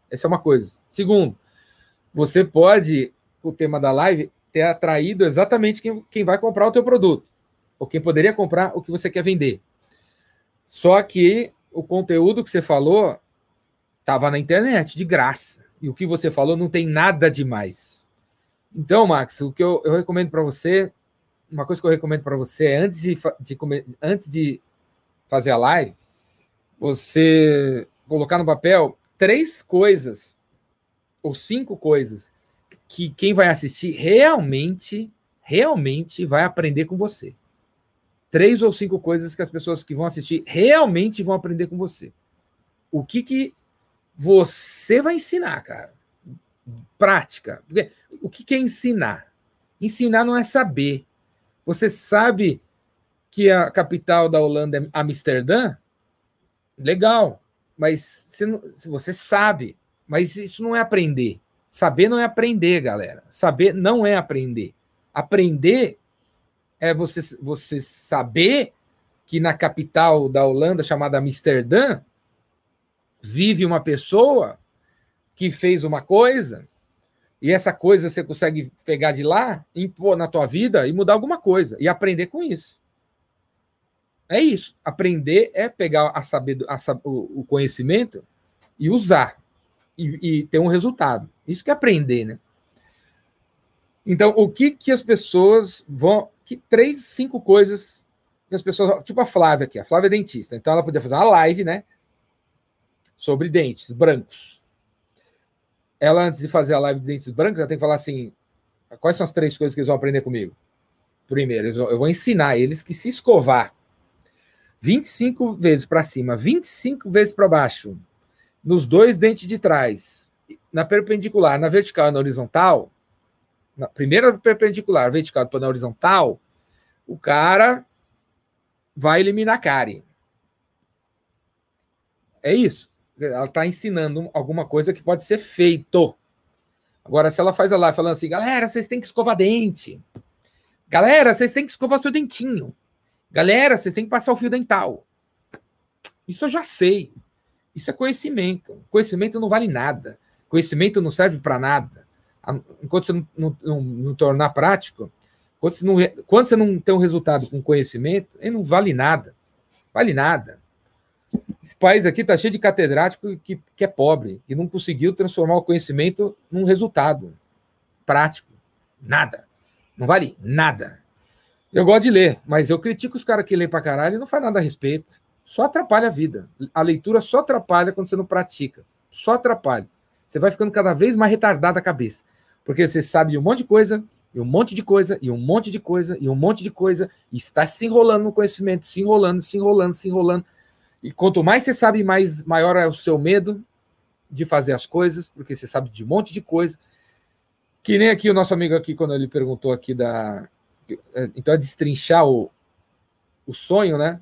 Essa 0.10 0.26
é 0.26 0.28
uma 0.28 0.40
coisa. 0.40 0.80
Segundo, 0.90 1.38
você 2.12 2.44
pode, 2.44 3.14
o 3.44 3.52
tema 3.52 3.80
da 3.80 3.92
live, 3.92 4.32
ter 4.52 4.64
atraído 4.64 5.24
exatamente 5.24 5.84
quem, 5.84 6.04
quem 6.10 6.24
vai 6.24 6.40
comprar 6.40 6.66
o 6.66 6.72
teu 6.72 6.84
produto, 6.84 7.30
ou 7.78 7.86
quem 7.86 8.02
poderia 8.02 8.34
comprar 8.34 8.72
o 8.76 8.82
que 8.82 8.90
você 8.90 9.08
quer 9.08 9.22
vender. 9.22 9.62
Só 10.66 11.00
que 11.04 11.54
o 11.76 11.84
conteúdo 11.84 12.42
que 12.42 12.50
você 12.50 12.62
falou 12.62 13.20
estava 14.00 14.32
na 14.32 14.40
internet, 14.40 14.98
de 14.98 15.04
graça. 15.04 15.64
E 15.82 15.90
o 15.90 15.94
que 15.94 16.08
você 16.08 16.32
falou 16.32 16.56
não 16.56 16.70
tem 16.70 16.88
nada 16.88 17.30
demais. 17.30 18.08
Então, 18.74 19.06
Max, 19.06 19.42
o 19.42 19.52
que 19.52 19.62
eu, 19.62 19.82
eu 19.84 19.94
recomendo 19.94 20.32
para 20.32 20.42
você, 20.42 20.92
uma 21.52 21.66
coisa 21.66 21.82
que 21.82 21.88
eu 21.88 21.92
recomendo 21.92 22.24
para 22.24 22.38
você 22.38 22.68
é 22.68 22.78
antes 22.78 23.02
de, 23.02 23.18
de, 23.42 23.58
antes 24.02 24.32
de 24.32 24.62
fazer 25.28 25.52
a 25.52 25.58
live, 25.58 25.94
você 26.80 27.88
colocar 28.08 28.38
no 28.38 28.46
papel 28.46 28.98
três 29.18 29.62
coisas 29.62 30.36
ou 31.22 31.36
cinco 31.36 31.76
coisas 31.76 32.32
que 32.88 33.10
quem 33.10 33.34
vai 33.34 33.48
assistir 33.48 33.92
realmente, 33.92 35.12
realmente 35.42 36.26
vai 36.26 36.44
aprender 36.44 36.86
com 36.86 36.96
você. 36.96 37.36
Três 38.36 38.62
ou 38.62 38.74
cinco 38.74 39.00
coisas 39.00 39.34
que 39.34 39.42
as 39.42 39.50
pessoas 39.50 39.82
que 39.82 39.96
vão 39.96 40.06
assistir 40.06 40.44
realmente 40.46 41.24
vão 41.24 41.34
aprender 41.34 41.68
com 41.68 41.78
você. 41.78 42.12
O 42.92 43.02
que 43.02 43.24
que 43.24 43.54
você 44.14 45.02
vai 45.02 45.16
ensinar, 45.16 45.62
cara? 45.62 45.94
Prática. 46.98 47.64
O 48.22 48.30
que, 48.30 48.44
que 48.44 48.54
é 48.54 48.60
ensinar? 48.60 49.32
Ensinar 49.80 50.26
não 50.26 50.36
é 50.36 50.44
saber. 50.44 51.06
Você 51.66 51.90
sabe 51.90 52.62
que 53.32 53.50
a 53.50 53.72
capital 53.72 54.28
da 54.28 54.42
Holanda 54.42 54.80
é 54.80 54.90
Amsterdã? 54.92 55.78
Legal, 56.78 57.42
mas 57.78 58.26
você, 58.28 58.46
você 58.90 59.14
sabe, 59.14 59.78
mas 60.06 60.36
isso 60.36 60.62
não 60.62 60.76
é 60.76 60.82
aprender. 60.82 61.40
Saber 61.72 62.10
não 62.10 62.20
é 62.20 62.26
aprender, 62.26 62.82
galera. 62.82 63.24
Saber 63.30 63.74
não 63.74 64.06
é 64.06 64.18
aprender. 64.18 64.76
Aprender 65.14 65.98
é 66.86 66.94
você, 66.94 67.38
você 67.42 67.82
saber 67.82 68.74
que 69.26 69.40
na 69.40 69.54
capital 69.54 70.30
da 70.30 70.46
Holanda, 70.46 70.84
chamada 70.84 71.18
Amsterdã, 71.18 72.02
vive 73.22 73.66
uma 73.66 73.80
pessoa 73.80 74.60
que 75.34 75.50
fez 75.52 75.84
uma 75.84 76.02
coisa, 76.02 76.68
e 77.42 77.52
essa 77.52 77.74
coisa 77.74 78.10
você 78.10 78.24
consegue 78.24 78.72
pegar 78.86 79.12
de 79.12 79.24
lá, 79.24 79.66
impor 79.76 80.16
na 80.16 80.28
tua 80.28 80.46
vida 80.46 80.88
e 80.88 80.94
mudar 80.94 81.14
alguma 81.14 81.38
coisa, 81.40 81.76
e 81.80 81.88
aprender 81.88 82.28
com 82.28 82.42
isso. 82.42 82.80
É 84.28 84.40
isso. 84.40 84.76
Aprender 84.84 85.52
é 85.54 85.70
pegar 85.70 86.10
a 86.10 86.22
saber, 86.22 86.58
a, 86.68 86.78
o 87.04 87.44
conhecimento 87.44 88.24
e 88.78 88.90
usar, 88.90 89.38
e, 89.98 90.40
e 90.40 90.48
ter 90.48 90.60
um 90.60 90.68
resultado. 90.68 91.30
Isso 91.48 91.64
que 91.64 91.70
é 91.70 91.74
aprender, 91.74 92.26
né? 92.26 92.40
Então, 94.06 94.34
o 94.38 94.50
que, 94.50 94.72
que 94.72 94.92
as 94.92 95.02
pessoas 95.02 95.84
vão. 95.88 96.30
Que 96.46 96.56
três, 96.56 97.06
cinco 97.06 97.42
coisas 97.42 98.06
que 98.48 98.56
as 98.56 98.62
pessoas. 98.62 99.04
Tipo 99.04 99.22
a 99.22 99.26
Flávia 99.26 99.66
aqui, 99.66 99.80
a 99.80 99.84
Flávia 99.84 100.08
é 100.08 100.12
dentista. 100.12 100.56
Então, 100.56 100.74
ela 100.74 100.84
podia 100.84 101.02
fazer 101.02 101.16
uma 101.16 101.26
live, 101.26 101.64
né? 101.64 101.84
Sobre 103.18 103.50
dentes 103.50 103.92
brancos. 103.92 104.62
Ela, 106.00 106.24
antes 106.24 106.42
de 106.42 106.48
fazer 106.48 106.76
a 106.76 106.80
live 106.80 107.00
de 107.00 107.08
dentes 107.08 107.30
brancos, 107.30 107.60
ela 107.60 107.68
tem 107.68 107.78
que 107.78 107.82
falar 107.82 107.96
assim: 107.96 108.32
quais 109.00 109.18
são 109.18 109.24
as 109.24 109.32
três 109.32 109.58
coisas 109.58 109.74
que 109.74 109.82
eles 109.82 109.88
vão 109.88 109.96
aprender 109.96 110.22
comigo? 110.22 110.56
Primeiro, 111.28 111.68
eu 111.68 111.98
vou 111.98 112.08
ensinar 112.08 112.58
eles 112.58 112.84
que 112.84 112.94
se 112.94 113.10
escovar 113.10 113.74
25 114.80 115.56
vezes 115.56 115.86
para 115.86 116.04
cima, 116.04 116.38
25 116.38 117.10
vezes 117.10 117.34
para 117.34 117.48
baixo, 117.48 117.98
nos 118.64 118.86
dois 118.86 119.18
dentes 119.18 119.48
de 119.48 119.58
trás, 119.58 120.32
na 120.72 120.86
perpendicular, 120.86 121.60
na 121.60 121.70
vertical 121.70 122.10
e 122.10 122.12
na 122.12 122.20
horizontal, 122.20 122.92
na 123.76 123.88
primeira 123.88 124.38
perpendicular, 124.38 125.12
vertical 125.12 125.44
depois 125.44 125.62
na 125.62 125.68
horizontal, 125.68 126.40
o 127.06 127.18
cara 127.18 127.86
vai 128.96 129.20
eliminar 129.20 129.56
a 129.56 129.60
cárie. 129.60 130.04
É 132.42 132.54
isso. 132.54 132.92
Ela 133.20 133.46
está 133.46 133.66
ensinando 133.66 134.30
alguma 134.34 134.66
coisa 134.68 134.94
que 134.94 135.04
pode 135.04 135.24
ser 135.24 135.38
feito. 135.38 136.16
Agora, 137.04 137.32
se 137.32 137.40
ela 137.40 137.54
faz 137.54 137.72
a 137.72 137.78
live 137.78 137.96
falando 137.96 138.14
assim, 138.14 138.30
galera, 138.30 138.68
vocês 138.68 138.88
têm 138.88 139.00
que 139.00 139.06
escovar 139.06 139.36
dente. 139.36 140.02
Galera, 140.88 141.34
vocês 141.34 141.54
têm 141.54 141.66
que 141.66 141.72
escovar 141.72 142.00
seu 142.00 142.12
dentinho. 142.12 142.76
Galera, 143.32 143.78
vocês 143.78 143.94
têm 143.94 144.06
que 144.06 144.10
passar 144.10 144.32
o 144.32 144.36
fio 144.36 144.50
dental. 144.50 145.06
Isso 146.28 146.46
eu 146.46 146.50
já 146.50 146.64
sei. 146.64 147.14
Isso 147.76 147.90
é 147.90 147.94
conhecimento. 147.94 148.84
Conhecimento 148.90 149.40
não 149.40 149.50
vale 149.50 149.68
nada. 149.68 150.18
Conhecimento 150.48 151.02
não 151.02 151.12
serve 151.12 151.40
para 151.40 151.60
nada. 151.60 152.05
Enquanto 152.82 153.06
você 153.06 153.14
não, 153.14 153.28
não, 153.38 153.58
não, 153.64 153.82
não 153.82 154.16
tornar 154.16 154.50
prático, 154.50 155.12
quando 155.60 155.74
você, 155.74 155.86
não, 155.86 155.96
quando 156.28 156.46
você 156.46 156.56
não 156.56 156.80
tem 156.80 156.94
um 156.94 157.00
resultado 157.00 157.50
com 157.50 157.62
conhecimento, 157.62 158.38
ele 158.40 158.52
não 158.52 158.64
vale 158.64 158.94
nada. 158.94 159.36
Vale 159.94 160.14
nada. 160.14 160.60
Esse 161.64 161.76
país 161.76 162.06
aqui 162.06 162.22
está 162.22 162.38
cheio 162.38 162.52
de 162.52 162.60
catedrático 162.60 163.36
que, 163.38 163.60
que 163.76 163.84
é 163.84 163.88
pobre, 163.88 164.42
que 164.48 164.54
não 164.56 164.68
conseguiu 164.68 165.14
transformar 165.14 165.56
o 165.56 165.64
conhecimento 165.64 166.38
num 166.52 166.64
resultado 166.64 167.36
prático. 168.06 168.52
Nada. 169.02 169.46
Não 169.98 170.06
vale 170.06 170.38
nada. 170.40 171.00
Eu 171.74 171.84
gosto 171.84 172.04
de 172.04 172.12
ler, 172.12 172.40
mas 172.46 172.70
eu 172.70 172.80
critico 172.80 173.18
os 173.18 173.24
caras 173.24 173.46
que 173.46 173.56
lêem 173.56 173.70
pra 173.70 173.82
caralho 173.82 174.16
e 174.16 174.20
não 174.20 174.28
faz 174.28 174.44
nada 174.44 174.60
a 174.60 174.62
respeito. 174.62 175.20
Só 175.44 175.64
atrapalha 175.64 176.08
a 176.08 176.12
vida. 176.12 176.50
A 176.74 176.82
leitura 176.82 177.22
só 177.22 177.40
atrapalha 177.40 177.92
quando 177.92 178.08
você 178.08 178.16
não 178.16 178.26
pratica. 178.26 178.84
Só 179.10 179.34
atrapalha. 179.34 179.88
Você 180.28 180.40
vai 180.40 180.52
ficando 180.52 180.72
cada 180.72 180.94
vez 180.94 181.16
mais 181.16 181.32
retardado 181.32 181.78
a 181.78 181.82
cabeça. 181.82 182.26
Porque 182.66 182.86
você 182.88 183.02
sabe 183.02 183.32
de 183.32 183.38
um 183.38 183.42
monte 183.42 183.60
de 183.60 183.64
coisa, 183.66 184.04
e 184.34 184.40
um 184.42 184.44
monte 184.44 184.76
de 184.76 184.84
coisa, 184.84 185.18
e 185.22 185.32
um 185.32 185.38
monte 185.38 185.72
de 185.72 185.80
coisa, 185.80 186.18
e 186.20 186.28
um 186.28 186.36
monte 186.36 186.62
de 186.64 186.72
coisa, 186.72 187.10
e 187.32 187.38
está 187.38 187.66
se 187.66 187.86
enrolando 187.86 188.24
no 188.24 188.34
conhecimento, 188.34 188.86
se 188.86 189.00
enrolando, 189.00 189.40
se 189.40 189.56
enrolando, 189.56 189.94
se 189.94 190.10
enrolando. 190.10 190.44
E 191.02 191.12
quanto 191.12 191.44
mais 191.44 191.64
você 191.64 191.74
sabe, 191.74 192.04
mais 192.04 192.44
maior 192.44 192.76
é 192.76 192.86
o 192.88 192.94
seu 192.94 193.18
medo 193.18 193.64
de 194.30 194.44
fazer 194.44 194.74
as 194.74 194.86
coisas, 194.86 195.30
porque 195.30 195.56
você 195.56 195.68
sabe 195.68 195.90
de 195.90 196.04
um 196.04 196.08
monte 196.08 196.34
de 196.34 196.42
coisa. 196.42 196.78
Que 197.84 197.98
nem 198.00 198.10
aqui 198.10 198.30
o 198.30 198.34
nosso 198.34 198.54
amigo 198.54 198.76
aqui, 198.76 198.96
quando 198.96 199.14
ele 199.14 199.28
perguntou 199.28 199.72
aqui 199.72 199.94
da. 199.94 200.50
É, 201.14 201.30
então 201.36 201.54
é 201.54 201.58
destrinchar 201.58 202.28
o, 202.28 202.52
o 203.46 203.54
sonho, 203.54 203.98
né? 203.98 204.20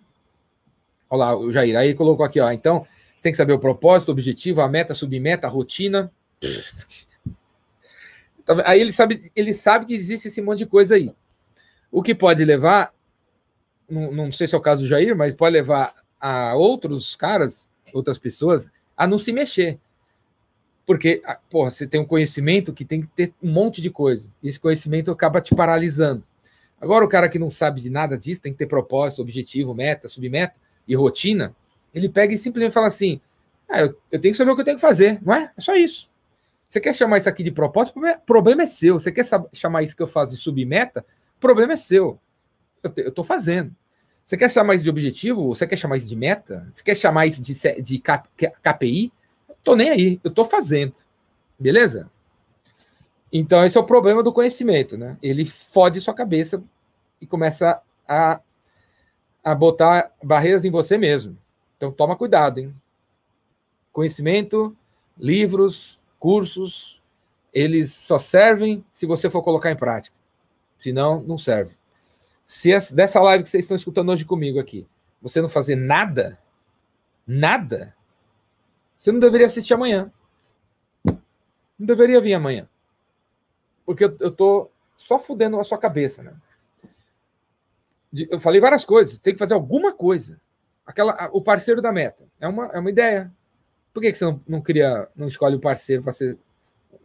Olha 1.10 1.20
lá, 1.20 1.38
o 1.38 1.52
Jair. 1.52 1.78
Aí 1.78 1.94
colocou 1.94 2.26
aqui, 2.26 2.40
ó. 2.40 2.52
Então, 2.52 2.86
você 3.16 3.24
tem 3.24 3.32
que 3.32 3.38
saber 3.38 3.54
o 3.54 3.60
propósito, 3.60 4.10
o 4.10 4.12
objetivo, 4.12 4.62
a 4.62 4.68
meta, 4.68 4.92
a 4.92 4.96
submeta, 4.96 5.48
a 5.48 5.50
rotina. 5.50 6.12
Tá 8.46 8.56
aí 8.66 8.82
ele 8.82 8.92
sabe, 8.92 9.32
ele 9.36 9.54
sabe 9.54 9.86
que 9.86 9.94
existe 9.94 10.28
esse 10.28 10.42
monte 10.42 10.60
de 10.60 10.66
coisa 10.66 10.96
aí. 10.96 11.14
O 11.92 12.02
que 12.02 12.14
pode 12.14 12.44
levar, 12.44 12.94
não, 13.90 14.12
não 14.12 14.32
sei 14.32 14.48
se 14.48 14.56
é 14.56 14.58
o 14.58 14.62
caso 14.62 14.82
do 14.82 14.88
Jair, 14.88 15.16
mas 15.16 15.34
pode 15.34 15.54
levar 15.54 15.94
a 16.20 16.56
outros 16.56 17.16
caras, 17.16 17.70
outras 17.94 18.18
pessoas, 18.18 18.70
a 18.96 19.06
não 19.06 19.18
se 19.18 19.32
mexer. 19.32 19.80
Porque, 20.86 21.22
porra, 21.50 21.72
você 21.72 21.88
tem 21.88 22.02
um 22.02 22.06
conhecimento 22.06 22.74
que 22.74 22.84
tem 22.84 23.02
que 23.02 23.08
ter 23.08 23.34
um 23.42 23.52
monte 23.52 23.82
de 23.82 23.90
coisa. 23.90 24.30
E 24.42 24.50
esse 24.50 24.60
conhecimento 24.60 25.12
acaba 25.12 25.40
te 25.40 25.56
paralisando. 25.56 26.24
Agora, 26.80 27.06
o 27.06 27.08
cara 27.10 27.30
que 27.30 27.40
não 27.40 27.50
sabe 27.50 27.80
de 27.80 27.90
nada 27.90 28.18
disso, 28.18 28.42
tem 28.42 28.52
que 28.52 28.58
ter 28.58 28.68
propósito, 28.68 29.22
objetivo, 29.22 29.74
meta, 29.74 30.10
submeta 30.10 30.56
e 30.86 30.96
rotina, 30.96 31.56
ele 31.94 32.10
pega 32.10 32.34
e 32.34 32.38
simplesmente 32.38 32.74
fala 32.74 32.88
assim: 32.88 33.22
ah, 33.70 33.82
eu, 33.82 33.98
eu 34.12 34.20
tenho 34.20 34.34
que 34.34 34.38
saber 34.38 34.52
o 34.52 34.56
que 34.56 34.62
eu 34.62 34.66
tenho 34.66 34.78
que 34.78 34.82
fazer, 34.82 35.20
não 35.22 35.34
é? 35.34 35.52
É 35.58 35.62
só 35.62 35.76
isso. 35.76 36.12
Você 36.74 36.82
quer 36.82 36.96
chamar 36.96 37.20
isso 37.20 37.30
aqui 37.30 37.44
de 37.44 37.52
propósito? 37.52 38.00
O 38.00 38.22
problema 38.22 38.64
é 38.64 38.66
seu. 38.66 39.00
Você 39.00 39.12
quer 39.12 39.24
chamar 39.54 39.84
isso 39.84 39.96
que 39.96 40.02
eu 40.02 40.08
faço 40.08 40.34
de 40.34 40.42
submeta? 40.42 41.06
Problema 41.40 41.74
é 41.74 41.78
seu. 41.78 42.20
Eu 42.82 43.10
estou 43.10 43.24
fazendo. 43.24 43.76
Você 44.26 44.36
quer 44.36 44.50
chamar 44.50 44.74
isso 44.74 44.84
de 44.84 44.90
objetivo? 44.90 45.46
Você 45.50 45.68
quer 45.68 45.78
chamar 45.78 45.98
isso 45.98 46.10
de 46.10 46.16
meta? 46.16 46.68
Você 46.74 46.84
quer 46.84 46.96
chamar 46.96 47.28
isso 47.28 47.44
de, 47.44 47.54
de 47.80 48.00
KPI? 48.00 49.14
Estou 49.52 49.76
nem 49.76 49.92
aí. 49.92 50.20
Eu 50.24 50.30
estou 50.30 50.44
fazendo. 50.44 50.96
Beleza? 51.60 52.10
Então, 53.32 53.64
esse 53.64 53.78
é 53.78 53.80
o 53.80 53.86
problema 53.86 54.24
do 54.24 54.34
conhecimento, 54.34 54.98
né? 54.98 55.16
Ele 55.22 55.46
fode 55.46 56.02
sua 56.02 56.16
cabeça 56.16 56.64
e 57.22 57.28
começa 57.28 57.84
a, 58.08 58.42
a 59.44 59.54
botar 59.54 60.12
barreiras 60.24 60.66
em 60.66 60.72
você 60.72 60.98
mesmo. 60.98 61.38
Então, 61.78 61.92
toma 61.92 62.16
cuidado, 62.16 62.58
hein? 62.58 62.74
Conhecimento, 63.92 64.76
livros, 65.16 66.02
cursos, 66.24 67.04
eles 67.54 67.92
só 67.92 68.18
servem 68.18 68.82
se 68.94 69.06
você 69.06 69.30
for 69.30 69.44
colocar 69.44 69.70
em 69.70 69.76
prática. 69.76 70.16
Senão, 70.80 71.22
não 71.22 71.38
serve. 71.38 71.76
Se 72.46 72.72
essa, 72.72 72.96
dessa 72.96 73.20
live 73.20 73.44
que 73.44 73.50
vocês 73.50 73.66
estão 73.66 73.76
escutando 73.76 74.10
hoje 74.10 74.24
comigo 74.24 74.58
aqui, 74.58 74.88
você 75.22 75.42
não 75.42 75.50
fazer 75.50 75.76
nada, 75.76 76.40
nada, 77.28 77.94
você 78.96 79.12
não 79.12 79.20
deveria 79.20 79.48
assistir 79.48 79.74
amanhã. 79.74 80.10
Não 81.06 81.86
deveria 81.86 82.22
vir 82.22 82.36
amanhã. 82.36 82.70
Porque 83.86 84.06
eu, 84.06 84.16
eu 84.22 84.32
tô 84.32 84.72
só 84.96 85.20
fudendo 85.20 85.60
a 85.60 85.64
sua 85.66 85.78
cabeça, 85.78 86.24
né? 86.24 86.34
Eu 88.14 88.40
falei 88.40 88.62
várias 88.62 88.86
coisas, 88.86 89.20
tem 89.20 89.34
que 89.34 89.40
fazer 89.40 89.56
alguma 89.56 89.92
coisa. 89.92 90.40
Aquela, 90.86 91.30
o 91.34 91.42
parceiro 91.42 91.82
da 91.82 91.92
meta. 91.92 92.24
É 92.40 92.48
uma, 92.48 92.68
é 92.68 92.80
uma 92.80 92.90
ideia. 92.90 93.30
Por 93.94 94.02
que, 94.02 94.12
que 94.12 94.18
você 94.18 94.26
não, 94.26 94.42
não 94.48 94.62
cria, 94.62 95.08
não 95.16 95.28
escolhe 95.28 95.56
o 95.56 95.58
um 95.58 95.62
parceiro 95.62 96.02
para 96.02 96.12
ser 96.12 96.38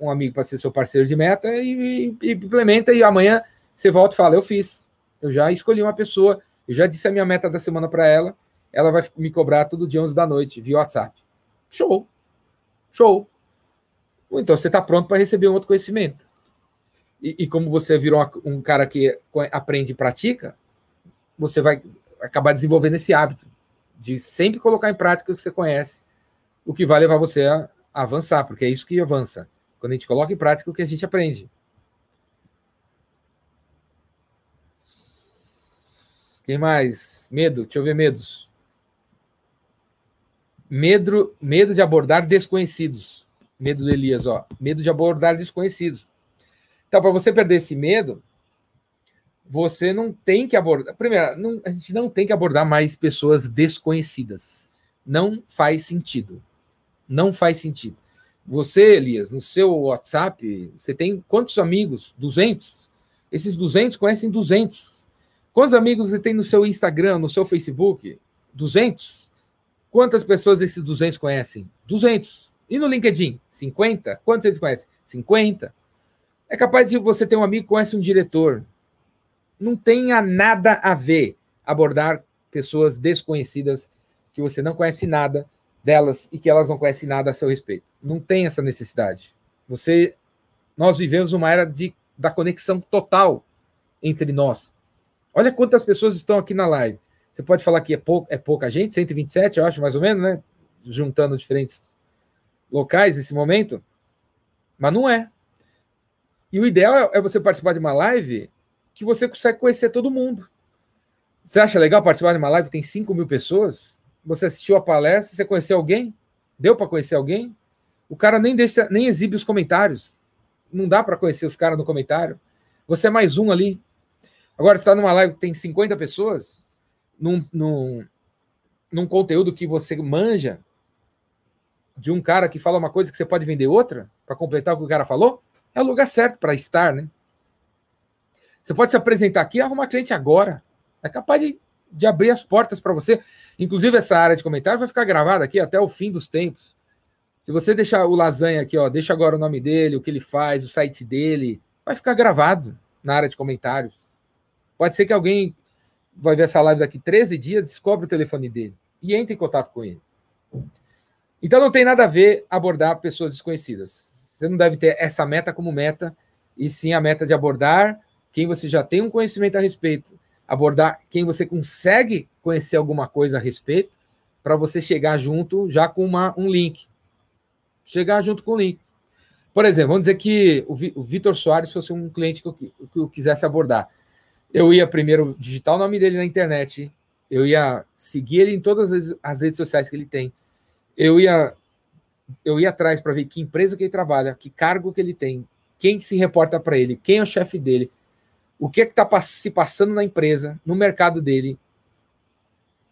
um 0.00 0.10
amigo 0.10 0.34
para 0.34 0.44
ser 0.44 0.58
seu 0.58 0.70
parceiro 0.70 1.06
de 1.06 1.16
meta 1.16 1.48
e, 1.54 2.16
e, 2.22 2.26
e, 2.28 2.32
implementa 2.32 2.92
e 2.92 3.02
amanhã 3.02 3.42
você 3.74 3.90
volta 3.90 4.14
e 4.14 4.16
fala, 4.16 4.34
eu 4.34 4.42
fiz, 4.42 4.88
eu 5.20 5.30
já 5.30 5.50
escolhi 5.52 5.82
uma 5.82 5.94
pessoa, 5.94 6.40
eu 6.66 6.74
já 6.74 6.86
disse 6.86 7.06
a 7.06 7.10
minha 7.10 7.24
meta 7.24 7.48
da 7.48 7.58
semana 7.58 7.88
para 7.88 8.06
ela, 8.06 8.36
ela 8.72 8.90
vai 8.90 9.04
me 9.16 9.30
cobrar 9.30 9.64
todo 9.66 9.86
dia 9.86 10.02
11 10.02 10.14
da 10.14 10.26
noite 10.26 10.60
via 10.60 10.78
WhatsApp. 10.78 11.20
Show. 11.70 12.06
Show. 12.90 13.28
Então 14.32 14.56
você 14.56 14.68
está 14.68 14.82
pronto 14.82 15.08
para 15.08 15.18
receber 15.18 15.48
um 15.48 15.54
outro 15.54 15.68
conhecimento. 15.68 16.26
E, 17.20 17.34
e, 17.40 17.46
como 17.48 17.68
você 17.70 17.98
virou 17.98 18.24
um 18.44 18.60
cara 18.60 18.86
que 18.86 19.18
aprende 19.50 19.90
e 19.90 19.94
pratica, 19.94 20.56
você 21.36 21.60
vai 21.60 21.82
acabar 22.20 22.52
desenvolvendo 22.52 22.94
esse 22.94 23.12
hábito 23.12 23.46
de 23.98 24.20
sempre 24.20 24.60
colocar 24.60 24.88
em 24.88 24.94
prática 24.94 25.32
o 25.32 25.34
que 25.34 25.42
você 25.42 25.50
conhece 25.50 26.02
o 26.68 26.74
que 26.74 26.84
vai 26.84 27.00
levar 27.00 27.16
você 27.16 27.46
a 27.46 27.66
avançar, 27.94 28.44
porque 28.44 28.62
é 28.62 28.68
isso 28.68 28.86
que 28.86 29.00
avança. 29.00 29.48
Quando 29.80 29.92
a 29.92 29.94
gente 29.94 30.06
coloca 30.06 30.34
em 30.34 30.36
prática 30.36 30.70
o 30.70 30.74
que 30.74 30.82
a 30.82 30.86
gente 30.86 31.02
aprende. 31.02 31.50
Quem 36.44 36.58
mais? 36.58 37.26
Medo, 37.32 37.62
deixa 37.62 37.78
eu 37.78 37.82
ver 37.82 37.94
medos. 37.94 38.50
Medo, 40.68 41.34
medo 41.40 41.74
de 41.74 41.80
abordar 41.80 42.26
desconhecidos. 42.26 43.26
Medo 43.58 43.84
do 43.84 43.90
Elias, 43.90 44.26
ó. 44.26 44.46
Medo 44.60 44.82
de 44.82 44.90
abordar 44.90 45.38
desconhecidos. 45.38 46.06
Então, 46.86 47.00
para 47.00 47.10
você 47.10 47.32
perder 47.32 47.56
esse 47.56 47.74
medo, 47.74 48.22
você 49.48 49.94
não 49.94 50.12
tem 50.12 50.46
que 50.46 50.54
abordar. 50.54 50.94
Primeiro, 50.96 51.34
não, 51.38 51.62
a 51.64 51.70
gente 51.70 51.94
não 51.94 52.10
tem 52.10 52.26
que 52.26 52.32
abordar 52.34 52.66
mais 52.66 52.94
pessoas 52.94 53.48
desconhecidas. 53.48 54.68
Não 55.06 55.42
faz 55.48 55.86
sentido. 55.86 56.42
Não 57.08 57.32
faz 57.32 57.56
sentido. 57.58 57.96
Você, 58.46 58.96
Elias, 58.96 59.30
no 59.30 59.40
seu 59.40 59.74
WhatsApp, 59.74 60.72
você 60.76 60.94
tem 60.94 61.22
quantos 61.28 61.58
amigos? 61.58 62.14
200? 62.18 62.90
Esses 63.30 63.54
200 63.56 63.96
conhecem 63.96 64.30
200. 64.30 65.06
Quantos 65.52 65.74
amigos 65.74 66.10
você 66.10 66.18
tem 66.18 66.32
no 66.32 66.42
seu 66.42 66.64
Instagram, 66.64 67.18
no 67.18 67.28
seu 67.28 67.44
Facebook? 67.44 68.18
200? 68.54 69.30
Quantas 69.90 70.24
pessoas 70.24 70.60
esses 70.60 70.82
200 70.82 71.18
conhecem? 71.18 71.68
200. 71.86 72.50
E 72.70 72.78
no 72.78 72.86
LinkedIn? 72.86 73.40
50? 73.50 74.20
Quantos 74.24 74.44
eles 74.44 74.58
conhecem? 74.58 74.86
50. 75.04 75.74
É 76.48 76.56
capaz 76.56 76.88
de 76.88 76.98
você 76.98 77.26
ter 77.26 77.36
um 77.36 77.42
amigo 77.42 77.64
que 77.64 77.68
conhece 77.68 77.96
um 77.96 78.00
diretor. 78.00 78.64
Não 79.58 79.76
tenha 79.76 80.22
nada 80.22 80.74
a 80.82 80.94
ver 80.94 81.36
abordar 81.64 82.24
pessoas 82.50 82.98
desconhecidas 82.98 83.90
que 84.32 84.40
você 84.40 84.62
não 84.62 84.74
conhece 84.74 85.06
nada 85.06 85.46
delas 85.82 86.28
e 86.32 86.38
que 86.38 86.50
elas 86.50 86.68
não 86.68 86.78
conhecem 86.78 87.08
nada 87.08 87.30
a 87.30 87.34
seu 87.34 87.48
respeito. 87.48 87.84
Não 88.02 88.20
tem 88.20 88.46
essa 88.46 88.62
necessidade. 88.62 89.34
Você, 89.68 90.14
nós 90.76 90.98
vivemos 90.98 91.32
uma 91.32 91.50
era 91.50 91.64
de, 91.64 91.94
da 92.16 92.30
conexão 92.30 92.80
total 92.80 93.44
entre 94.02 94.32
nós. 94.32 94.72
Olha 95.32 95.52
quantas 95.52 95.84
pessoas 95.84 96.16
estão 96.16 96.38
aqui 96.38 96.54
na 96.54 96.66
live. 96.66 96.98
Você 97.32 97.42
pode 97.42 97.62
falar 97.62 97.80
que 97.80 97.94
é, 97.94 97.96
pou, 97.96 98.26
é 98.28 98.36
pouca 98.36 98.70
gente, 98.70 98.92
127, 98.92 99.58
eu 99.58 99.66
acho, 99.66 99.80
mais 99.80 99.94
ou 99.94 100.00
menos, 100.00 100.22
né? 100.22 100.42
Juntando 100.84 101.36
diferentes 101.36 101.94
locais 102.70 103.16
nesse 103.16 103.32
momento. 103.34 103.82
Mas 104.76 104.92
não 104.92 105.08
é. 105.08 105.30
E 106.52 106.58
o 106.58 106.66
ideal 106.66 107.10
é 107.12 107.20
você 107.20 107.38
participar 107.38 107.74
de 107.74 107.78
uma 107.78 107.92
live 107.92 108.50
que 108.94 109.04
você 109.04 109.28
consegue 109.28 109.58
conhecer 109.58 109.90
todo 109.90 110.10
mundo. 110.10 110.48
Você 111.44 111.60
acha 111.60 111.78
legal 111.78 112.02
participar 112.02 112.32
de 112.32 112.38
uma 112.38 112.48
live 112.48 112.66
que 112.66 112.72
tem 112.72 112.82
5 112.82 113.14
mil 113.14 113.26
pessoas? 113.26 113.97
Você 114.28 114.44
assistiu 114.44 114.76
a 114.76 114.80
palestra, 114.80 115.34
você 115.34 115.42
conheceu 115.42 115.78
alguém? 115.78 116.14
Deu 116.58 116.76
para 116.76 116.86
conhecer 116.86 117.14
alguém? 117.14 117.56
O 118.10 118.14
cara 118.14 118.38
nem 118.38 118.54
deixa, 118.54 118.86
nem 118.90 119.06
exibe 119.06 119.34
os 119.34 119.42
comentários. 119.42 120.18
Não 120.70 120.86
dá 120.86 121.02
para 121.02 121.16
conhecer 121.16 121.46
os 121.46 121.56
caras 121.56 121.78
no 121.78 121.84
comentário. 121.84 122.38
Você 122.86 123.06
é 123.06 123.10
mais 123.10 123.38
um 123.38 123.50
ali. 123.50 123.80
Agora, 124.58 124.76
está 124.76 124.94
numa 124.94 125.14
live 125.14 125.32
que 125.32 125.40
tem 125.40 125.54
50 125.54 125.96
pessoas, 125.96 126.66
num, 127.18 127.40
num, 127.50 128.06
num 128.92 129.06
conteúdo 129.06 129.54
que 129.54 129.66
você 129.66 129.96
manja, 129.96 130.60
de 131.96 132.10
um 132.10 132.20
cara 132.20 132.50
que 132.50 132.58
fala 132.58 132.76
uma 132.76 132.90
coisa 132.90 133.10
que 133.10 133.16
você 133.16 133.24
pode 133.24 133.46
vender 133.46 133.66
outra, 133.66 134.10
para 134.26 134.36
completar 134.36 134.74
o 134.74 134.76
que 134.76 134.84
o 134.84 134.88
cara 134.88 135.06
falou, 135.06 135.42
é 135.74 135.80
o 135.80 135.86
lugar 135.86 136.06
certo 136.06 136.36
para 136.36 136.52
estar, 136.52 136.94
né? 136.94 137.08
Você 138.62 138.74
pode 138.74 138.90
se 138.90 138.96
apresentar 138.96 139.40
aqui 139.40 139.56
e 139.56 139.60
arrumar 139.62 139.86
cliente 139.86 140.12
agora. 140.12 140.62
É 141.02 141.08
capaz 141.08 141.40
de, 141.40 141.58
de 141.90 142.06
abrir 142.06 142.30
as 142.30 142.44
portas 142.44 142.80
para 142.80 142.92
você. 142.92 143.20
Inclusive, 143.58 143.96
essa 143.96 144.16
área 144.16 144.36
de 144.36 144.42
comentário 144.42 144.78
vai 144.78 144.88
ficar 144.88 145.04
gravada 145.04 145.44
aqui 145.44 145.58
até 145.58 145.80
o 145.80 145.88
fim 145.88 146.10
dos 146.10 146.28
tempos. 146.28 146.76
Se 147.42 147.52
você 147.52 147.74
deixar 147.74 148.04
o 148.06 148.14
Lasanha 148.14 148.60
aqui, 148.60 148.76
ó, 148.76 148.88
deixa 148.88 149.12
agora 149.12 149.36
o 149.36 149.38
nome 149.38 149.60
dele, 149.60 149.96
o 149.96 150.00
que 150.00 150.10
ele 150.10 150.20
faz, 150.20 150.64
o 150.64 150.68
site 150.68 151.04
dele, 151.04 151.60
vai 151.84 151.94
ficar 151.94 152.14
gravado 152.14 152.78
na 153.02 153.14
área 153.14 153.28
de 153.28 153.36
comentários. 153.36 153.94
Pode 154.76 154.94
ser 154.94 155.06
que 155.06 155.12
alguém 155.12 155.56
vai 156.14 156.36
ver 156.36 156.42
essa 156.42 156.60
live 156.60 156.80
daqui 156.80 156.98
13 156.98 157.38
dias, 157.38 157.64
descobre 157.64 158.04
o 158.06 158.08
telefone 158.08 158.48
dele 158.48 158.74
e 159.02 159.14
entre 159.14 159.34
em 159.34 159.36
contato 159.36 159.72
com 159.72 159.84
ele. 159.84 160.00
Então 161.42 161.60
não 161.60 161.70
tem 161.70 161.84
nada 161.84 162.04
a 162.04 162.06
ver 162.06 162.44
abordar 162.50 163.00
pessoas 163.00 163.32
desconhecidas. 163.32 163.90
Você 163.90 164.48
não 164.48 164.56
deve 164.56 164.76
ter 164.76 164.96
essa 164.98 165.24
meta 165.24 165.52
como 165.52 165.72
meta, 165.72 166.16
e 166.56 166.68
sim 166.68 166.92
a 166.92 167.00
meta 167.00 167.24
de 167.24 167.32
abordar 167.32 168.00
quem 168.32 168.46
você 168.46 168.68
já 168.68 168.82
tem 168.82 169.00
um 169.00 169.10
conhecimento 169.10 169.56
a 169.56 169.60
respeito, 169.60 170.18
abordar 170.48 171.00
quem 171.10 171.24
você 171.24 171.44
consegue 171.44 172.26
conhecer 172.42 172.76
alguma 172.76 173.06
coisa 173.06 173.36
a 173.36 173.40
respeito, 173.40 173.90
para 174.42 174.56
você 174.56 174.80
chegar 174.80 175.18
junto 175.18 175.70
já 175.70 175.86
com 175.86 176.04
uma, 176.04 176.34
um 176.38 176.48
link. 176.48 176.86
Chegar 177.84 178.22
junto 178.22 178.42
com 178.42 178.52
o 178.52 178.56
link. 178.56 178.80
Por 179.52 179.64
exemplo, 179.64 179.88
vamos 179.88 180.02
dizer 180.02 180.14
que 180.14 180.64
o 180.68 181.02
Vitor 181.02 181.36
Soares 181.36 181.72
fosse 181.72 181.92
um 181.92 182.08
cliente 182.08 182.40
que 182.40 182.48
eu, 182.48 182.52
que 182.54 182.72
eu 182.96 183.08
quisesse 183.08 183.44
abordar. 183.44 183.88
Eu 184.54 184.72
ia 184.72 184.86
primeiro 184.86 185.36
digitar 185.38 185.74
o 185.74 185.78
nome 185.78 185.98
dele 185.98 186.16
na 186.16 186.24
internet, 186.24 186.90
eu 187.30 187.44
ia 187.44 187.84
seguir 187.96 188.40
ele 188.40 188.54
em 188.54 188.60
todas 188.60 189.14
as 189.22 189.42
redes 189.42 189.56
sociais 189.56 189.90
que 189.90 189.96
ele 189.96 190.06
tem, 190.06 190.32
eu 190.96 191.20
ia 191.20 191.54
eu 192.44 192.60
ia 192.60 192.68
atrás 192.68 193.00
para 193.00 193.12
ver 193.12 193.24
que 193.24 193.40
empresa 193.40 193.76
que 193.76 193.84
ele 193.84 193.90
trabalha, 193.90 194.34
que 194.34 194.50
cargo 194.50 194.92
que 194.92 195.00
ele 195.00 195.14
tem, 195.14 195.46
quem 195.78 196.00
se 196.00 196.16
reporta 196.16 196.60
para 196.60 196.76
ele, 196.76 196.96
quem 196.96 197.18
é 197.18 197.22
o 197.22 197.26
chefe 197.26 197.58
dele, 197.58 197.90
o 198.58 198.68
que 198.68 198.80
é 198.80 198.84
está 198.84 199.08
se 199.20 199.50
passando 199.50 199.94
na 199.94 200.02
empresa, 200.02 200.60
no 200.64 200.74
mercado 200.74 201.22
dele. 201.22 201.58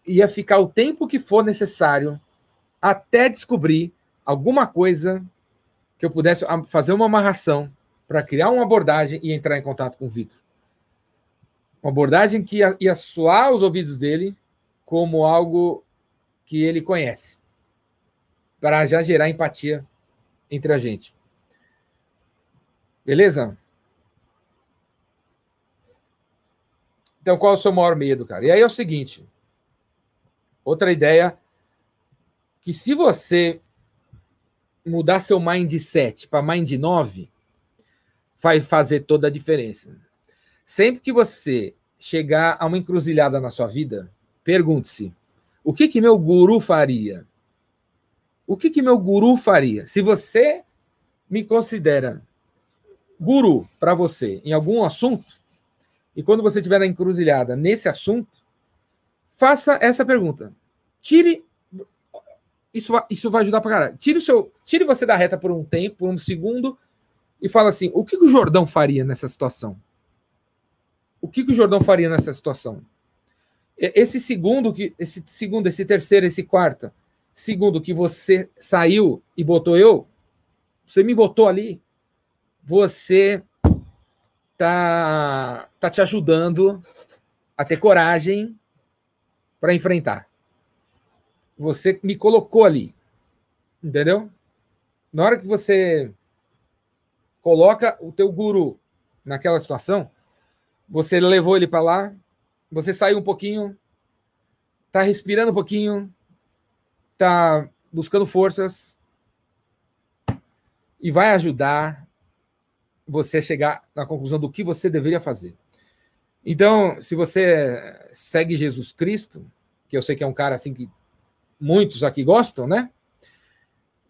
Ia 0.06 0.28
ficar 0.28 0.58
o 0.58 0.68
tempo 0.68 1.08
que 1.08 1.18
for 1.18 1.44
necessário 1.44 2.20
até 2.80 3.28
descobrir 3.28 3.92
alguma 4.24 4.66
coisa 4.66 5.24
que 5.98 6.06
eu 6.06 6.10
pudesse 6.10 6.44
fazer 6.68 6.92
uma 6.92 7.06
amarração 7.06 7.72
para 8.06 8.22
criar 8.22 8.50
uma 8.50 8.62
abordagem 8.62 9.18
e 9.22 9.32
entrar 9.32 9.58
em 9.58 9.62
contato 9.62 9.98
com 9.98 10.06
o 10.06 10.10
Vitor. 10.10 10.38
Uma 11.82 11.90
abordagem 11.90 12.44
que 12.44 12.58
ia, 12.58 12.76
ia 12.78 12.94
soar 12.94 13.52
os 13.52 13.62
ouvidos 13.62 13.96
dele 13.96 14.36
como 14.84 15.24
algo 15.24 15.82
que 16.44 16.62
ele 16.62 16.80
conhece 16.80 17.38
para 18.60 18.86
já 18.86 19.02
gerar 19.02 19.28
empatia 19.28 19.84
entre 20.50 20.72
a 20.72 20.78
gente. 20.78 21.14
Beleza? 23.04 23.56
Então, 27.26 27.36
qual 27.36 27.54
é 27.54 27.56
o 27.56 27.60
seu 27.60 27.72
maior 27.72 27.96
medo, 27.96 28.24
cara? 28.24 28.44
E 28.46 28.52
aí 28.52 28.60
é 28.60 28.64
o 28.64 28.70
seguinte: 28.70 29.28
outra 30.64 30.92
ideia 30.92 31.36
que 32.60 32.72
se 32.72 32.94
você 32.94 33.60
mudar 34.86 35.18
seu 35.18 35.40
mindset 35.40 36.28
para 36.28 36.40
mind 36.40 36.70
9, 36.74 37.28
vai 38.40 38.60
fazer 38.60 39.00
toda 39.00 39.26
a 39.26 39.30
diferença. 39.30 39.90
Sempre 40.64 41.00
que 41.00 41.12
você 41.12 41.74
chegar 41.98 42.58
a 42.60 42.66
uma 42.66 42.78
encruzilhada 42.78 43.40
na 43.40 43.50
sua 43.50 43.66
vida, 43.66 44.08
pergunte-se: 44.44 45.12
o 45.64 45.74
que 45.74 45.88
que 45.88 46.00
meu 46.00 46.16
guru 46.16 46.60
faria? 46.60 47.26
O 48.46 48.56
que, 48.56 48.70
que 48.70 48.80
meu 48.80 48.96
guru 48.96 49.36
faria? 49.36 49.84
Se 49.84 50.00
você 50.00 50.62
me 51.28 51.42
considera 51.42 52.22
guru 53.18 53.68
para 53.80 53.94
você 53.94 54.40
em 54.44 54.52
algum 54.52 54.84
assunto, 54.84 55.44
e 56.16 56.22
quando 56.22 56.42
você 56.42 56.58
estiver 56.58 56.78
na 56.78 56.86
encruzilhada 56.86 57.54
nesse 57.54 57.88
assunto, 57.88 58.38
faça 59.28 59.78
essa 59.80 60.04
pergunta. 60.04 60.52
Tire. 61.00 61.44
Isso, 62.72 62.92
isso 63.08 63.30
vai 63.30 63.42
ajudar 63.42 63.60
para 63.60 63.70
caralho. 63.70 63.96
Tire, 63.96 64.18
o 64.18 64.20
seu, 64.20 64.52
tire 64.64 64.84
você 64.84 65.06
da 65.06 65.14
reta 65.14 65.38
por 65.38 65.50
um 65.52 65.64
tempo, 65.64 65.96
por 65.98 66.08
um 66.08 66.18
segundo, 66.18 66.76
e 67.40 67.48
fala 67.48 67.68
assim: 67.68 67.90
o 67.94 68.04
que, 68.04 68.16
que 68.16 68.24
o 68.24 68.30
Jordão 68.30 68.66
faria 68.66 69.04
nessa 69.04 69.28
situação? 69.28 69.78
O 71.20 71.28
que, 71.28 71.44
que 71.44 71.52
o 71.52 71.54
Jordão 71.54 71.80
faria 71.80 72.08
nessa 72.08 72.32
situação? 72.32 72.82
Esse 73.78 74.20
segundo, 74.20 74.74
esse 74.98 75.22
segundo, 75.26 75.66
esse 75.66 75.84
terceiro, 75.84 76.24
esse 76.24 76.42
quarto, 76.42 76.90
Segundo, 77.36 77.82
que 77.82 77.92
você 77.92 78.48
saiu 78.56 79.22
e 79.36 79.44
botou 79.44 79.76
eu, 79.76 80.08
você 80.86 81.04
me 81.04 81.14
botou 81.14 81.46
ali, 81.46 81.82
você 82.64 83.42
tá, 84.56 85.68
tá 85.78 85.90
te 85.90 86.00
ajudando 86.00 86.82
a 87.56 87.64
ter 87.64 87.76
coragem 87.76 88.58
para 89.60 89.74
enfrentar. 89.74 90.28
Você 91.58 91.98
me 92.02 92.16
colocou 92.16 92.64
ali, 92.64 92.94
entendeu? 93.82 94.30
Na 95.12 95.24
hora 95.24 95.38
que 95.38 95.46
você 95.46 96.12
coloca 97.40 97.96
o 98.00 98.12
teu 98.12 98.30
guru 98.30 98.78
naquela 99.24 99.58
situação, 99.58 100.10
você 100.88 101.18
levou 101.18 101.56
ele 101.56 101.66
para 101.66 101.80
lá, 101.80 102.14
você 102.70 102.92
saiu 102.92 103.18
um 103.18 103.22
pouquinho, 103.22 103.76
tá 104.92 105.02
respirando 105.02 105.50
um 105.50 105.54
pouquinho, 105.54 106.12
está 107.12 107.68
buscando 107.90 108.26
forças 108.26 108.98
e 111.00 111.10
vai 111.10 111.30
ajudar 111.30 112.05
você 113.06 113.40
chegar 113.40 113.82
na 113.94 114.06
conclusão 114.06 114.38
do 114.38 114.50
que 114.50 114.64
você 114.64 114.90
deveria 114.90 115.20
fazer. 115.20 115.54
Então, 116.44 117.00
se 117.00 117.14
você 117.14 117.98
segue 118.12 118.56
Jesus 118.56 118.92
Cristo, 118.92 119.50
que 119.88 119.96
eu 119.96 120.02
sei 120.02 120.16
que 120.16 120.24
é 120.24 120.26
um 120.26 120.32
cara 120.32 120.54
assim 120.54 120.72
que 120.72 120.88
muitos 121.58 122.02
aqui 122.02 122.22
gostam, 122.22 122.66
né? 122.66 122.90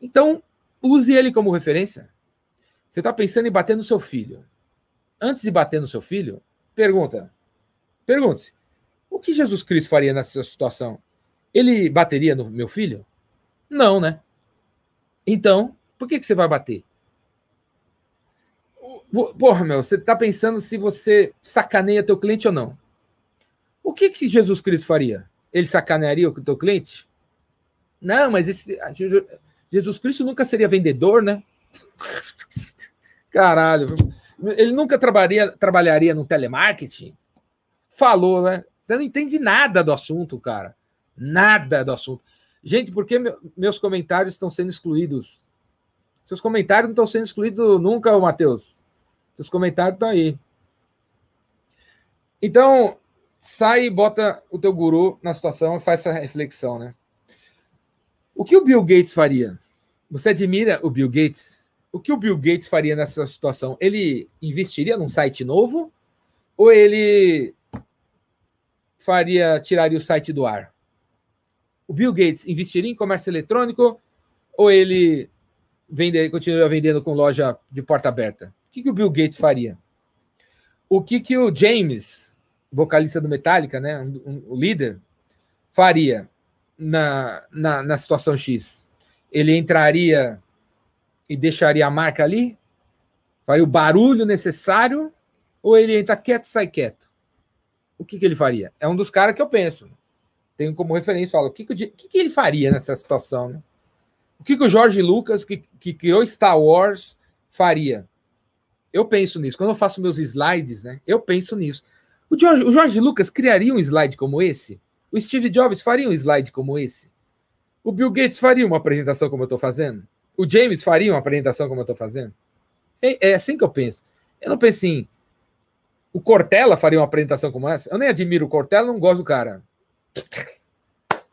Então, 0.01 0.43
use 0.83 1.13
ele 1.13 1.33
como 1.33 1.51
referência. 1.51 2.11
Você 2.89 3.01
está 3.01 3.13
pensando 3.13 3.47
em 3.47 3.53
bater 3.53 3.77
no 3.77 3.83
seu 3.83 3.99
filho. 3.99 4.45
Antes 5.21 5.43
de 5.43 5.51
bater 5.51 5.81
no 5.81 5.87
seu 5.87 6.01
filho, 6.01 6.43
pergunta. 6.75 7.33
Pergunte-se: 8.05 8.53
o 9.11 9.19
que 9.19 9.35
Jesus 9.35 9.63
Cristo 9.63 9.89
faria 9.89 10.13
nessa 10.13 10.43
situação? 10.43 11.01
Ele 11.53 11.89
bateria 11.89 12.35
no 12.35 12.51
meu 12.51 12.69
filho? 12.69 13.05
Não, 13.69 13.99
né? 13.99 14.21
Então, 15.27 15.75
por 15.99 16.07
que, 16.07 16.21
que 16.21 16.27
você 16.27 16.35
vai 16.35 16.47
bater? 16.47 16.85
Porra, 19.39 19.65
meu, 19.65 19.83
você 19.83 19.97
tá 19.97 20.15
pensando 20.15 20.61
se 20.61 20.77
você 20.77 21.33
sacaneia 21.41 22.03
teu 22.03 22.19
cliente 22.19 22.47
ou 22.47 22.53
não. 22.53 22.77
O 23.83 23.95
que 23.95 24.11
que 24.11 24.29
Jesus 24.29 24.61
Cristo 24.61 24.87
faria? 24.87 25.29
Ele 25.53 25.67
sacanearia 25.67 26.29
o 26.29 26.41
teu 26.43 26.57
cliente? 26.57 27.09
Não, 28.01 28.31
mas 28.31 28.47
esse 28.47 28.79
Jesus 29.73 29.99
Cristo 29.99 30.25
nunca 30.25 30.45
seria 30.45 30.69
vendedor, 30.69 31.23
né? 31.23 31.43
Caralho. 33.31 33.95
Ele 34.57 34.73
nunca 34.73 34.99
trabalharia, 34.99 35.51
trabalharia 35.51 36.15
no 36.15 36.27
telemarketing? 36.27 37.17
Falou, 37.89 38.43
né? 38.43 38.65
Você 38.81 38.97
não 38.97 39.03
entende 39.03 39.39
nada 39.39 39.83
do 39.83 39.93
assunto, 39.93 40.39
cara. 40.39 40.77
Nada 41.17 41.83
do 41.83 41.93
assunto. 41.93 42.23
Gente, 42.63 42.93
por 42.93 43.07
que 43.07 43.19
meus 43.57 43.79
comentários 43.79 44.35
estão 44.35 44.51
sendo 44.51 44.69
excluídos? 44.69 45.39
Seus 46.25 46.41
comentários 46.41 46.89
não 46.89 46.93
estão 46.93 47.07
sendo 47.07 47.25
excluídos 47.25 47.81
nunca, 47.81 48.19
Matheus. 48.19 48.77
Seus 49.37 49.51
comentários 49.51 49.95
estão 49.95 50.09
aí. 50.09 50.39
Então, 52.41 52.97
sai 53.41 53.85
e 53.85 53.91
bota 53.91 54.43
o 54.51 54.59
teu 54.59 54.73
guru 54.73 55.19
na 55.23 55.35
situação 55.35 55.77
e 55.77 55.81
faz 55.81 56.01
essa 56.01 56.13
reflexão, 56.13 56.79
né? 56.79 56.95
O 58.35 58.45
que 58.45 58.57
o 58.57 58.65
Bill 58.65 58.83
Gates 58.83 59.13
faria? 59.13 59.59
Você 60.11 60.31
admira 60.31 60.81
o 60.83 60.91
Bill 60.91 61.09
Gates? 61.09 61.71
O 61.93 62.01
que 62.01 62.13
o 62.13 62.17
Bill 62.17 62.37
Gates 62.37 62.67
faria 62.67 62.97
nessa 62.97 63.27
situação? 63.27 63.77
Ele 63.81 64.29
investiria 64.41 64.97
num 64.97 65.09
site 65.09 65.45
novo 65.45 65.93
ou 66.57 66.73
ele 66.73 67.55
faria 68.99 69.61
tiraria 69.61 69.99
o 69.99 70.01
site 70.01 70.33
do 70.33 70.47
ar? 70.47 70.75
O 71.87 71.93
Bill 71.93 72.13
Gates 72.13 72.47
investiria 72.47 72.91
em 72.91 72.95
comércio 72.95 73.31
eletrônico 73.31 74.01
ou 74.57 74.71
ele 74.71 75.31
vende, 75.89 76.29
continuaria 76.31 76.69
vendendo 76.69 77.03
com 77.03 77.13
loja 77.13 77.57
de 77.71 77.83
porta 77.83 78.09
aberta? 78.09 78.53
O 78.77 78.79
que, 78.79 78.83
que 78.83 78.91
o 78.91 78.93
Bill 78.93 79.11
Gates 79.11 79.39
faria? 79.39 79.79
O 80.87 81.03
que, 81.03 81.19
que 81.19 81.39
o 81.39 81.55
James, 81.55 82.37
vocalista 82.71 83.19
do 83.19 83.29
Metallica, 83.29 83.81
né, 83.81 84.03
o 84.03 84.05
um, 84.05 84.43
um, 84.51 84.55
líder, 84.55 85.01
faria 85.73 86.29
na, 86.77 87.43
na, 87.51 87.83
na 87.83 87.97
situação 87.97 88.37
X? 88.37 88.87
Ele 89.33 89.57
entraria 89.57 90.39
e 91.27 91.39
deixaria 91.39 91.87
a 91.87 91.91
marca 91.91 92.23
ali? 92.23 92.59
Faria 93.47 93.65
o 93.65 93.67
barulho 93.67 94.27
necessário? 94.27 95.11
Ou 95.63 95.79
ele 95.79 95.99
entra 95.99 96.15
quieto 96.15 96.45
e 96.45 96.49
sai 96.49 96.67
quieto? 96.67 97.11
O 97.97 98.05
que, 98.05 98.19
que 98.19 98.27
ele 98.27 98.37
faria? 98.37 98.75
É 98.79 98.87
um 98.87 98.95
dos 98.95 99.09
caras 99.09 99.35
que 99.35 99.41
eu 99.41 99.49
penso. 99.49 99.91
Tenho 100.55 100.75
como 100.75 100.95
referência, 100.95 101.33
falo, 101.33 101.49
o 101.49 101.51
que, 101.51 101.65
que, 101.65 101.75
que, 101.87 102.09
que 102.09 102.19
ele 102.19 102.31
faria 102.31 102.71
nessa 102.71 102.95
situação? 102.95 103.49
Né? 103.49 103.63
O 104.39 104.45
que, 104.45 104.55
que 104.55 104.65
o 104.65 104.69
Jorge 104.69 105.01
Lucas, 105.01 105.47
que, 105.47 105.65
que 105.81 105.95
criou 105.95 106.25
Star 106.27 106.61
Wars, 106.61 107.17
faria? 107.49 108.07
Eu 108.93 109.05
penso 109.05 109.39
nisso. 109.39 109.57
Quando 109.57 109.71
eu 109.71 109.77
faço 109.77 110.01
meus 110.01 110.19
slides, 110.19 110.83
né? 110.83 111.01
Eu 111.07 111.21
penso 111.21 111.57
nisso. 111.57 111.85
O 112.29 112.39
Jorge, 112.39 112.99
o 112.99 113.03
Lucas 113.03 113.31
criaria 113.31 113.73
um 113.73 113.79
slide 113.79 114.17
como 114.17 114.43
esse? 114.43 114.81
O 115.13 115.21
Steve 115.21 115.49
Jobs 115.49 115.81
faria 115.81 116.09
um 116.09 116.13
slide 116.13 116.51
como 116.51 116.79
esse? 116.79 117.11
O 117.85 117.93
Bill 117.93 118.11
Gates 118.11 118.39
faria 118.39 118.67
uma 118.67 118.79
apresentação 118.79 119.31
como 119.31 119.43
eu 119.43 119.47
estou 119.47 119.59
fazendo? 119.59 120.07
O 120.37 120.49
James 120.49 120.83
faria 120.83 121.13
uma 121.13 121.19
apresentação 121.19 121.69
como 121.69 121.81
eu 121.81 121.85
estou 121.85 121.97
fazendo? 121.97 122.35
É, 123.01 123.31
é, 123.31 123.35
assim 123.35 123.57
que 123.57 123.63
eu 123.63 123.71
penso. 123.71 124.03
Eu 124.41 124.51
não 124.51 124.59
penso 124.59 124.79
assim. 124.79 125.09
O 126.13 126.21
Cortella 126.21 126.77
faria 126.77 126.99
uma 126.99 127.05
apresentação 127.05 127.53
como 127.53 127.69
essa? 127.69 127.89
Eu 127.91 127.99
nem 127.99 128.09
admiro 128.09 128.47
o 128.47 128.49
Cortella, 128.49 128.89
não 128.89 128.99
gosto 128.99 129.19
do 129.19 129.25
cara. 129.25 129.63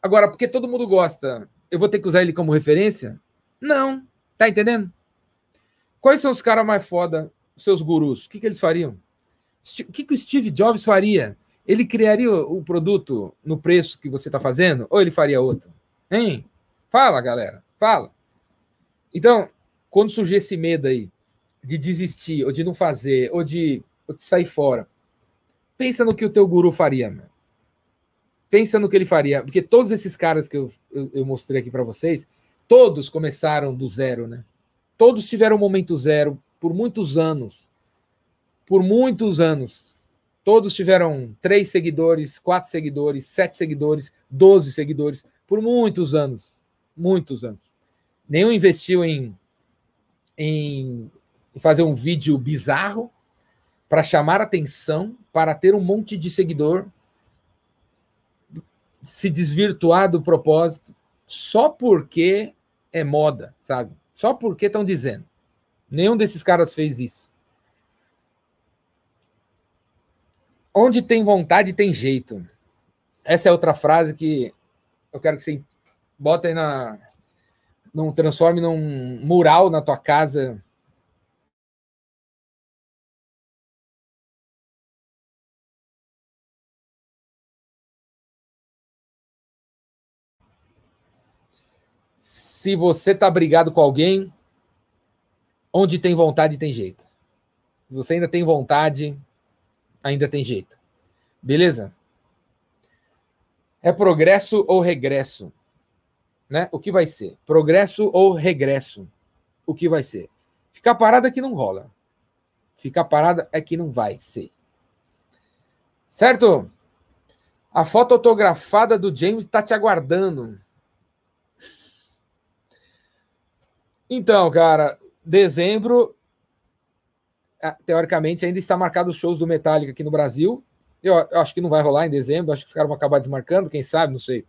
Agora, 0.01 0.29
porque 0.29 0.47
todo 0.47 0.67
mundo 0.67 0.85
gosta, 0.85 1.49
eu 1.71 1.79
vou 1.79 1.89
ter 1.89 1.99
que 1.99 2.07
usar 2.07 2.21
ele 2.21 2.33
como 2.33 2.51
referência? 2.51 3.19
Não. 3.59 4.05
Tá 4.37 4.49
entendendo? 4.49 4.91
Quais 5.99 6.19
são 6.19 6.31
os 6.31 6.41
caras 6.41 6.65
mais 6.65 6.85
foda, 6.85 7.31
seus 7.57 7.81
gurus? 7.81 8.25
O 8.25 8.29
que, 8.29 8.39
que 8.39 8.45
eles 8.45 8.59
fariam? 8.59 8.97
O 9.87 9.91
que, 9.91 10.03
que 10.03 10.13
o 10.13 10.17
Steve 10.17 10.49
Jobs 10.49 10.83
faria? 10.83 11.37
Ele 11.65 11.85
criaria 11.85 12.31
o 12.31 12.61
produto 12.63 13.33
no 13.43 13.57
preço 13.57 13.99
que 13.99 14.09
você 14.09 14.27
está 14.27 14.39
fazendo? 14.39 14.85
Ou 14.89 15.01
ele 15.01 15.11
faria 15.11 15.39
outro? 15.39 15.71
Hein? 16.11 16.45
Fala, 16.89 17.21
galera. 17.21 17.63
Fala. 17.79 18.11
Então, 19.13 19.49
quando 19.89 20.11
surgir 20.11 20.35
esse 20.35 20.57
medo 20.57 20.87
aí 20.87 21.09
de 21.63 21.77
desistir, 21.77 22.43
ou 22.43 22.51
de 22.51 22.63
não 22.63 22.73
fazer, 22.73 23.29
ou 23.31 23.43
de, 23.43 23.81
ou 24.07 24.15
de 24.15 24.23
sair 24.23 24.45
fora, 24.45 24.87
pensa 25.77 26.03
no 26.03 26.13
que 26.13 26.25
o 26.25 26.29
teu 26.29 26.45
guru 26.45 26.71
faria. 26.71 27.17
Pensa 28.49 28.77
no 28.77 28.89
que 28.89 28.95
ele 28.97 29.05
faria. 29.05 29.41
Porque 29.41 29.61
todos 29.61 29.91
esses 29.91 30.17
caras 30.17 30.49
que 30.49 30.57
eu, 30.57 30.69
eu, 30.91 31.09
eu 31.13 31.25
mostrei 31.25 31.61
aqui 31.61 31.71
para 31.71 31.83
vocês, 31.83 32.27
todos 32.67 33.09
começaram 33.09 33.73
do 33.73 33.87
zero, 33.87 34.27
né? 34.27 34.43
Todos 34.97 35.27
tiveram 35.27 35.55
um 35.55 35.59
momento 35.59 35.95
zero 35.95 36.41
por 36.63 36.73
muitos 36.73 37.17
anos. 37.17 37.69
Por 38.65 38.81
muitos 38.81 39.41
anos. 39.41 39.97
Todos 40.45 40.73
tiveram 40.73 41.35
três 41.41 41.67
seguidores, 41.67 42.39
quatro 42.39 42.71
seguidores, 42.71 43.25
sete 43.25 43.57
seguidores, 43.57 44.13
doze 44.29 44.71
seguidores 44.71 45.25
por 45.45 45.61
muitos 45.61 46.15
anos. 46.15 46.55
Muitos 46.95 47.43
anos. 47.43 47.59
Nenhum 48.29 48.49
investiu 48.49 49.03
em, 49.03 49.37
em 50.37 51.11
fazer 51.57 51.83
um 51.83 51.93
vídeo 51.93 52.37
bizarro 52.37 53.11
para 53.89 54.01
chamar 54.01 54.39
atenção, 54.39 55.17
para 55.33 55.53
ter 55.53 55.75
um 55.75 55.81
monte 55.81 56.17
de 56.17 56.31
seguidor, 56.31 56.87
se 59.01 59.29
desvirtuar 59.29 60.09
do 60.09 60.21
propósito 60.21 60.95
só 61.27 61.67
porque 61.67 62.53
é 62.89 63.03
moda, 63.03 63.53
sabe? 63.61 63.91
Só 64.15 64.33
porque 64.33 64.67
estão 64.67 64.85
dizendo. 64.85 65.25
Nenhum 65.93 66.17
desses 66.17 66.41
caras 66.41 66.73
fez 66.73 66.97
isso. 66.97 67.31
Onde 70.73 71.03
tem 71.03 71.23
vontade, 71.23 71.71
tem 71.71 71.93
jeito. 71.93 72.43
Essa 73.23 73.49
é 73.49 73.51
outra 73.51 73.75
frase 73.75 74.15
que 74.15 74.51
eu 75.13 75.19
quero 75.19 75.37
que 75.37 75.43
você 75.43 75.63
bota 76.17 76.47
aí 76.47 76.55
na. 76.55 76.99
Não 77.93 78.11
transforme 78.11 78.59
num 78.59 79.19
mural 79.23 79.69
na 79.69 79.83
tua 79.83 79.95
casa. 79.95 80.63
Se 92.19 92.75
você 92.75 93.13
tá 93.13 93.29
brigado 93.29 93.71
com 93.71 93.81
alguém, 93.81 94.33
onde 95.73 95.97
tem 95.97 96.13
vontade 96.13 96.57
tem 96.57 96.71
jeito. 96.71 97.07
Se 97.89 97.95
você 97.95 98.13
ainda 98.13 98.27
tem 98.27 98.43
vontade, 98.43 99.19
ainda 100.03 100.27
tem 100.29 100.43
jeito. 100.43 100.77
Beleza? 101.41 101.93
É 103.81 103.91
progresso 103.91 104.63
ou 104.67 104.79
regresso? 104.79 105.51
Né? 106.49 106.69
O 106.71 106.79
que 106.79 106.91
vai 106.91 107.07
ser? 107.07 107.35
Progresso 107.45 108.09
ou 108.13 108.33
regresso? 108.33 109.09
O 109.65 109.73
que 109.73 109.89
vai 109.89 110.03
ser? 110.03 110.29
Ficar 110.71 110.95
parado 110.95 111.27
é 111.27 111.31
que 111.31 111.41
não 111.41 111.53
rola. 111.53 111.91
Ficar 112.75 113.05
parada 113.05 113.49
é 113.51 113.59
que 113.59 113.75
não 113.75 113.91
vai 113.91 114.19
ser. 114.19 114.51
Certo? 116.07 116.69
A 117.73 117.83
foto 117.83 118.13
autografada 118.13 118.97
do 118.99 119.15
James 119.15 119.45
está 119.45 119.63
te 119.63 119.73
aguardando. 119.73 120.59
Então, 124.09 124.49
cara, 124.51 124.99
dezembro, 125.23 126.15
teoricamente, 127.85 128.45
ainda 128.45 128.59
está 128.59 128.75
marcado 128.75 129.09
os 129.09 129.15
shows 129.15 129.39
do 129.39 129.47
Metallica 129.47 129.91
aqui 129.91 130.03
no 130.03 130.11
Brasil. 130.11 130.63
Eu, 131.01 131.15
eu, 131.15 131.39
acho 131.39 131.53
que 131.53 131.61
não 131.61 131.69
vai 131.69 131.81
rolar 131.81 132.07
em 132.07 132.09
dezembro, 132.09 132.51
acho 132.51 132.63
que 132.63 132.69
os 132.69 132.73
caras 132.73 132.87
vão 132.87 132.95
acabar 132.95 133.19
desmarcando, 133.19 133.69
quem 133.69 133.83
sabe, 133.83 134.13
não 134.13 134.19
sei. 134.19 134.45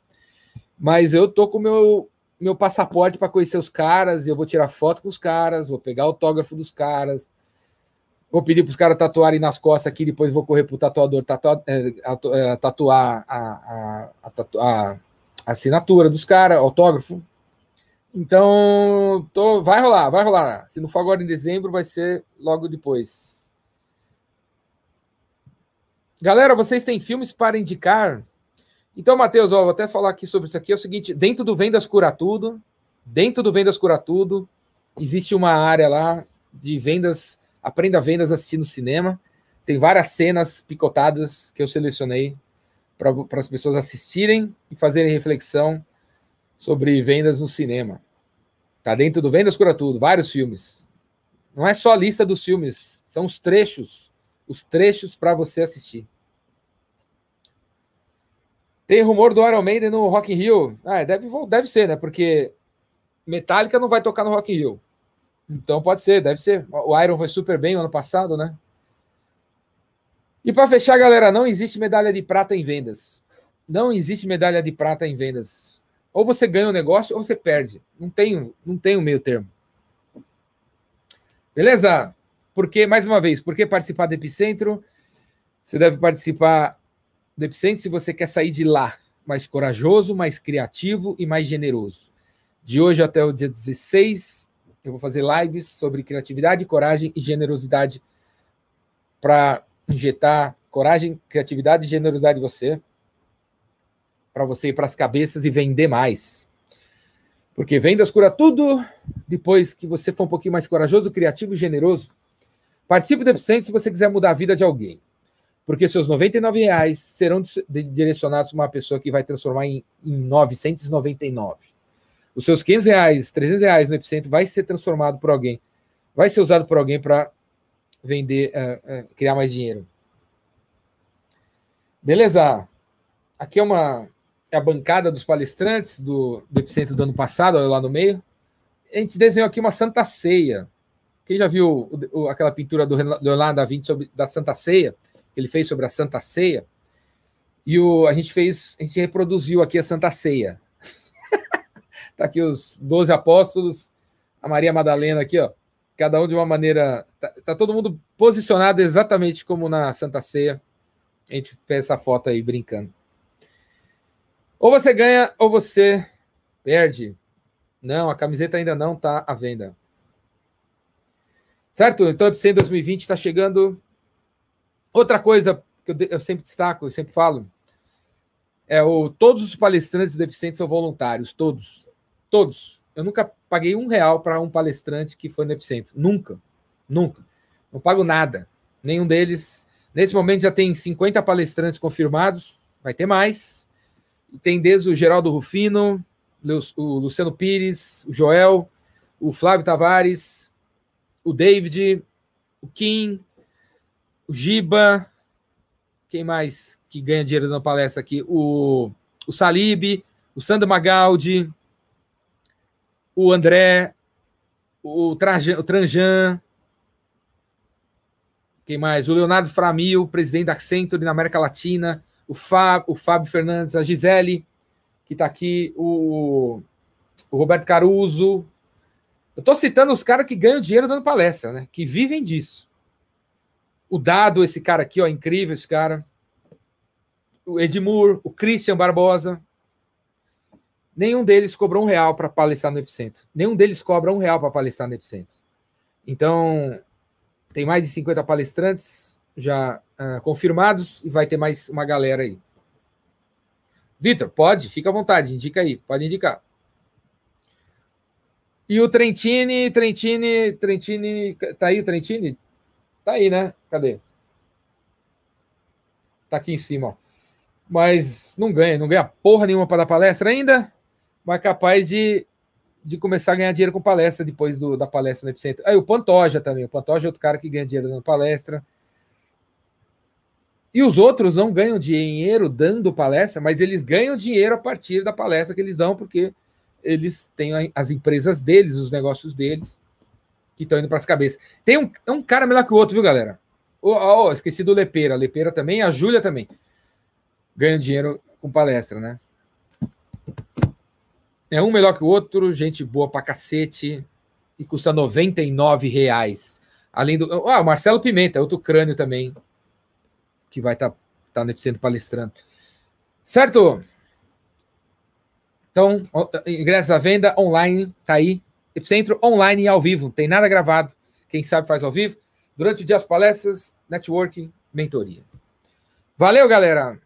Mas 0.79 1.15
eu 1.15 1.29
tô 1.29 1.49
com 1.49 1.59
meu 1.59 2.09
meu 2.41 2.55
passaporte 2.55 3.17
para 3.17 3.29
conhecer 3.29 3.57
os 3.57 3.69
caras, 3.69 4.27
e 4.27 4.31
eu 4.31 4.37
vou 4.37 4.45
tirar 4.45 4.69
foto 4.69 5.01
com 5.03 5.09
os 5.09 5.17
caras, 5.17 5.69
vou 5.69 5.79
pegar 5.79 6.05
autógrafo 6.05 6.55
dos 6.55 6.71
caras, 6.71 7.31
vou 8.31 8.43
pedir 8.43 8.63
para 8.63 8.71
os 8.71 8.77
caras 8.77 8.99
tatuarem 8.99 9.41
nas 9.41 9.59
costas 9.59 9.91
aqui, 9.91 10.05
depois 10.05 10.33
vou 10.33 10.45
correr 10.45 10.65
para 10.65 10.75
o 10.75 10.79
tatuador 10.79 11.23
tatuar, 11.23 11.63
é, 11.67 11.95
é, 12.33 12.57
tatuar 12.57 13.25
a, 13.29 13.39
a, 13.39 14.11
a, 14.23 14.33
a, 14.59 14.97
assinatura 15.47 16.11
dos 16.11 16.25
caras, 16.25 16.59
autógrafo. 16.59 17.23
Então, 18.15 19.29
tô, 19.33 19.61
vai 19.61 19.81
rolar, 19.81 20.09
vai 20.09 20.23
rolar. 20.23 20.69
Se 20.69 20.81
não 20.81 20.89
for 20.89 21.01
agora 21.01 21.21
em 21.21 21.27
dezembro, 21.27 21.73
vai 21.73 21.85
ser 21.85 22.25
logo 22.39 22.69
depois. 22.69 23.51
Galera, 26.23 26.55
vocês 26.55 26.85
têm 26.85 27.01
filmes 27.01 27.33
para 27.33 27.59
indicar? 27.59 28.25
Então, 28.97 29.17
Matheus, 29.17 29.51
ó, 29.51 29.63
vou 29.63 29.71
até 29.71 29.89
falar 29.89 30.11
aqui 30.11 30.29
sobre 30.29 30.47
isso 30.47 30.57
aqui. 30.57 30.71
É 30.71 30.77
o 30.77 30.79
seguinte: 30.79 31.13
dentro 31.13 31.45
do 31.45 31.57
Vendas 31.57 31.87
Cura 31.87 32.13
Tudo, 32.13 32.63
dentro 33.05 33.43
do 33.43 33.53
Vendas 33.53 33.77
Cura 33.77 33.99
Tudo, 33.99 34.49
existe 35.01 35.35
uma 35.35 35.51
área 35.51 35.89
lá 35.89 36.25
de 36.53 36.79
vendas, 36.79 37.37
aprenda 37.61 38.01
vendas 38.01 38.31
assistindo 38.31 38.65
cinema. 38.65 39.21
Tem 39.67 39.77
várias 39.77 40.11
cenas 40.11 40.63
picotadas 40.63 41.51
que 41.51 41.61
eu 41.61 41.67
selecionei 41.67 42.37
para 42.97 43.41
as 43.41 43.49
pessoas 43.49 43.75
assistirem 43.75 44.55
e 44.71 44.77
fazerem 44.77 45.11
reflexão 45.11 45.85
sobre 46.57 47.03
vendas 47.03 47.41
no 47.41 47.49
cinema. 47.49 48.04
Tá 48.85 48.95
dentro 48.95 49.23
do 49.23 49.31
Vendas 49.31 49.57
Cura 49.57 49.75
Tudo, 49.75 49.99
vários 49.99 50.31
filmes. 50.31 50.87
Não 51.57 51.67
é 51.67 51.73
só 51.73 51.93
a 51.93 51.97
lista 51.97 52.27
dos 52.27 52.45
filmes 52.45 53.03
São 53.07 53.25
os 53.25 53.39
trechos, 53.39 54.13
os 54.47 54.63
trechos 54.63 55.17
para 55.17 55.35
você 55.35 55.63
assistir. 55.63 56.07
Tem 58.87 59.01
rumor 59.01 59.33
do 59.33 59.41
Iron 59.49 59.63
Maiden 59.63 59.89
no 59.89 60.07
Rock 60.09 60.33
in 60.33 60.37
Rio? 60.37 60.79
Ah, 60.85 61.03
deve, 61.03 61.27
deve 61.49 61.67
ser, 61.67 61.89
né? 61.89 61.97
Porque 61.97 62.53
Metallica 63.27 63.79
não 63.79 63.89
vai 63.89 64.03
tocar 64.03 64.23
no 64.23 64.31
Rock 64.31 64.53
in 64.53 64.57
Rio. 64.57 64.81
Então 65.49 65.83
pode 65.83 66.03
ser, 66.03 66.21
deve 66.21 66.39
ser. 66.39 66.67
O 66.71 67.01
Iron 67.01 67.17
foi 67.17 67.29
super 67.29 67.57
bem 67.57 67.75
no 67.75 67.81
ano 67.81 67.91
passado, 67.91 68.37
né? 68.37 68.55
E 70.45 70.53
para 70.53 70.69
fechar, 70.69 70.99
galera, 70.99 71.33
não 71.33 71.47
existe 71.47 71.79
medalha 71.79 72.13
de 72.13 72.21
prata 72.21 72.55
em 72.55 72.63
vendas. 72.63 73.23
Não 73.67 73.91
existe 73.91 74.27
medalha 74.27 74.63
de 74.63 74.71
prata 74.71 75.07
em 75.07 75.17
vendas. 75.17 75.74
Ou 76.15 76.25
você 76.25 76.47
ganha 76.47 76.69
o 76.69 76.73
negócio 76.73 77.17
ou 77.17 77.23
você 77.23 77.35
perde. 77.35 77.83
Não 77.99 78.09
tem, 78.09 78.55
não 78.65 78.79
tem 78.79 78.97
um 78.97 79.01
meio 79.01 79.19
termo. 79.19 79.47
Beleza? 81.55 82.15
Porque, 82.55 82.87
mais 82.87 83.05
uma 83.05 83.21
vez, 83.21 83.41
por 83.41 83.57
que 83.57 83.67
participar 83.67 84.07
do 84.07 84.15
Epicentro? 84.15 84.83
Você 85.65 85.77
deve 85.77 85.97
participar 85.97 86.79
do 87.37 87.45
Epicentro 87.45 87.83
se 87.83 87.89
você 87.89 88.15
quer 88.15 88.29
sair 88.29 88.53
de 88.53 88.63
lá 88.63 88.97
mais 89.27 89.47
corajoso, 89.47 90.15
mais 90.15 90.39
criativo 90.39 91.17
e 91.19 91.27
mais 91.27 91.49
generoso. 91.49 92.13
De 92.63 92.81
hoje 92.81 93.03
até 93.03 93.25
o 93.25 93.33
dia 93.33 93.49
16, 93.49 94.49
eu 94.85 94.93
vou 94.93 95.01
fazer 95.01 95.25
lives 95.25 95.67
sobre 95.67 96.03
criatividade, 96.03 96.65
coragem 96.65 97.13
e 97.17 97.21
generosidade 97.21 98.01
para 99.21 99.65
injetar 99.89 100.55
coragem, 100.71 101.21
criatividade 101.29 101.87
e 101.87 101.89
generosidade 101.89 102.39
em 102.39 102.43
você, 102.43 102.81
para 104.35 104.45
você 104.45 104.69
ir 104.69 104.73
para 104.73 104.85
as 104.85 104.97
cabeças 104.97 105.45
e 105.45 105.51
vender 105.51 105.87
mais. 105.87 106.49
Porque 107.55 107.79
vendas 107.79 108.11
cura 108.11 108.31
tudo. 108.33 108.85
Depois 109.29 109.73
que 109.73 109.87
você 109.87 110.13
for 110.13 110.25
um 110.25 110.29
pouquinho 110.29 110.53
mais 110.53 110.67
corajoso, 110.67 111.11
criativo 111.11 111.55
e 111.55 111.57
generoso, 111.57 112.11
participe 112.89 113.23
do 113.23 113.31
Epicentro 113.31 113.65
se 113.65 113.73
você 113.73 113.91
quiser 113.91 114.11
mudar 114.11 114.31
a 114.31 114.35
vida 114.35 114.57
de 114.57 114.65
alguém. 114.65 115.01
Porque 115.65 115.89
seus 115.89 116.09
99 116.09 116.65
reais 116.65 116.99
serão 116.99 117.41
direcionados 117.69 118.51
para 118.51 118.61
uma 118.61 118.69
pessoa 118.69 119.01
que 119.01 119.11
vai 119.11 119.23
transformar 119.23 119.67
em, 119.67 119.85
em 120.05 120.17
999. 120.17 121.57
Os 122.35 122.45
seus 122.45 122.63
500 122.63 122.87
reais, 122.87 123.31
300 123.31 123.63
reais 123.63 123.89
no 123.89 123.95
Epicentro 123.95 124.29
vai 124.29 124.47
ser 124.47 124.65
transformado 124.65 125.19
por 125.19 125.31
alguém, 125.31 125.61
vai 126.15 126.29
ser 126.29 126.41
usado 126.41 126.67
por 126.67 126.77
alguém 126.77 127.01
para 127.01 127.31
vender, 128.03 128.53
uh, 128.53 129.05
uh, 129.05 129.15
criar 129.15 129.37
mais 129.37 129.53
dinheiro. 129.53 129.87
Beleza? 132.03 132.69
Aqui 133.39 133.61
é 133.61 133.63
uma 133.63 134.09
a 134.55 134.61
bancada 134.61 135.11
dos 135.11 135.25
palestrantes 135.25 136.01
do, 136.01 136.43
do 136.51 136.61
Epicentro 136.61 136.95
do 136.95 137.03
ano 137.03 137.15
passado, 137.15 137.59
lá 137.69 137.81
no 137.81 137.89
meio. 137.89 138.23
A 138.93 138.99
gente 138.99 139.19
desenhou 139.19 139.47
aqui 139.47 139.61
uma 139.61 139.71
Santa 139.71 140.05
Ceia. 140.05 140.69
Quem 141.27 141.39
já 141.39 141.49
viu 141.49 141.89
o, 142.13 142.21
o, 142.23 142.29
aquela 142.29 142.53
pintura 142.53 142.87
do 142.87 142.97
Leonardo 142.97 143.57
da 143.57 143.65
Vinci 143.65 143.87
sobre, 143.87 144.11
da 144.15 144.27
Santa 144.27 144.55
Ceia? 144.55 144.95
Ele 145.37 145.49
fez 145.49 145.67
sobre 145.67 145.87
a 145.87 145.89
Santa 145.89 146.21
Ceia. 146.21 146.65
E 147.67 147.79
o, 147.79 148.07
a 148.07 148.13
gente 148.13 148.33
fez, 148.33 148.77
a 148.79 148.85
gente 148.85 149.01
reproduziu 149.01 149.63
aqui 149.63 149.79
a 149.79 149.83
Santa 149.83 150.11
Ceia. 150.11 150.61
tá 152.17 152.25
aqui 152.25 152.43
os 152.43 152.79
12 152.81 153.13
apóstolos, 153.13 153.93
a 154.41 154.49
Maria 154.49 154.73
Madalena 154.73 155.23
aqui, 155.23 155.39
ó 155.39 155.51
cada 155.97 156.21
um 156.21 156.29
de 156.29 156.35
uma 156.35 156.47
maneira. 156.47 157.07
Tá, 157.21 157.33
tá, 157.45 157.55
todo 157.55 157.73
mundo 157.73 158.01
posicionado 158.17 158.81
exatamente 158.83 159.45
como 159.45 159.69
na 159.69 159.93
Santa 159.95 160.21
Ceia. 160.21 160.61
A 161.29 161.35
gente 161.35 161.57
fez 161.67 161.81
essa 161.85 161.99
foto 161.99 162.29
aí 162.29 162.43
brincando. 162.43 162.93
Ou 164.65 164.71
você 164.71 164.95
ganha 164.95 165.31
ou 165.39 165.51
você 165.51 166.09
perde. 166.63 167.15
Não, 167.83 168.09
a 168.09 168.15
camiseta 168.15 168.57
ainda 168.57 168.75
não 168.75 168.95
está 168.95 169.23
à 169.27 169.35
venda. 169.35 169.77
Certo? 171.75 172.05
Então, 172.05 172.29
Epicentro 172.29 172.63
2020 172.63 173.03
está 173.03 173.15
chegando. 173.15 173.79
Outra 174.91 175.19
coisa 175.19 175.63
que 175.85 175.93
eu, 175.93 175.97
eu, 176.13 176.19
sempre 176.19 176.45
destaco, 176.45 176.87
eu 176.87 176.91
sempre 176.91 177.13
falo, 177.13 177.47
é 178.67 178.83
o 178.83 179.11
todos 179.11 179.45
os 179.45 179.55
palestrantes 179.55 180.17
do 180.17 180.23
Epicentro 180.23 180.57
são 180.57 180.67
voluntários, 180.67 181.35
todos. 181.35 181.87
Todos. 182.31 182.81
Eu 182.97 183.05
nunca 183.05 183.31
paguei 183.51 183.77
um 183.77 183.87
real 183.87 184.21
para 184.21 184.41
um 184.41 184.49
palestrante 184.49 185.15
que 185.15 185.29
foi 185.29 185.45
no 185.45 185.53
Epicentro. 185.53 185.93
Nunca. 185.95 186.41
Nunca. 186.89 187.23
Não 187.71 187.81
pago 187.81 188.03
nada. 188.03 188.49
Nenhum 188.83 189.07
deles. 189.07 189.67
Nesse 189.95 190.15
momento 190.15 190.41
já 190.41 190.51
tem 190.51 190.75
50 190.75 191.23
palestrantes 191.23 191.79
confirmados. 191.79 192.61
Vai 192.83 192.95
ter 192.95 193.05
mais. 193.05 193.64
Tem 194.43 194.61
desde 194.61 194.89
o 194.89 194.95
Geraldo 194.95 195.31
Rufino, 195.31 196.05
o 196.77 196.99
Luciano 196.99 197.33
Pires, 197.33 198.05
o 198.07 198.13
Joel, 198.13 198.69
o 199.21 199.33
Flávio 199.33 199.65
Tavares, 199.65 200.53
o 201.23 201.33
David, 201.33 202.03
o 202.61 202.67
Kim, 202.67 203.21
o 204.29 204.35
Giba. 204.35 205.07
Quem 206.09 206.25
mais 206.25 206.79
que 206.89 207.01
ganha 207.01 207.25
dinheiro 207.25 207.49
na 207.49 207.61
palestra 207.61 208.01
aqui? 208.01 208.23
O, 208.29 208.91
o 209.27 209.33
Salib, 209.33 210.05
o 210.35 210.41
Sandro 210.41 210.69
Magaldi, 210.69 211.51
o 213.15 213.33
André, 213.33 213.95
o, 214.83 215.17
Trajan, 215.17 215.59
o 215.59 215.63
Tranjan, 215.63 216.41
quem 218.67 218.79
mais? 218.79 219.09
O 219.09 219.15
Leonardo 219.15 219.49
Framil, 219.49 220.07
presidente 220.09 220.47
da 220.47 220.53
Accenture 220.53 221.05
na 221.05 221.11
América 221.11 221.39
Latina, 221.39 222.03
o, 222.27 222.35
Fábio, 222.35 222.85
o 222.89 222.95
Fábio 222.95 223.31
Fernandes, 223.31 223.77
a 223.77 223.83
Gisele, 223.83 224.47
que 225.05 225.15
está 225.15 225.25
aqui, 225.25 225.73
o, 225.77 226.63
o 227.31 227.37
Roberto 227.37 227.65
Caruso. 227.65 228.45
Eu 229.37 229.41
estou 229.41 229.55
citando 229.55 229.93
os 229.93 230.03
caras 230.03 230.27
que 230.27 230.35
ganham 230.35 230.61
dinheiro 230.61 230.89
dando 230.89 231.03
palestra, 231.03 231.53
né? 231.53 231.69
Que 231.71 231.85
vivem 231.85 232.23
disso. 232.23 232.69
O 233.89 233.99
Dado, 233.99 234.43
esse 234.43 234.61
cara 234.61 234.83
aqui, 234.83 235.01
ó, 235.01 235.07
incrível 235.07 235.55
esse 235.55 235.69
cara. 235.69 236.05
O 237.45 237.61
Edmur, 237.61 238.21
o 238.25 238.31
Christian 238.31 238.77
Barbosa. 238.77 239.43
Nenhum 240.97 241.25
deles 241.25 241.57
cobrou 241.57 241.83
um 241.83 241.87
real 241.87 242.15
para 242.15 242.29
palestrar 242.29 242.73
no 242.73 242.79
Epicentro. 242.79 243.25
Nenhum 243.35 243.57
deles 243.57 243.83
cobra 243.83 244.13
um 244.13 244.19
real 244.19 244.39
para 244.39 244.51
palestrar 244.51 244.89
no 244.89 244.95
Epicentro. 244.95 245.43
Então, 246.07 246.81
tem 247.53 247.67
mais 247.67 247.83
de 247.83 247.91
50 247.91 248.23
palestrantes 248.23 249.14
já 249.37 249.81
uh, 249.99 250.21
confirmados 250.23 251.03
e 251.05 251.11
vai 251.11 251.27
ter 251.27 251.37
mais 251.37 251.69
uma 251.69 251.85
galera 251.85 252.23
aí. 252.23 252.39
Vitor, 253.99 254.29
pode? 254.29 254.69
Fica 254.69 254.91
à 254.91 254.93
vontade, 254.93 255.35
indica 255.35 255.61
aí, 255.61 255.77
pode 255.77 256.05
indicar. 256.05 256.43
E 258.69 258.81
o 258.81 258.89
Trentini, 258.89 259.71
Trentini, 259.71 260.53
Trentini, 260.53 261.35
tá 261.59 261.69
aí 261.69 261.81
o 261.81 261.85
Trentini? 261.85 262.39
Tá 263.05 263.13
aí, 263.13 263.29
né? 263.29 263.55
Cadê? 263.71 264.01
Tá 266.31 266.39
aqui 266.39 266.53
em 266.53 266.59
cima, 266.59 266.89
ó. 266.89 266.95
Mas 267.69 268.37
não 268.37 268.53
ganha, 268.53 268.79
não 268.79 268.89
ganha 268.89 269.05
porra 269.23 269.47
nenhuma 269.47 269.67
para 269.67 269.79
dar 269.79 269.87
palestra 269.87 270.31
ainda 270.31 270.73
mas 271.25 271.41
capaz 271.41 271.89
de, 271.89 272.27
de 272.85 272.99
começar 272.99 273.33
a 273.33 273.37
ganhar 273.37 273.53
dinheiro 273.53 273.73
com 273.73 273.81
palestra 273.81 274.25
depois 274.25 274.59
do, 274.59 274.77
da 274.77 274.87
palestra 274.87 275.27
no 275.27 275.31
Epicentro. 275.31 275.65
Aí 275.67 275.75
o 275.75 275.83
Pantoja 275.83 276.41
também. 276.41 276.65
O 276.65 276.69
Pantoja 276.69 277.07
é 277.07 277.09
outro 277.09 277.21
cara 277.21 277.39
que 277.39 277.49
ganha 277.49 277.65
dinheiro 277.65 277.89
dando 277.89 278.03
palestra. 278.03 278.65
E 280.75 280.83
os 280.83 280.99
outros 280.99 281.37
não 281.37 281.53
ganham 281.53 281.79
dinheiro 281.79 282.49
dando 282.49 282.93
palestra, 282.93 283.41
mas 283.41 283.61
eles 283.61 283.85
ganham 283.85 284.17
dinheiro 284.17 284.57
a 284.57 284.59
partir 284.59 285.05
da 285.05 285.13
palestra 285.13 285.55
que 285.55 285.61
eles 285.61 285.77
dão, 285.77 285.95
porque 285.95 286.35
eles 286.83 287.31
têm 287.37 287.73
as 287.73 287.93
empresas 287.93 288.41
deles, 288.41 288.75
os 288.75 288.91
negócios 288.91 289.35
deles, 289.35 289.81
que 290.57 290.65
estão 290.65 290.81
indo 290.81 290.89
para 290.89 290.97
as 290.97 291.07
cabeças. 291.07 291.39
Tem 291.65 291.79
um, 291.79 291.91
um 292.09 292.21
cara 292.21 292.45
melhor 292.45 292.65
que 292.65 292.75
o 292.75 292.77
outro, 292.77 292.95
viu, 292.95 293.03
galera? 293.03 293.39
Oh, 293.81 293.93
oh, 293.93 294.33
esqueci 294.33 294.65
do 294.65 294.75
Lepeira. 294.75 295.15
Lepeira 295.15 295.53
também, 295.53 295.81
a 295.81 295.93
Júlia 295.93 296.21
também. 296.21 296.49
Ganham 297.57 297.79
dinheiro 297.79 298.21
com 298.41 298.51
palestra, 298.51 299.01
né? 299.01 299.21
É 301.51 301.63
um 301.63 301.71
melhor 301.71 301.97
que 301.97 302.03
o 302.03 302.09
outro, 302.09 302.53
gente 302.53 302.85
boa 302.85 303.09
pra 303.09 303.23
cacete, 303.23 304.05
e 304.59 304.65
custa 304.65 304.93
99 304.93 305.89
reais. 305.89 306.61
Além 306.93 307.19
do. 307.19 307.49
Ah, 307.49 307.61
o 307.61 307.65
Marcelo 307.65 308.01
Pimenta, 308.01 308.41
outro 308.41 308.59
crânio 308.59 308.97
também, 308.97 309.35
que 310.55 310.61
vai 310.61 310.75
estar 310.75 310.91
tá, 310.91 310.97
tá 311.33 311.45
no 311.45 311.51
Epicentro 311.51 311.81
palestrando. 311.81 312.33
Certo? 313.25 313.81
Então, 315.73 316.05
ingressos 316.47 316.93
à 316.93 316.99
venda 316.99 317.35
online, 317.37 317.93
tá 318.05 318.15
aí. 318.15 318.41
Epicentro 318.73 319.19
online 319.21 319.65
e 319.65 319.69
ao 319.69 319.81
vivo, 319.81 320.05
não 320.05 320.13
tem 320.13 320.29
nada 320.29 320.47
gravado. 320.47 320.95
Quem 321.29 321.43
sabe 321.43 321.67
faz 321.67 321.83
ao 321.83 321.91
vivo. 321.91 322.17
Durante 322.57 322.85
o 322.85 322.87
dia 322.87 322.97
as 322.97 323.05
palestras, 323.05 323.77
networking, 323.91 324.53
mentoria. 324.73 325.25
Valeu, 326.17 326.47
galera! 326.47 327.01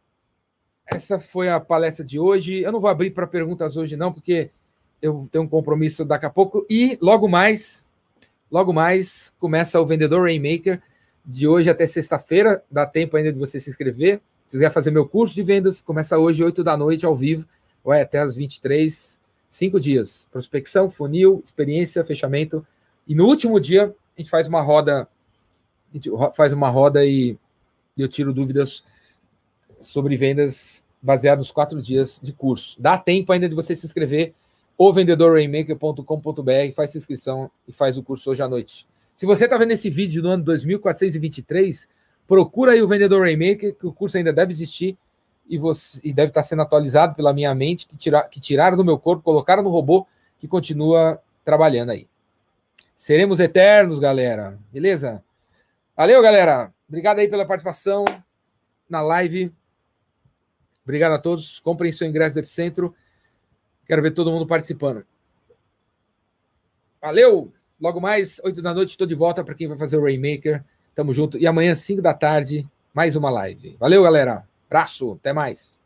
essa 0.84 1.18
foi 1.18 1.48
a 1.48 1.58
palestra 1.58 2.04
de 2.04 2.18
hoje. 2.18 2.60
Eu 2.60 2.72
não 2.72 2.80
vou 2.80 2.90
abrir 2.90 3.10
para 3.10 3.26
perguntas 3.26 3.78
hoje, 3.78 3.96
não, 3.96 4.12
porque 4.12 4.50
eu 5.00 5.26
tenho 5.32 5.44
um 5.44 5.48
compromisso 5.48 6.04
daqui 6.04 6.26
a 6.26 6.30
pouco. 6.30 6.66
E 6.68 6.98
logo 7.00 7.26
mais, 7.26 7.86
logo 8.50 8.74
mais, 8.74 9.32
começa 9.38 9.80
o 9.80 9.86
Vendedor 9.86 10.24
Rainmaker 10.24 10.82
de 11.24 11.46
hoje 11.46 11.68
até 11.70 11.86
sexta-feira. 11.86 12.62
Dá 12.70 12.86
tempo 12.86 13.16
ainda 13.16 13.32
de 13.32 13.38
você 13.38 13.60
se 13.60 13.70
inscrever. 13.70 14.20
Se 14.46 14.56
quiser 14.56 14.70
fazer 14.70 14.90
meu 14.90 15.06
curso 15.06 15.34
de 15.34 15.42
vendas, 15.42 15.82
começa 15.82 16.18
hoje, 16.18 16.42
8 16.42 16.64
da 16.64 16.76
noite, 16.76 17.04
ao 17.04 17.14
vivo, 17.14 17.46
vai 17.84 18.00
até 18.00 18.18
as 18.18 18.34
23, 18.34 19.20
cinco 19.48 19.78
dias. 19.78 20.26
Prospecção, 20.30 20.88
funil, 20.88 21.40
experiência, 21.44 22.04
fechamento. 22.04 22.66
E 23.06 23.14
no 23.14 23.26
último 23.26 23.60
dia, 23.60 23.94
a 24.16 24.20
gente 24.20 24.30
faz 24.30 24.48
uma 24.48 24.62
roda 24.62 25.08
A 25.90 25.94
gente 25.94 26.10
faz 26.34 26.52
uma 26.52 26.68
roda 26.68 27.04
e 27.04 27.36
eu 27.96 28.08
tiro 28.08 28.32
dúvidas 28.32 28.84
sobre 29.80 30.16
vendas 30.16 30.84
baseado 31.00 31.38
nos 31.38 31.50
quatro 31.50 31.80
dias 31.80 32.20
de 32.22 32.32
curso. 32.32 32.80
Dá 32.80 32.98
tempo 32.98 33.32
ainda 33.32 33.48
de 33.48 33.54
você 33.54 33.74
se 33.76 33.86
inscrever 33.86 34.32
ou 34.76 34.92
vendedorrainmaker.com.br, 34.92 36.72
faz 36.74 36.92
sua 36.92 36.98
inscrição 36.98 37.50
e 37.66 37.72
faz 37.72 37.96
o 37.96 38.02
curso 38.02 38.30
hoje 38.30 38.42
à 38.42 38.48
noite. 38.48 38.86
Se 39.18 39.26
você 39.26 39.46
está 39.46 39.58
vendo 39.58 39.72
esse 39.72 39.90
vídeo 39.90 40.22
no 40.22 40.28
ano 40.28 40.44
2423, 40.44 41.88
procura 42.24 42.70
aí 42.70 42.80
o 42.80 42.86
Vendedor 42.86 43.22
Rainmaker, 43.22 43.74
que 43.74 43.84
o 43.84 43.92
curso 43.92 44.16
ainda 44.16 44.32
deve 44.32 44.52
existir 44.52 44.96
e, 45.48 45.58
você, 45.58 46.00
e 46.04 46.12
deve 46.12 46.28
estar 46.28 46.40
tá 46.40 46.46
sendo 46.46 46.62
atualizado 46.62 47.16
pela 47.16 47.32
minha 47.32 47.52
mente, 47.52 47.88
que, 47.88 47.96
tira, 47.96 48.22
que 48.28 48.38
tiraram 48.38 48.76
do 48.76 48.84
meu 48.84 48.96
corpo, 48.96 49.24
colocaram 49.24 49.60
no 49.60 49.70
robô, 49.70 50.06
que 50.38 50.46
continua 50.46 51.20
trabalhando 51.44 51.90
aí. 51.90 52.08
Seremos 52.94 53.40
eternos, 53.40 53.98
galera. 53.98 54.56
Beleza? 54.72 55.20
Valeu, 55.96 56.22
galera. 56.22 56.72
Obrigado 56.88 57.18
aí 57.18 57.26
pela 57.26 57.44
participação 57.44 58.04
na 58.88 59.00
live. 59.00 59.52
Obrigado 60.84 61.14
a 61.14 61.18
todos. 61.18 61.58
Comprem 61.58 61.90
seu 61.90 62.06
ingresso 62.06 62.34
do 62.34 62.38
Epicentro. 62.38 62.94
Quero 63.84 64.00
ver 64.00 64.12
todo 64.12 64.30
mundo 64.30 64.46
participando. 64.46 65.04
Valeu! 67.02 67.52
Logo 67.80 68.00
mais, 68.00 68.40
8 68.42 68.60
da 68.60 68.74
noite, 68.74 68.90
estou 68.90 69.06
de 69.06 69.14
volta 69.14 69.44
para 69.44 69.54
quem 69.54 69.68
vai 69.68 69.78
fazer 69.78 69.96
o 69.96 70.02
Rainmaker. 70.02 70.64
Tamo 70.94 71.12
junto. 71.12 71.38
E 71.38 71.46
amanhã, 71.46 71.74
5 71.74 72.02
da 72.02 72.12
tarde, 72.12 72.68
mais 72.92 73.14
uma 73.14 73.30
live. 73.30 73.76
Valeu, 73.78 74.02
galera. 74.02 74.44
Abraço. 74.68 75.12
Até 75.12 75.32
mais. 75.32 75.78